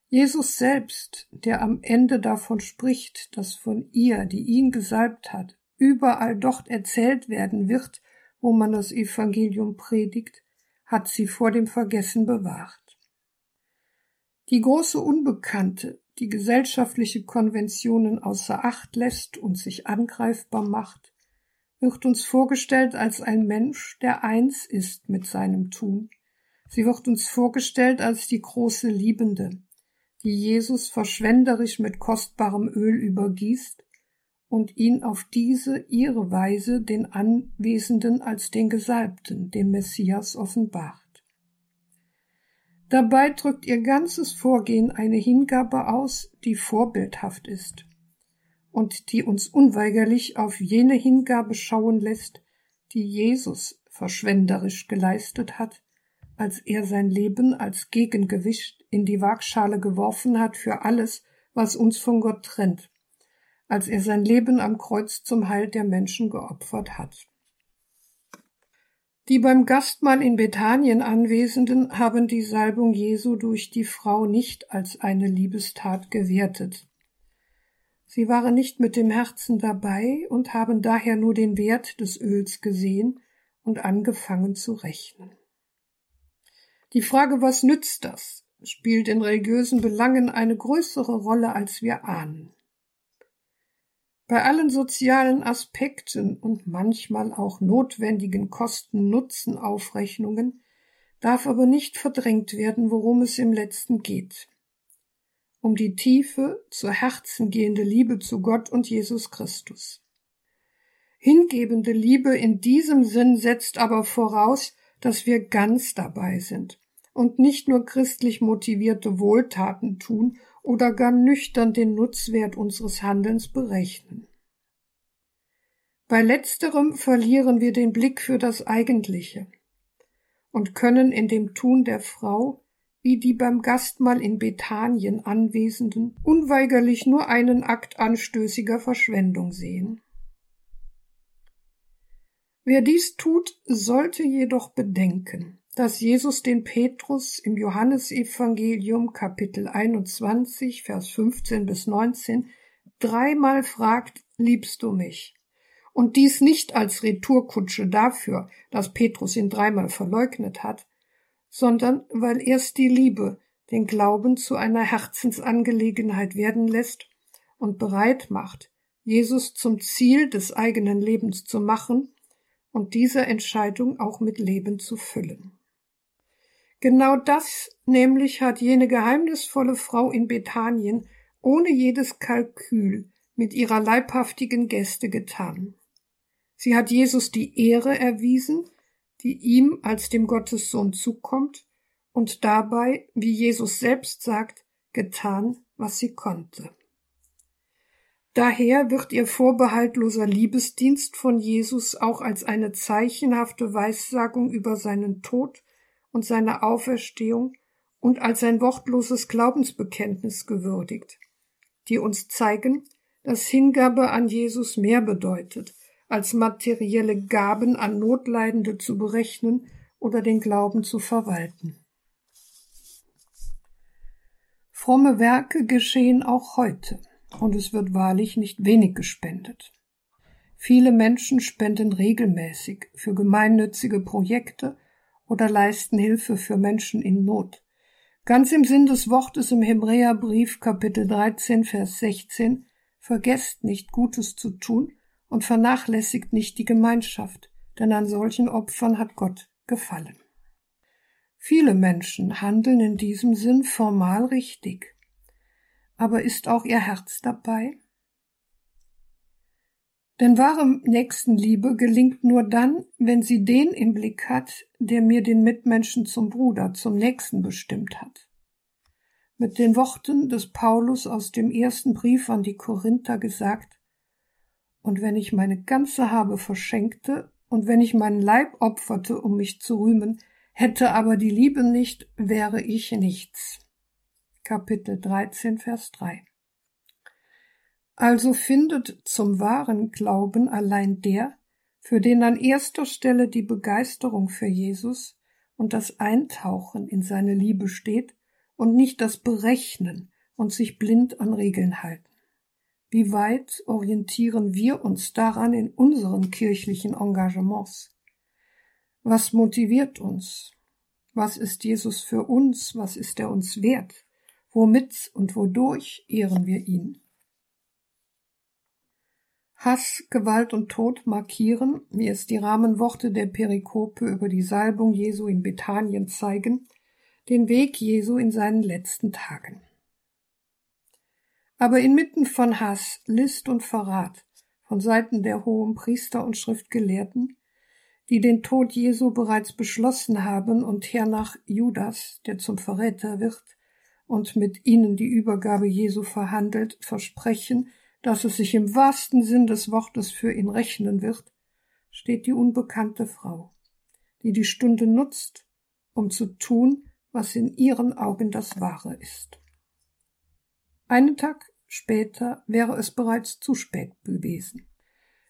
Jesus 0.09 0.57
selbst, 0.57 1.29
der 1.31 1.61
am 1.61 1.79
Ende 1.81 2.19
davon 2.19 2.59
spricht, 2.59 3.37
dass 3.37 3.55
von 3.55 3.87
ihr, 3.93 4.25
die 4.25 4.41
ihn 4.41 4.71
gesalbt 4.71 5.31
hat, 5.31 5.57
überall 5.77 6.35
dort 6.35 6.67
erzählt 6.67 7.29
werden 7.29 7.69
wird, 7.69 8.01
wo 8.43 8.51
man 8.51 8.73
das 8.73 8.91
Evangelium 8.91 9.77
predigt, 9.77 10.43
hat 10.85 11.07
sie 11.07 11.27
vor 11.27 11.49
dem 11.49 11.65
Vergessen 11.65 12.25
bewahrt. 12.25 12.99
Die 14.49 14.59
große 14.59 14.99
Unbekannte, 14.99 16.01
die 16.19 16.27
gesellschaftliche 16.27 17.23
Konventionen 17.23 18.19
außer 18.19 18.65
Acht 18.65 18.97
lässt 18.97 19.37
und 19.37 19.57
sich 19.57 19.87
angreifbar 19.87 20.67
macht, 20.67 21.13
wird 21.79 22.05
uns 22.05 22.25
vorgestellt 22.25 22.95
als 22.95 23.21
ein 23.21 23.47
Mensch, 23.47 23.97
der 24.01 24.25
eins 24.25 24.65
ist 24.65 25.07
mit 25.07 25.25
seinem 25.25 25.71
Tun. 25.71 26.09
Sie 26.67 26.85
wird 26.85 27.07
uns 27.07 27.25
vorgestellt 27.29 28.01
als 28.01 28.27
die 28.27 28.41
große 28.41 28.89
Liebende, 28.89 29.51
die 30.21 30.35
Jesus 30.35 30.89
verschwenderisch 30.89 31.79
mit 31.79 31.99
kostbarem 31.99 32.67
Öl 32.67 32.95
übergießt 32.95 33.85
und 34.53 34.77
ihn 34.77 35.01
auf 35.01 35.23
diese 35.33 35.79
ihre 35.89 36.29
Weise 36.29 36.79
den 36.79 37.11
Anwesenden 37.11 38.21
als 38.21 38.51
den 38.51 38.69
Gesalbten, 38.69 39.49
den 39.49 39.71
Messias, 39.71 40.35
offenbart. 40.35 41.23
Dabei 42.87 43.31
drückt 43.31 43.65
ihr 43.65 43.81
ganzes 43.81 44.31
Vorgehen 44.31 44.91
eine 44.91 45.17
Hingabe 45.17 45.87
aus, 45.87 46.29
die 46.43 46.53
vorbildhaft 46.53 47.47
ist 47.47 47.87
und 48.71 49.11
die 49.11 49.23
uns 49.23 49.47
unweigerlich 49.47 50.37
auf 50.37 50.61
jene 50.61 50.93
Hingabe 50.93 51.55
schauen 51.55 51.99
lässt, 51.99 52.43
die 52.91 53.01
Jesus 53.01 53.81
verschwenderisch 53.89 54.87
geleistet 54.87 55.57
hat, 55.57 55.81
als 56.37 56.59
er 56.59 56.83
sein 56.83 57.09
Leben 57.09 57.55
als 57.55 57.89
Gegengewicht 57.89 58.85
in 58.91 59.03
die 59.03 59.19
Waagschale 59.19 59.79
geworfen 59.79 60.39
hat 60.39 60.57
für 60.57 60.83
alles, 60.85 61.23
was 61.55 61.75
uns 61.75 61.97
von 61.97 62.21
Gott 62.21 62.45
trennt, 62.45 62.91
als 63.73 63.87
er 63.87 64.01
sein 64.01 64.23
Leben 64.23 64.59
am 64.59 64.77
Kreuz 64.77 65.23
zum 65.23 65.49
Heil 65.49 65.67
der 65.67 65.83
Menschen 65.83 66.29
geopfert 66.29 66.99
hat. 66.99 67.27
Die 69.29 69.39
beim 69.39 69.65
Gastmahl 69.65 70.21
in 70.21 70.35
Bethanien 70.35 71.01
Anwesenden 71.01 71.97
haben 71.97 72.27
die 72.27 72.43
Salbung 72.43 72.93
Jesu 72.93 73.35
durch 73.35 73.71
die 73.71 73.83
Frau 73.83 74.27
nicht 74.27 74.71
als 74.71 75.01
eine 75.01 75.25
Liebestat 75.25 76.11
gewertet. 76.11 76.87
Sie 78.05 78.27
waren 78.27 78.53
nicht 78.53 78.79
mit 78.79 78.95
dem 78.95 79.09
Herzen 79.09 79.57
dabei 79.57 80.27
und 80.29 80.53
haben 80.53 80.83
daher 80.83 81.15
nur 81.15 81.33
den 81.33 81.57
Wert 81.57 81.99
des 81.99 82.21
Öls 82.21 82.61
gesehen 82.61 83.21
und 83.63 83.83
angefangen 83.83 84.53
zu 84.53 84.73
rechnen. 84.73 85.31
Die 86.93 87.01
Frage, 87.01 87.41
was 87.41 87.63
nützt 87.63 88.05
das, 88.05 88.45
spielt 88.61 89.07
in 89.07 89.23
religiösen 89.23 89.81
Belangen 89.81 90.29
eine 90.29 90.55
größere 90.55 91.15
Rolle, 91.15 91.55
als 91.55 91.81
wir 91.81 92.05
ahnen. 92.05 92.52
Bei 94.27 94.43
allen 94.43 94.69
sozialen 94.69 95.43
Aspekten 95.43 96.37
und 96.37 96.65
manchmal 96.65 97.33
auch 97.33 97.59
notwendigen 97.59 98.49
Kosten-Nutzen-Aufrechnungen 98.49 100.63
darf 101.19 101.45
aber 101.45 101.65
nicht 101.65 101.97
verdrängt 101.97 102.53
werden, 102.53 102.89
worum 102.89 103.21
es 103.21 103.37
im 103.37 103.51
letzten 103.51 104.01
geht. 104.01 104.47
Um 105.61 105.75
die 105.75 105.95
tiefe, 105.95 106.65
zu 106.69 106.89
Herzen 106.89 107.49
gehende 107.49 107.83
Liebe 107.83 108.19
zu 108.19 108.41
Gott 108.41 108.69
und 108.69 108.89
Jesus 108.89 109.29
Christus. 109.29 110.01
Hingebende 111.19 111.93
Liebe 111.93 112.37
in 112.37 112.59
diesem 112.59 113.03
Sinn 113.03 113.37
setzt 113.37 113.77
aber 113.77 114.03
voraus, 114.03 114.75
dass 114.99 115.25
wir 115.25 115.47
ganz 115.47 115.93
dabei 115.93 116.39
sind 116.39 116.79
und 117.13 117.39
nicht 117.39 117.67
nur 117.67 117.85
christlich 117.85 118.41
motivierte 118.41 119.19
Wohltaten 119.19 119.99
tun 119.99 120.39
oder 120.63 120.93
gar 120.93 121.11
nüchtern 121.11 121.73
den 121.73 121.93
Nutzwert 121.93 122.57
unseres 122.57 123.03
Handelns 123.03 123.49
berechnen. 123.49 124.27
Bei 126.07 126.21
letzterem 126.21 126.93
verlieren 126.93 127.59
wir 127.61 127.73
den 127.73 127.93
Blick 127.93 128.21
für 128.21 128.37
das 128.37 128.65
Eigentliche 128.65 129.47
und 130.51 130.73
können 130.73 131.11
in 131.11 131.27
dem 131.27 131.53
Tun 131.53 131.83
der 131.83 131.99
Frau, 131.99 132.63
wie 133.01 133.19
die 133.19 133.33
beim 133.33 133.61
Gastmahl 133.61 134.21
in 134.21 134.39
Bethanien 134.39 135.25
Anwesenden, 135.25 136.15
unweigerlich 136.23 137.05
nur 137.05 137.27
einen 137.27 137.63
Akt 137.63 137.99
anstößiger 137.99 138.79
Verschwendung 138.79 139.51
sehen. 139.51 140.01
Wer 142.63 142.81
dies 142.81 143.17
tut, 143.17 143.59
sollte 143.65 144.23
jedoch 144.23 144.73
bedenken, 144.73 145.59
dass 145.75 145.99
Jesus 145.99 146.43
den 146.43 146.63
Petrus 146.63 147.39
im 147.39 147.57
Johannesevangelium 147.57 149.11
Kapitel 149.11 149.67
21, 149.67 150.83
Vers 150.83 151.09
15 151.09 151.65
bis 151.65 151.87
19 151.87 152.49
dreimal 152.99 153.63
fragt, 153.63 154.23
liebst 154.37 154.83
du 154.83 154.91
mich? 154.91 155.33
Und 155.91 156.15
dies 156.15 156.41
nicht 156.41 156.75
als 156.75 157.01
Retourkutsche 157.01 157.87
dafür, 157.87 158.49
dass 158.69 158.93
Petrus 158.93 159.35
ihn 159.35 159.49
dreimal 159.49 159.89
verleugnet 159.89 160.63
hat, 160.63 160.87
sondern 161.49 162.03
weil 162.09 162.41
erst 162.47 162.77
die 162.77 162.87
Liebe 162.87 163.39
den 163.71 163.87
Glauben 163.87 164.37
zu 164.37 164.55
einer 164.55 164.83
Herzensangelegenheit 164.83 166.35
werden 166.35 166.67
lässt 166.67 167.09
und 167.57 167.79
bereit 167.79 168.29
macht, 168.29 168.71
Jesus 169.03 169.53
zum 169.53 169.79
Ziel 169.79 170.29
des 170.29 170.53
eigenen 170.53 171.01
Lebens 171.01 171.45
zu 171.45 171.59
machen 171.59 172.13
und 172.71 172.93
diese 172.93 173.25
Entscheidung 173.25 173.99
auch 173.99 174.19
mit 174.19 174.37
Leben 174.37 174.79
zu 174.79 174.97
füllen. 174.97 175.57
Genau 176.83 177.15
das 177.15 177.69
nämlich 177.85 178.41
hat 178.41 178.59
jene 178.59 178.89
geheimnisvolle 178.89 179.77
Frau 179.77 180.11
in 180.11 180.27
Bethanien 180.27 181.07
ohne 181.39 181.71
jedes 181.71 182.19
Kalkül 182.19 183.09
mit 183.37 183.53
ihrer 183.53 183.79
leibhaftigen 183.79 184.67
Gäste 184.67 185.07
getan. 185.07 185.75
Sie 186.57 186.75
hat 186.75 186.91
Jesus 186.91 187.31
die 187.31 187.57
Ehre 187.69 187.97
erwiesen, 187.97 188.69
die 189.21 189.31
ihm 189.31 189.79
als 189.81 190.09
dem 190.09 190.27
Gottessohn 190.27 190.91
zukommt, 190.91 191.65
und 192.11 192.43
dabei, 192.43 193.07
wie 193.13 193.31
Jesus 193.31 193.79
selbst 193.79 194.21
sagt, 194.21 194.65
getan, 194.91 195.55
was 195.77 195.99
sie 195.99 196.13
konnte. 196.13 196.75
Daher 198.33 198.91
wird 198.91 199.13
ihr 199.13 199.25
vorbehaltloser 199.25 200.27
Liebesdienst 200.27 201.15
von 201.15 201.39
Jesus 201.39 201.95
auch 201.95 202.19
als 202.19 202.43
eine 202.43 202.73
zeichenhafte 202.73 203.73
Weissagung 203.73 204.51
über 204.51 204.75
seinen 204.75 205.21
Tod 205.21 205.63
und 206.13 206.23
seine 206.23 206.63
Auferstehung 206.63 207.53
und 207.99 208.21
als 208.21 208.43
ein 208.43 208.61
wortloses 208.61 209.27
Glaubensbekenntnis 209.27 210.45
gewürdigt, 210.45 211.19
die 211.89 211.97
uns 211.97 212.29
zeigen, 212.29 212.85
dass 213.23 213.47
Hingabe 213.47 214.11
an 214.11 214.27
Jesus 214.27 214.77
mehr 214.77 215.01
bedeutet, 215.01 215.75
als 216.07 216.33
materielle 216.33 217.25
Gaben 217.25 217.75
an 217.75 217.99
Notleidende 217.99 218.77
zu 218.77 218.97
berechnen 218.97 219.67
oder 219.99 220.21
den 220.21 220.39
Glauben 220.39 220.83
zu 220.83 220.99
verwalten. 220.99 221.83
Fromme 224.71 225.17
Werke 225.17 225.65
geschehen 225.65 226.23
auch 226.23 226.57
heute, 226.57 226.99
und 227.39 227.55
es 227.55 227.73
wird 227.73 227.93
wahrlich 227.93 228.37
nicht 228.37 228.63
wenig 228.63 228.93
gespendet. 228.95 229.71
Viele 230.57 230.91
Menschen 230.91 231.39
spenden 231.39 231.93
regelmäßig 231.93 232.89
für 232.93 233.15
gemeinnützige 233.15 234.01
Projekte 234.01 234.77
oder 235.27 235.49
leisten 235.49 235.97
Hilfe 235.97 236.37
für 236.37 236.57
Menschen 236.57 237.01
in 237.01 237.23
Not. 237.23 237.63
Ganz 238.25 238.51
im 238.51 238.63
Sinn 238.63 238.85
des 238.85 239.09
Wortes 239.09 239.51
im 239.51 239.61
Hebräerbrief 239.61 240.59
Kapitel 240.59 241.07
13 241.07 241.63
Vers 241.63 241.99
16 241.99 242.67
Vergesst 242.99 243.65
nicht 243.65 243.91
Gutes 243.91 244.35
zu 244.35 244.51
tun 244.51 244.93
und 245.27 245.43
vernachlässigt 245.43 246.31
nicht 246.31 246.57
die 246.57 246.63
Gemeinschaft, 246.63 247.51
denn 247.77 247.91
an 247.91 248.05
solchen 248.05 248.47
Opfern 248.47 248.97
hat 248.97 249.15
Gott 249.15 249.49
gefallen. 249.67 250.17
Viele 251.37 251.73
Menschen 251.73 252.39
handeln 252.39 252.79
in 252.79 252.95
diesem 252.95 253.35
Sinn 253.35 253.65
formal 253.65 254.23
richtig. 254.23 254.95
Aber 255.97 256.21
ist 256.21 256.47
auch 256.47 256.63
ihr 256.63 256.79
Herz 256.79 257.19
dabei? 257.21 257.77
Denn 260.19 260.37
wahre 260.37 260.79
Nächstenliebe 260.83 261.75
gelingt 261.75 262.23
nur 262.23 262.43
dann, 262.43 262.85
wenn 262.97 263.23
sie 263.23 263.43
den 263.43 263.69
im 263.69 263.93
Blick 263.93 264.29
hat, 264.29 264.65
der 264.79 265.01
mir 265.01 265.23
den 265.23 265.41
Mitmenschen 265.41 266.05
zum 266.05 266.29
Bruder, 266.29 266.73
zum 266.73 266.95
Nächsten 266.95 267.41
bestimmt 267.41 267.99
hat. 267.99 268.29
Mit 269.37 269.57
den 269.57 269.75
Worten 269.75 270.29
des 270.29 270.51
Paulus 270.51 271.07
aus 271.07 271.31
dem 271.31 271.49
ersten 271.49 271.93
Brief 271.93 272.29
an 272.29 272.43
die 272.43 272.55
Korinther 272.55 273.17
gesagt, 273.17 273.79
und 274.81 275.01
wenn 275.01 275.15
ich 275.15 275.33
meine 275.33 275.63
ganze 275.63 276.11
Habe 276.11 276.37
verschenkte, 276.37 277.31
und 277.53 277.67
wenn 277.67 277.81
ich 277.81 277.93
meinen 277.93 278.21
Leib 278.21 278.55
opferte, 278.61 279.21
um 279.21 279.35
mich 279.35 279.61
zu 279.61 279.79
rühmen, 279.79 280.19
hätte 280.53 280.91
aber 280.91 281.17
die 281.17 281.29
Liebe 281.29 281.63
nicht, 281.63 282.09
wäre 282.17 282.61
ich 282.61 282.91
nichts. 282.91 283.59
Kapitel 284.43 284.99
13, 284.99 285.59
Vers 285.59 285.91
3. 285.91 286.25
Also 287.95 288.33
findet 288.33 289.01
zum 289.03 289.39
wahren 289.39 289.91
Glauben 289.91 290.49
allein 290.49 291.01
der, 291.01 291.37
für 291.79 292.01
den 292.01 292.23
an 292.23 292.37
erster 292.37 292.85
Stelle 292.85 293.27
die 293.27 293.43
Begeisterung 293.43 294.29
für 294.29 294.47
Jesus 294.47 295.17
und 295.57 295.73
das 295.73 295.99
Eintauchen 295.99 296.87
in 296.87 297.03
seine 297.03 297.35
Liebe 297.35 297.67
steht 297.67 298.15
und 298.55 298.75
nicht 298.75 299.01
das 299.01 299.17
Berechnen 299.17 300.11
und 300.35 300.51
sich 300.51 300.79
blind 300.79 301.19
an 301.19 301.33
Regeln 301.33 301.83
halten. 301.83 302.09
Wie 302.89 303.11
weit 303.11 303.63
orientieren 303.65 304.53
wir 304.53 304.83
uns 304.83 305.13
daran 305.13 305.53
in 305.53 305.69
unseren 305.69 306.31
kirchlichen 306.31 306.93
Engagements? 306.93 307.91
Was 309.03 309.33
motiviert 309.33 309.99
uns? 309.99 310.51
Was 311.13 311.37
ist 311.37 311.63
Jesus 311.63 312.01
für 312.01 312.23
uns? 312.23 312.75
Was 312.75 312.95
ist 312.95 313.19
er 313.19 313.29
uns 313.29 313.61
wert? 313.61 313.93
Womit 314.51 315.11
und 315.13 315.35
wodurch 315.35 316.05
ehren 316.07 316.45
wir 316.45 316.65
ihn? 316.67 317.02
Hass, 319.63 320.03
Gewalt 320.09 320.53
und 320.53 320.69
Tod 320.69 321.07
markieren, 321.07 321.83
wie 321.89 322.09
es 322.09 322.27
die 322.27 322.35
Rahmenworte 322.35 323.11
der 323.11 323.27
Perikope 323.27 324.05
über 324.05 324.27
die 324.27 324.41
Salbung 324.41 324.93
Jesu 324.93 325.27
in 325.27 325.41
Bethanien 325.41 326.09
zeigen, 326.09 326.67
den 327.29 327.47
Weg 327.47 327.79
Jesu 327.79 328.17
in 328.17 328.29
seinen 328.29 328.61
letzten 328.61 329.13
Tagen. 329.13 329.61
Aber 331.57 331.79
inmitten 331.79 332.25
von 332.25 332.59
Hass, 332.59 332.99
List 333.05 333.47
und 333.47 333.63
Verrat 333.63 334.25
von 334.63 334.81
Seiten 334.81 335.23
der 335.23 335.45
hohen 335.45 335.75
Priester 335.75 336.25
und 336.25 336.35
Schriftgelehrten, 336.35 337.37
die 338.09 338.19
den 338.19 338.43
Tod 338.43 338.73
Jesu 338.73 339.11
bereits 339.11 339.53
beschlossen 339.53 340.25
haben 340.25 340.61
und 340.65 340.91
hernach 340.91 341.37
Judas, 341.45 342.19
der 342.25 342.37
zum 342.37 342.57
Verräter 342.57 343.21
wird 343.21 343.45
und 344.07 344.35
mit 344.35 344.65
ihnen 344.65 344.97
die 344.97 345.07
Übergabe 345.07 345.67
Jesu 345.67 346.03
verhandelt, 346.03 346.77
versprechen, 346.81 347.69
dass 348.03 348.25
es 348.25 348.37
sich 348.37 348.53
im 348.53 348.75
wahrsten 348.75 349.23
Sinn 349.23 349.47
des 349.47 349.71
Wortes 349.71 350.11
für 350.11 350.31
ihn 350.31 350.49
rechnen 350.49 351.01
wird, 351.01 351.23
steht 351.89 352.27
die 352.27 352.33
unbekannte 352.33 353.07
Frau, 353.07 353.53
die 354.21 354.33
die 354.33 354.43
Stunde 354.43 354.85
nutzt, 354.85 355.47
um 355.93 356.09
zu 356.09 356.27
tun, 356.37 356.89
was 357.11 357.35
in 357.35 357.47
ihren 357.55 357.93
Augen 357.93 358.29
das 358.29 358.59
Wahre 358.59 358.95
ist. 358.95 359.39
Einen 360.87 361.15
Tag 361.15 361.51
später 361.65 362.43
wäre 362.45 362.75
es 362.77 362.91
bereits 362.91 363.39
zu 363.39 363.55
spät 363.55 363.93
gewesen. 364.03 364.67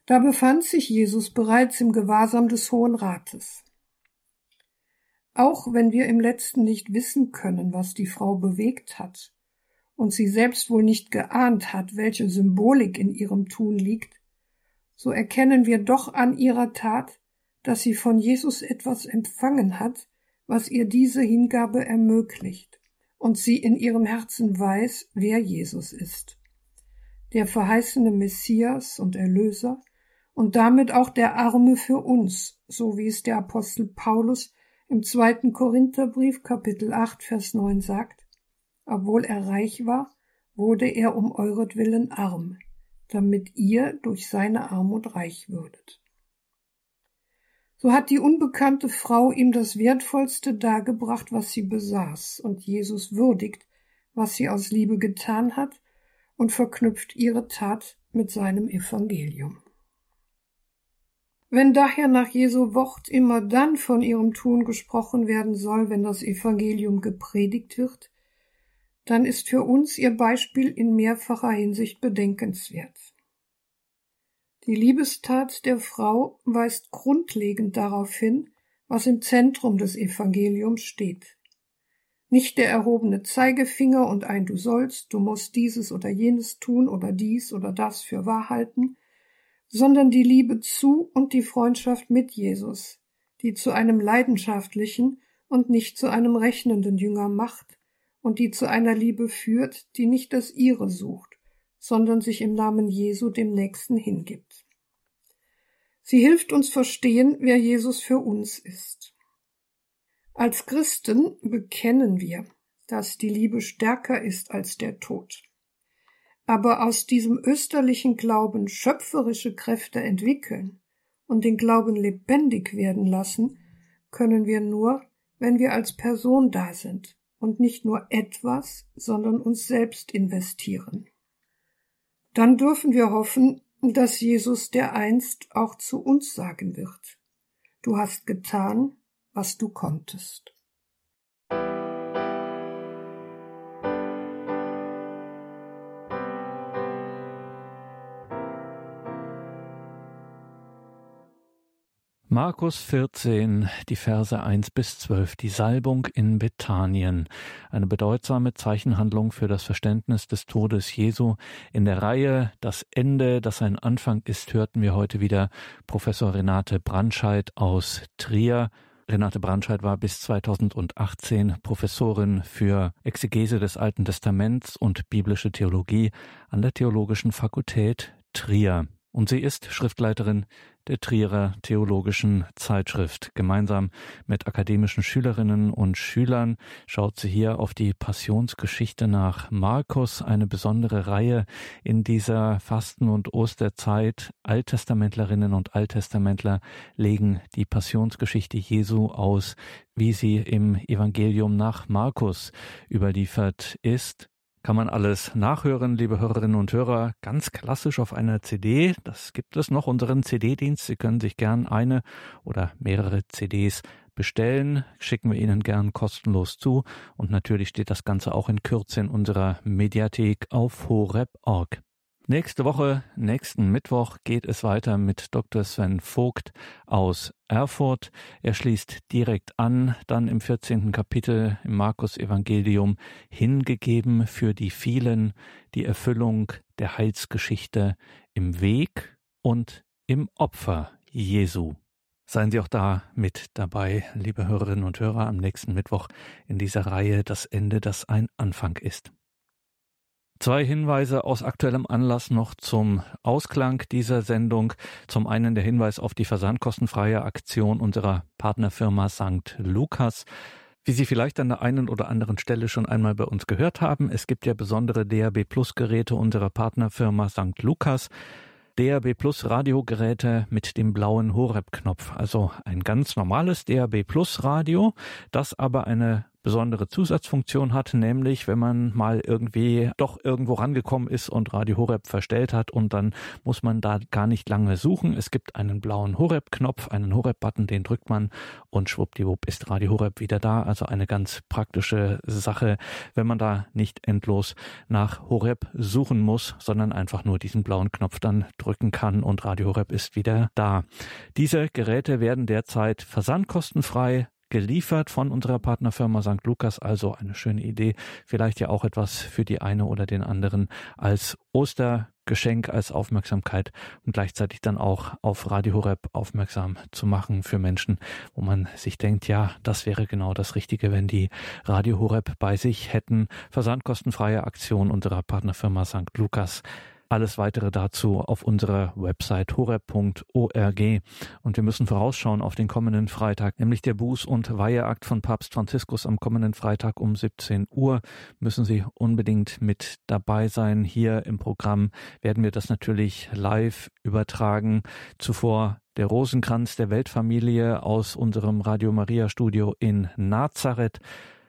Da 0.05 0.19
befand 0.19 0.63
sich 0.63 0.89
Jesus 0.89 1.31
bereits 1.31 1.79
im 1.79 1.91
Gewahrsam 1.91 2.49
des 2.49 2.71
Hohen 2.71 2.95
Rates. 2.95 3.63
Auch 5.35 5.71
wenn 5.73 5.91
wir 5.91 6.07
im 6.07 6.19
letzten 6.19 6.63
nicht 6.63 6.91
wissen 6.91 7.31
können, 7.31 7.71
was 7.71 7.93
die 7.93 8.07
Frau 8.07 8.35
bewegt 8.35 8.99
hat, 8.99 9.33
und 9.95 10.11
sie 10.11 10.27
selbst 10.27 10.69
wohl 10.69 10.83
nicht 10.83 11.11
geahnt 11.11 11.73
hat, 11.73 11.95
welche 11.95 12.29
Symbolik 12.29 12.97
in 12.97 13.13
ihrem 13.13 13.47
Tun 13.47 13.77
liegt, 13.77 14.19
so 14.95 15.11
erkennen 15.11 15.65
wir 15.65 15.79
doch 15.79 16.13
an 16.13 16.37
ihrer 16.37 16.73
Tat, 16.73 17.19
dass 17.63 17.81
sie 17.81 17.93
von 17.93 18.19
Jesus 18.19 18.61
etwas 18.61 19.05
empfangen 19.05 19.79
hat, 19.79 20.07
was 20.47 20.69
ihr 20.69 20.85
diese 20.85 21.21
Hingabe 21.21 21.85
ermöglicht, 21.85 22.79
und 23.17 23.37
sie 23.37 23.57
in 23.57 23.75
ihrem 23.75 24.05
Herzen 24.05 24.59
weiß, 24.59 25.09
wer 25.13 25.39
Jesus 25.39 25.93
ist. 25.93 26.37
Der 27.33 27.47
verheißene 27.47 28.11
Messias 28.11 28.99
und 28.99 29.15
Erlöser 29.15 29.81
und 30.33 30.55
damit 30.55 30.91
auch 30.91 31.09
der 31.09 31.35
Arme 31.35 31.75
für 31.75 31.97
uns, 31.97 32.59
so 32.67 32.97
wie 32.97 33.07
es 33.07 33.23
der 33.23 33.37
Apostel 33.37 33.87
Paulus 33.87 34.53
im 34.89 35.03
zweiten 35.03 35.53
Korintherbrief 35.53 36.43
Kapitel 36.43 36.93
8 36.93 37.23
Vers 37.23 37.53
9 37.53 37.81
sagt, 37.81 38.22
obwohl 38.85 39.25
er 39.25 39.47
reich 39.47 39.85
war, 39.85 40.11
wurde 40.55 40.87
er 40.87 41.15
um 41.15 41.31
euretwillen 41.31 42.11
arm, 42.11 42.57
damit 43.07 43.55
ihr 43.55 43.93
durch 44.01 44.29
seine 44.29 44.71
Armut 44.71 45.15
reich 45.15 45.49
würdet. 45.49 46.01
So 47.77 47.91
hat 47.91 48.09
die 48.09 48.19
unbekannte 48.19 48.87
Frau 48.87 49.31
ihm 49.31 49.51
das 49.51 49.77
Wertvollste 49.77 50.53
dargebracht, 50.53 51.31
was 51.31 51.51
sie 51.51 51.63
besaß, 51.63 52.39
und 52.39 52.61
Jesus 52.61 53.13
würdigt, 53.15 53.67
was 54.13 54.35
sie 54.35 54.47
aus 54.47 54.71
Liebe 54.71 54.97
getan 54.97 55.57
hat, 55.57 55.81
und 56.37 56.51
verknüpft 56.51 57.15
ihre 57.15 57.47
Tat 57.47 57.97
mit 58.13 58.31
seinem 58.31 58.69
Evangelium. 58.69 59.57
Wenn 61.49 61.73
daher 61.73 62.07
nach 62.07 62.29
Jesu 62.29 62.73
Wort 62.73 63.09
immer 63.09 63.41
dann 63.41 63.75
von 63.75 64.01
ihrem 64.01 64.33
Tun 64.33 64.63
gesprochen 64.63 65.27
werden 65.27 65.53
soll, 65.53 65.89
wenn 65.89 66.03
das 66.03 66.23
Evangelium 66.23 67.01
gepredigt 67.01 67.77
wird, 67.77 68.12
dann 69.05 69.25
ist 69.25 69.49
für 69.49 69.63
uns 69.63 69.97
ihr 69.97 70.11
Beispiel 70.11 70.69
in 70.69 70.95
mehrfacher 70.95 71.51
Hinsicht 71.51 71.99
bedenkenswert. 71.99 72.97
Die 74.65 74.75
Liebestat 74.75 75.65
der 75.65 75.77
Frau 75.77 76.39
weist 76.45 76.91
grundlegend 76.91 77.75
darauf 77.75 78.13
hin, 78.13 78.51
was 78.87 79.07
im 79.07 79.21
Zentrum 79.21 79.77
des 79.77 79.97
Evangeliums 79.97 80.81
steht. 80.81 81.37
Nicht 82.29 82.57
der 82.57 82.69
erhobene 82.69 83.23
Zeigefinger 83.23 84.07
und 84.07 84.23
ein 84.23 84.45
Du 84.45 84.55
sollst, 84.55 85.13
du 85.13 85.19
musst 85.19 85.55
dieses 85.55 85.91
oder 85.91 86.09
jenes 86.09 86.59
tun 86.59 86.87
oder 86.87 87.11
dies 87.11 87.53
oder 87.53 87.73
das 87.73 88.01
für 88.01 88.25
wahr 88.25 88.49
halten, 88.49 88.97
sondern 89.67 90.11
die 90.11 90.23
Liebe 90.23 90.59
zu 90.61 91.11
und 91.13 91.33
die 91.33 91.41
Freundschaft 91.41 92.09
mit 92.09 92.31
Jesus, 92.31 93.01
die 93.41 93.53
zu 93.53 93.71
einem 93.71 93.99
leidenschaftlichen 93.99 95.21
und 95.47 95.69
nicht 95.69 95.97
zu 95.97 96.09
einem 96.09 96.35
rechnenden 96.35 96.97
Jünger 96.97 97.27
macht 97.27 97.77
und 98.23 98.39
die 98.39 98.49
zu 98.49 98.67
einer 98.67 98.95
Liebe 98.95 99.27
führt, 99.29 99.95
die 99.97 100.07
nicht 100.07 100.33
das 100.33 100.49
ihre 100.49 100.89
sucht, 100.89 101.37
sondern 101.77 102.21
sich 102.21 102.41
im 102.41 102.55
Namen 102.55 102.87
Jesu 102.87 103.29
dem 103.29 103.53
Nächsten 103.53 103.97
hingibt. 103.97 104.65
Sie 106.01 106.19
hilft 106.19 106.51
uns 106.53 106.69
verstehen, 106.69 107.37
wer 107.41 107.57
Jesus 107.57 108.01
für 108.01 108.17
uns 108.17 108.57
ist. 108.57 109.13
Als 110.33 110.65
Christen 110.65 111.37
bekennen 111.41 112.19
wir, 112.19 112.45
dass 112.87 113.17
die 113.17 113.29
Liebe 113.29 113.61
stärker 113.61 114.21
ist 114.21 114.51
als 114.51 114.77
der 114.77 114.99
Tod. 114.99 115.43
Aber 116.45 116.85
aus 116.85 117.05
diesem 117.05 117.39
österlichen 117.43 118.15
Glauben 118.15 118.67
schöpferische 118.67 119.53
Kräfte 119.53 120.01
entwickeln 120.01 120.81
und 121.27 121.43
den 121.43 121.57
Glauben 121.57 121.95
lebendig 121.95 122.73
werden 122.73 123.05
lassen, 123.05 123.59
können 124.11 124.45
wir 124.45 124.61
nur, 124.61 125.03
wenn 125.39 125.59
wir 125.59 125.73
als 125.73 125.95
Person 125.95 126.51
da 126.51 126.73
sind 126.73 127.17
und 127.43 127.59
nicht 127.59 127.85
nur 127.85 128.07
etwas, 128.09 128.87
sondern 128.95 129.39
uns 129.39 129.67
selbst 129.67 130.11
investieren 130.11 131.07
dann 132.33 132.57
dürfen 132.57 132.93
wir 132.93 133.11
hoffen, 133.11 133.61
dass 133.81 134.19
Jesus 134.19 134.71
dereinst 134.71 135.55
auch 135.55 135.75
zu 135.75 136.01
uns 136.01 136.33
sagen 136.33 136.75
wird. 136.75 137.19
Du 137.81 137.97
hast 137.97 138.25
getan, 138.25 138.95
was 139.33 139.57
du 139.57 139.69
konntest. 139.69 140.55
Markus 152.33 152.77
14, 152.77 153.69
die 153.89 153.95
Verse 153.95 154.41
1 154.41 154.71
bis 154.71 154.97
12, 154.97 155.35
die 155.35 155.49
Salbung 155.49 156.07
in 156.15 156.39
Bethanien, 156.39 157.29
eine 157.69 157.85
bedeutsame 157.85 158.55
Zeichenhandlung 158.55 159.31
für 159.31 159.47
das 159.47 159.61
Verständnis 159.61 160.25
des 160.25 160.47
Todes 160.47 160.95
Jesu. 160.95 161.35
In 161.73 161.85
der 161.85 162.01
Reihe 162.01 162.51
Das 162.59 162.87
Ende, 162.89 163.39
das 163.39 163.61
ein 163.61 163.77
Anfang 163.77 164.23
ist, 164.25 164.51
hörten 164.55 164.81
wir 164.81 164.95
heute 164.95 165.19
wieder 165.19 165.49
Professor 165.85 166.33
Renate 166.33 166.79
Brandscheid 166.79 167.51
aus 167.53 168.01
Trier. 168.17 168.71
Renate 169.07 169.39
Brandscheid 169.39 169.83
war 169.83 169.97
bis 169.97 170.19
2018 170.21 171.57
Professorin 171.61 172.41
für 172.41 172.93
Exegese 173.03 173.59
des 173.59 173.77
Alten 173.77 174.05
Testaments 174.05 174.75
und 174.75 175.07
biblische 175.07 175.51
Theologie 175.51 176.09
an 176.49 176.63
der 176.63 176.73
Theologischen 176.73 177.31
Fakultät 177.31 178.15
Trier. 178.33 178.87
Und 179.13 179.29
sie 179.29 179.39
ist 179.39 179.71
Schriftleiterin 179.71 180.47
der 180.87 180.99
Trierer 180.99 181.53
Theologischen 181.61 182.45
Zeitschrift. 182.55 183.31
Gemeinsam 183.35 183.91
mit 184.25 184.47
akademischen 184.47 185.03
Schülerinnen 185.03 185.71
und 185.71 185.97
Schülern 185.97 186.57
schaut 186.85 187.19
sie 187.19 187.29
hier 187.29 187.59
auf 187.59 187.73
die 187.73 187.93
Passionsgeschichte 187.93 189.07
nach 189.07 189.49
Markus, 189.51 190.21
eine 190.21 190.47
besondere 190.47 191.07
Reihe 191.07 191.45
in 191.83 192.03
dieser 192.03 192.59
Fasten- 192.59 193.09
und 193.09 193.33
Osterzeit. 193.33 194.31
Alttestamentlerinnen 194.43 195.53
und 195.53 195.75
Alttestamentler 195.75 196.59
legen 196.95 197.41
die 197.55 197.65
Passionsgeschichte 197.65 198.57
Jesu 198.57 199.07
aus, 199.07 199.55
wie 199.95 200.13
sie 200.13 200.37
im 200.37 200.75
Evangelium 200.87 201.55
nach 201.55 201.87
Markus 201.87 202.51
überliefert 202.89 203.77
ist 203.81 204.29
kann 204.63 204.77
man 204.77 204.87
alles 204.87 205.35
nachhören, 205.35 205.97
liebe 205.97 206.19
Hörerinnen 206.19 206.55
und 206.55 206.71
Hörer, 206.71 207.13
ganz 207.21 207.51
klassisch 207.51 207.99
auf 207.99 208.13
einer 208.13 208.41
CD. 208.41 208.95
Das 209.03 209.33
gibt 209.33 209.57
es 209.57 209.69
noch, 209.69 209.87
unseren 209.87 210.23
CD-Dienst. 210.23 210.85
Sie 210.85 210.95
können 210.95 211.19
sich 211.19 211.35
gern 211.35 211.67
eine 211.67 212.01
oder 212.45 212.71
mehrere 212.79 213.27
CDs 213.27 213.81
bestellen, 214.15 214.85
schicken 214.99 215.31
wir 215.31 215.39
Ihnen 215.39 215.61
gern 215.61 215.91
kostenlos 215.91 216.57
zu. 216.57 216.83
Und 217.17 217.29
natürlich 217.29 217.67
steht 217.67 217.89
das 217.89 218.05
Ganze 218.05 218.33
auch 218.33 218.47
in 218.47 218.63
Kürze 218.63 219.01
in 219.01 219.09
unserer 219.09 219.59
Mediathek 219.65 220.47
auf 220.49 220.87
horeb.org. 220.87 221.81
Nächste 222.25 222.63
Woche, 222.63 223.03
nächsten 223.17 223.67
Mittwoch 223.67 224.17
geht 224.23 224.45
es 224.45 224.63
weiter 224.63 224.97
mit 224.97 225.35
Dr. 225.35 225.65
Sven 225.65 225.99
Vogt 225.99 226.53
aus 226.85 227.33
Erfurt. 227.49 228.11
Er 228.41 228.53
schließt 228.53 229.11
direkt 229.11 229.59
an, 229.59 229.97
dann 230.07 230.29
im 230.29 230.39
14. 230.39 230.93
Kapitel 230.93 231.59
im 231.65 231.75
Markus 231.75 232.17
Evangelium 232.17 232.95
hingegeben 233.29 234.25
für 234.25 234.53
die 234.53 234.69
vielen 234.69 235.33
die 235.75 235.83
Erfüllung 235.83 236.53
der 236.79 236.97
Heilsgeschichte 236.97 237.97
im 238.33 238.61
Weg 238.61 239.17
und 239.41 239.83
im 240.07 240.29
Opfer 240.35 240.91
Jesu. 241.11 241.73
Seien 242.25 242.51
Sie 242.51 242.61
auch 242.61 242.69
da 242.69 243.03
mit 243.15 243.47
dabei, 243.53 244.05
liebe 244.15 244.47
Hörerinnen 244.47 244.85
und 244.85 245.01
Hörer, 245.01 245.27
am 245.27 245.35
nächsten 245.35 245.73
Mittwoch 245.73 246.07
in 246.47 246.57
dieser 246.57 246.85
Reihe 246.85 247.25
Das 247.25 247.45
Ende, 247.45 247.81
das 247.81 248.07
ein 248.07 248.29
Anfang 248.37 248.77
ist. 248.77 249.11
Zwei 250.43 250.65
Hinweise 250.65 251.23
aus 251.23 251.41
aktuellem 251.41 251.85
Anlass 251.87 252.29
noch 252.29 252.53
zum 252.53 253.01
Ausklang 253.21 253.81
dieser 253.93 254.23
Sendung. 254.23 254.73
Zum 255.07 255.25
einen 255.25 255.55
der 255.55 255.63
Hinweis 255.63 255.99
auf 255.99 256.13
die 256.13 256.25
versandkostenfreie 256.25 257.21
Aktion 257.21 257.79
unserer 257.79 258.25
Partnerfirma 258.37 259.07
St. 259.07 259.55
Lukas. 259.57 260.25
Wie 260.83 260.91
Sie 260.91 261.05
vielleicht 261.05 261.39
an 261.39 261.47
der 261.47 261.61
einen 261.61 261.87
oder 261.87 262.09
anderen 262.09 262.37
Stelle 262.37 262.67
schon 262.67 262.85
einmal 262.85 263.15
bei 263.15 263.23
uns 263.23 263.47
gehört 263.47 263.79
haben, 263.79 264.11
es 264.11 264.27
gibt 264.27 264.45
ja 264.45 264.53
besondere 264.53 265.05
DAB 265.05 265.45
Plus 265.45 265.75
Geräte 265.75 266.15
unserer 266.15 266.49
Partnerfirma 266.49 267.29
St. 267.29 267.61
Lukas. 267.61 268.09
DAB 268.75 269.13
Plus 269.13 269.49
Radiogeräte 269.49 270.45
mit 270.49 270.75
dem 270.75 270.91
blauen 270.91 271.35
Horeb-Knopf. 271.35 272.11
Also 272.17 272.51
ein 272.65 272.81
ganz 272.81 273.15
normales 273.15 273.63
DAB 273.63 274.03
Plus 274.03 274.43
Radio, 274.43 274.93
das 275.31 275.57
aber 275.57 275.87
eine 275.87 276.25
besondere 276.43 276.87
Zusatzfunktion 276.87 277.73
hat, 277.73 277.93
nämlich 277.93 278.47
wenn 278.47 278.59
man 278.59 278.91
mal 278.93 279.21
irgendwie 279.25 279.91
doch 279.97 280.17
irgendwo 280.23 280.53
rangekommen 280.53 281.07
ist 281.07 281.29
und 281.29 281.53
Radio 281.53 281.77
Horeb 281.77 282.05
verstellt 282.05 282.53
hat 282.53 282.71
und 282.71 282.93
dann 282.93 283.15
muss 283.43 283.63
man 283.63 283.81
da 283.81 283.99
gar 284.11 284.27
nicht 284.27 284.47
lange 284.49 284.77
suchen. 284.77 285.13
Es 285.13 285.31
gibt 285.31 285.55
einen 285.55 285.81
blauen 285.81 286.17
Horeb-Knopf, 286.17 286.89
einen 286.89 287.15
Horeb-Button, 287.15 287.65
den 287.65 287.83
drückt 287.83 288.09
man 288.09 288.29
und 288.69 288.89
schwuppdiwupp 288.89 289.47
ist 289.47 289.69
Radio 289.69 289.91
Horeb 289.91 290.19
wieder 290.19 290.39
da. 290.39 290.63
Also 290.63 290.85
eine 290.85 291.07
ganz 291.07 291.41
praktische 291.47 292.19
Sache, 292.25 292.77
wenn 293.15 293.25
man 293.25 293.37
da 293.37 293.65
nicht 293.73 294.05
endlos 294.05 294.55
nach 294.89 295.29
Horeb 295.29 295.67
suchen 295.73 296.19
muss, 296.19 296.55
sondern 296.59 296.91
einfach 296.91 297.23
nur 297.23 297.39
diesen 297.39 297.63
blauen 297.63 297.91
Knopf 297.91 298.19
dann 298.19 298.45
drücken 298.57 298.91
kann 298.91 299.23
und 299.23 299.45
Radio 299.45 299.67
Horeb 299.67 299.91
ist 299.91 300.15
wieder 300.15 300.49
da. 300.55 300.83
Diese 301.37 301.67
Geräte 301.71 302.19
werden 302.19 302.45
derzeit 302.45 303.01
versandkostenfrei 303.01 304.27
geliefert 304.53 305.09
von 305.09 305.31
unserer 305.31 305.57
Partnerfirma 305.57 306.21
St. 306.21 306.43
Lukas. 306.43 306.77
Also 306.77 307.15
eine 307.15 307.33
schöne 307.33 307.63
Idee. 307.63 307.95
Vielleicht 308.27 308.59
ja 308.59 308.69
auch 308.69 308.85
etwas 308.85 309.19
für 309.19 309.45
die 309.45 309.61
eine 309.61 309.85
oder 309.85 310.05
den 310.05 310.21
anderen 310.21 310.67
als 310.95 311.39
Ostergeschenk, 311.53 312.69
als 312.69 312.91
Aufmerksamkeit 312.91 313.71
und 314.05 314.13
gleichzeitig 314.13 314.61
dann 314.61 314.77
auch 314.77 315.15
auf 315.23 315.49
Radio 315.49 315.73
Horeb 315.73 316.07
aufmerksam 316.13 316.77
zu 316.91 317.07
machen 317.07 317.41
für 317.41 317.57
Menschen, 317.57 317.97
wo 318.35 318.43
man 318.43 318.69
sich 318.75 318.99
denkt, 318.99 319.27
ja, 319.27 319.55
das 319.63 319.87
wäre 319.87 320.05
genau 320.05 320.35
das 320.35 320.53
Richtige, 320.53 320.91
wenn 320.91 321.07
die 321.07 321.29
Radio 321.65 321.97
Horeb 321.97 322.33
bei 322.37 322.55
sich 322.55 322.93
hätten. 322.93 323.29
Versandkostenfreie 323.49 324.43
Aktion 324.43 324.91
unserer 324.91 325.23
Partnerfirma 325.23 325.83
St. 325.83 326.15
Lukas. 326.15 326.61
Alles 327.13 327.37
weitere 327.37 327.69
dazu 327.69 328.21
auf 328.21 328.41
unserer 328.41 328.91
Website 328.95 329.55
horeb.org. 329.55 330.81
Und 331.43 331.55
wir 331.55 331.63
müssen 331.63 331.85
vorausschauen 331.85 332.41
auf 332.41 332.55
den 332.55 332.67
kommenden 332.67 333.07
Freitag, 333.07 333.59
nämlich 333.59 333.83
der 333.83 333.93
Buß- 333.93 334.25
und 334.25 334.57
Weiheakt 334.57 335.05
von 335.05 335.21
Papst 335.21 335.53
Franziskus 335.53 336.07
am 336.07 336.19
kommenden 336.19 336.55
Freitag 336.55 336.99
um 336.99 337.15
17 337.15 337.67
Uhr. 337.69 338.01
Müssen 338.39 338.65
Sie 338.65 338.83
unbedingt 338.95 339.61
mit 339.61 339.99
dabei 340.07 340.47
sein. 340.47 340.83
Hier 340.83 341.27
im 341.27 341.37
Programm 341.37 341.91
werden 342.23 342.43
wir 342.43 342.49
das 342.49 342.69
natürlich 342.69 343.29
live 343.31 343.91
übertragen. 344.01 344.81
Zuvor 345.19 345.77
der 345.97 346.07
Rosenkranz 346.07 346.77
der 346.77 346.89
Weltfamilie 346.89 347.83
aus 347.83 348.15
unserem 348.15 348.61
Radio 348.61 348.91
Maria 348.91 349.29
Studio 349.29 349.75
in 349.77 350.09
Nazareth. 350.17 350.99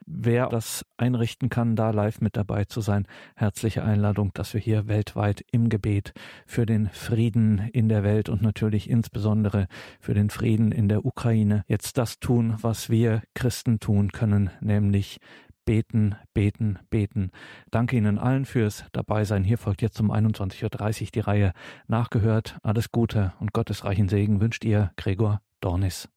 Wer 0.07 0.48
das 0.48 0.84
einrichten 0.98 1.48
kann, 1.48 1.76
da 1.76 1.90
live 1.90 2.20
mit 2.20 2.36
dabei 2.36 2.64
zu 2.64 2.80
sein, 2.82 3.07
herzliche 3.36 3.82
Einladung, 3.82 4.32
dass 4.34 4.52
wir 4.52 4.61
hier 4.61 4.86
weltweit 4.86 5.44
im 5.50 5.70
Gebet 5.70 6.12
für 6.46 6.66
den 6.66 6.90
Frieden 6.90 7.70
in 7.72 7.88
der 7.88 8.02
Welt 8.02 8.28
und 8.28 8.42
natürlich 8.42 8.90
insbesondere 8.90 9.66
für 10.00 10.12
den 10.12 10.28
Frieden 10.28 10.72
in 10.72 10.88
der 10.88 11.07
Ukraine 11.07 11.64
jetzt 11.68 11.96
das 11.96 12.20
tun, 12.20 12.57
was 12.61 12.90
wir 12.90 13.22
Christen 13.34 13.80
tun 13.80 14.12
können, 14.12 14.50
nämlich 14.61 15.20
beten, 15.64 16.16
beten, 16.34 16.78
beten. 16.90 17.30
Danke 17.70 17.96
Ihnen 17.96 18.18
allen 18.18 18.44
fürs 18.44 18.84
Dabeisein. 18.92 19.44
Hier 19.44 19.57
folgt 19.59 19.80
jetzt 19.80 20.00
um 20.00 20.12
21.30 20.12 21.02
Uhr 21.02 21.09
die 21.14 21.20
Reihe 21.20 21.52
Nachgehört. 21.86 22.59
Alles 22.62 22.92
Gute 22.92 23.32
und 23.40 23.55
Gottes 23.55 23.84
reichen 23.84 24.09
Segen 24.09 24.40
wünscht 24.40 24.64
ihr 24.64 24.92
Gregor 24.96 25.40
Dornis. 25.61 26.09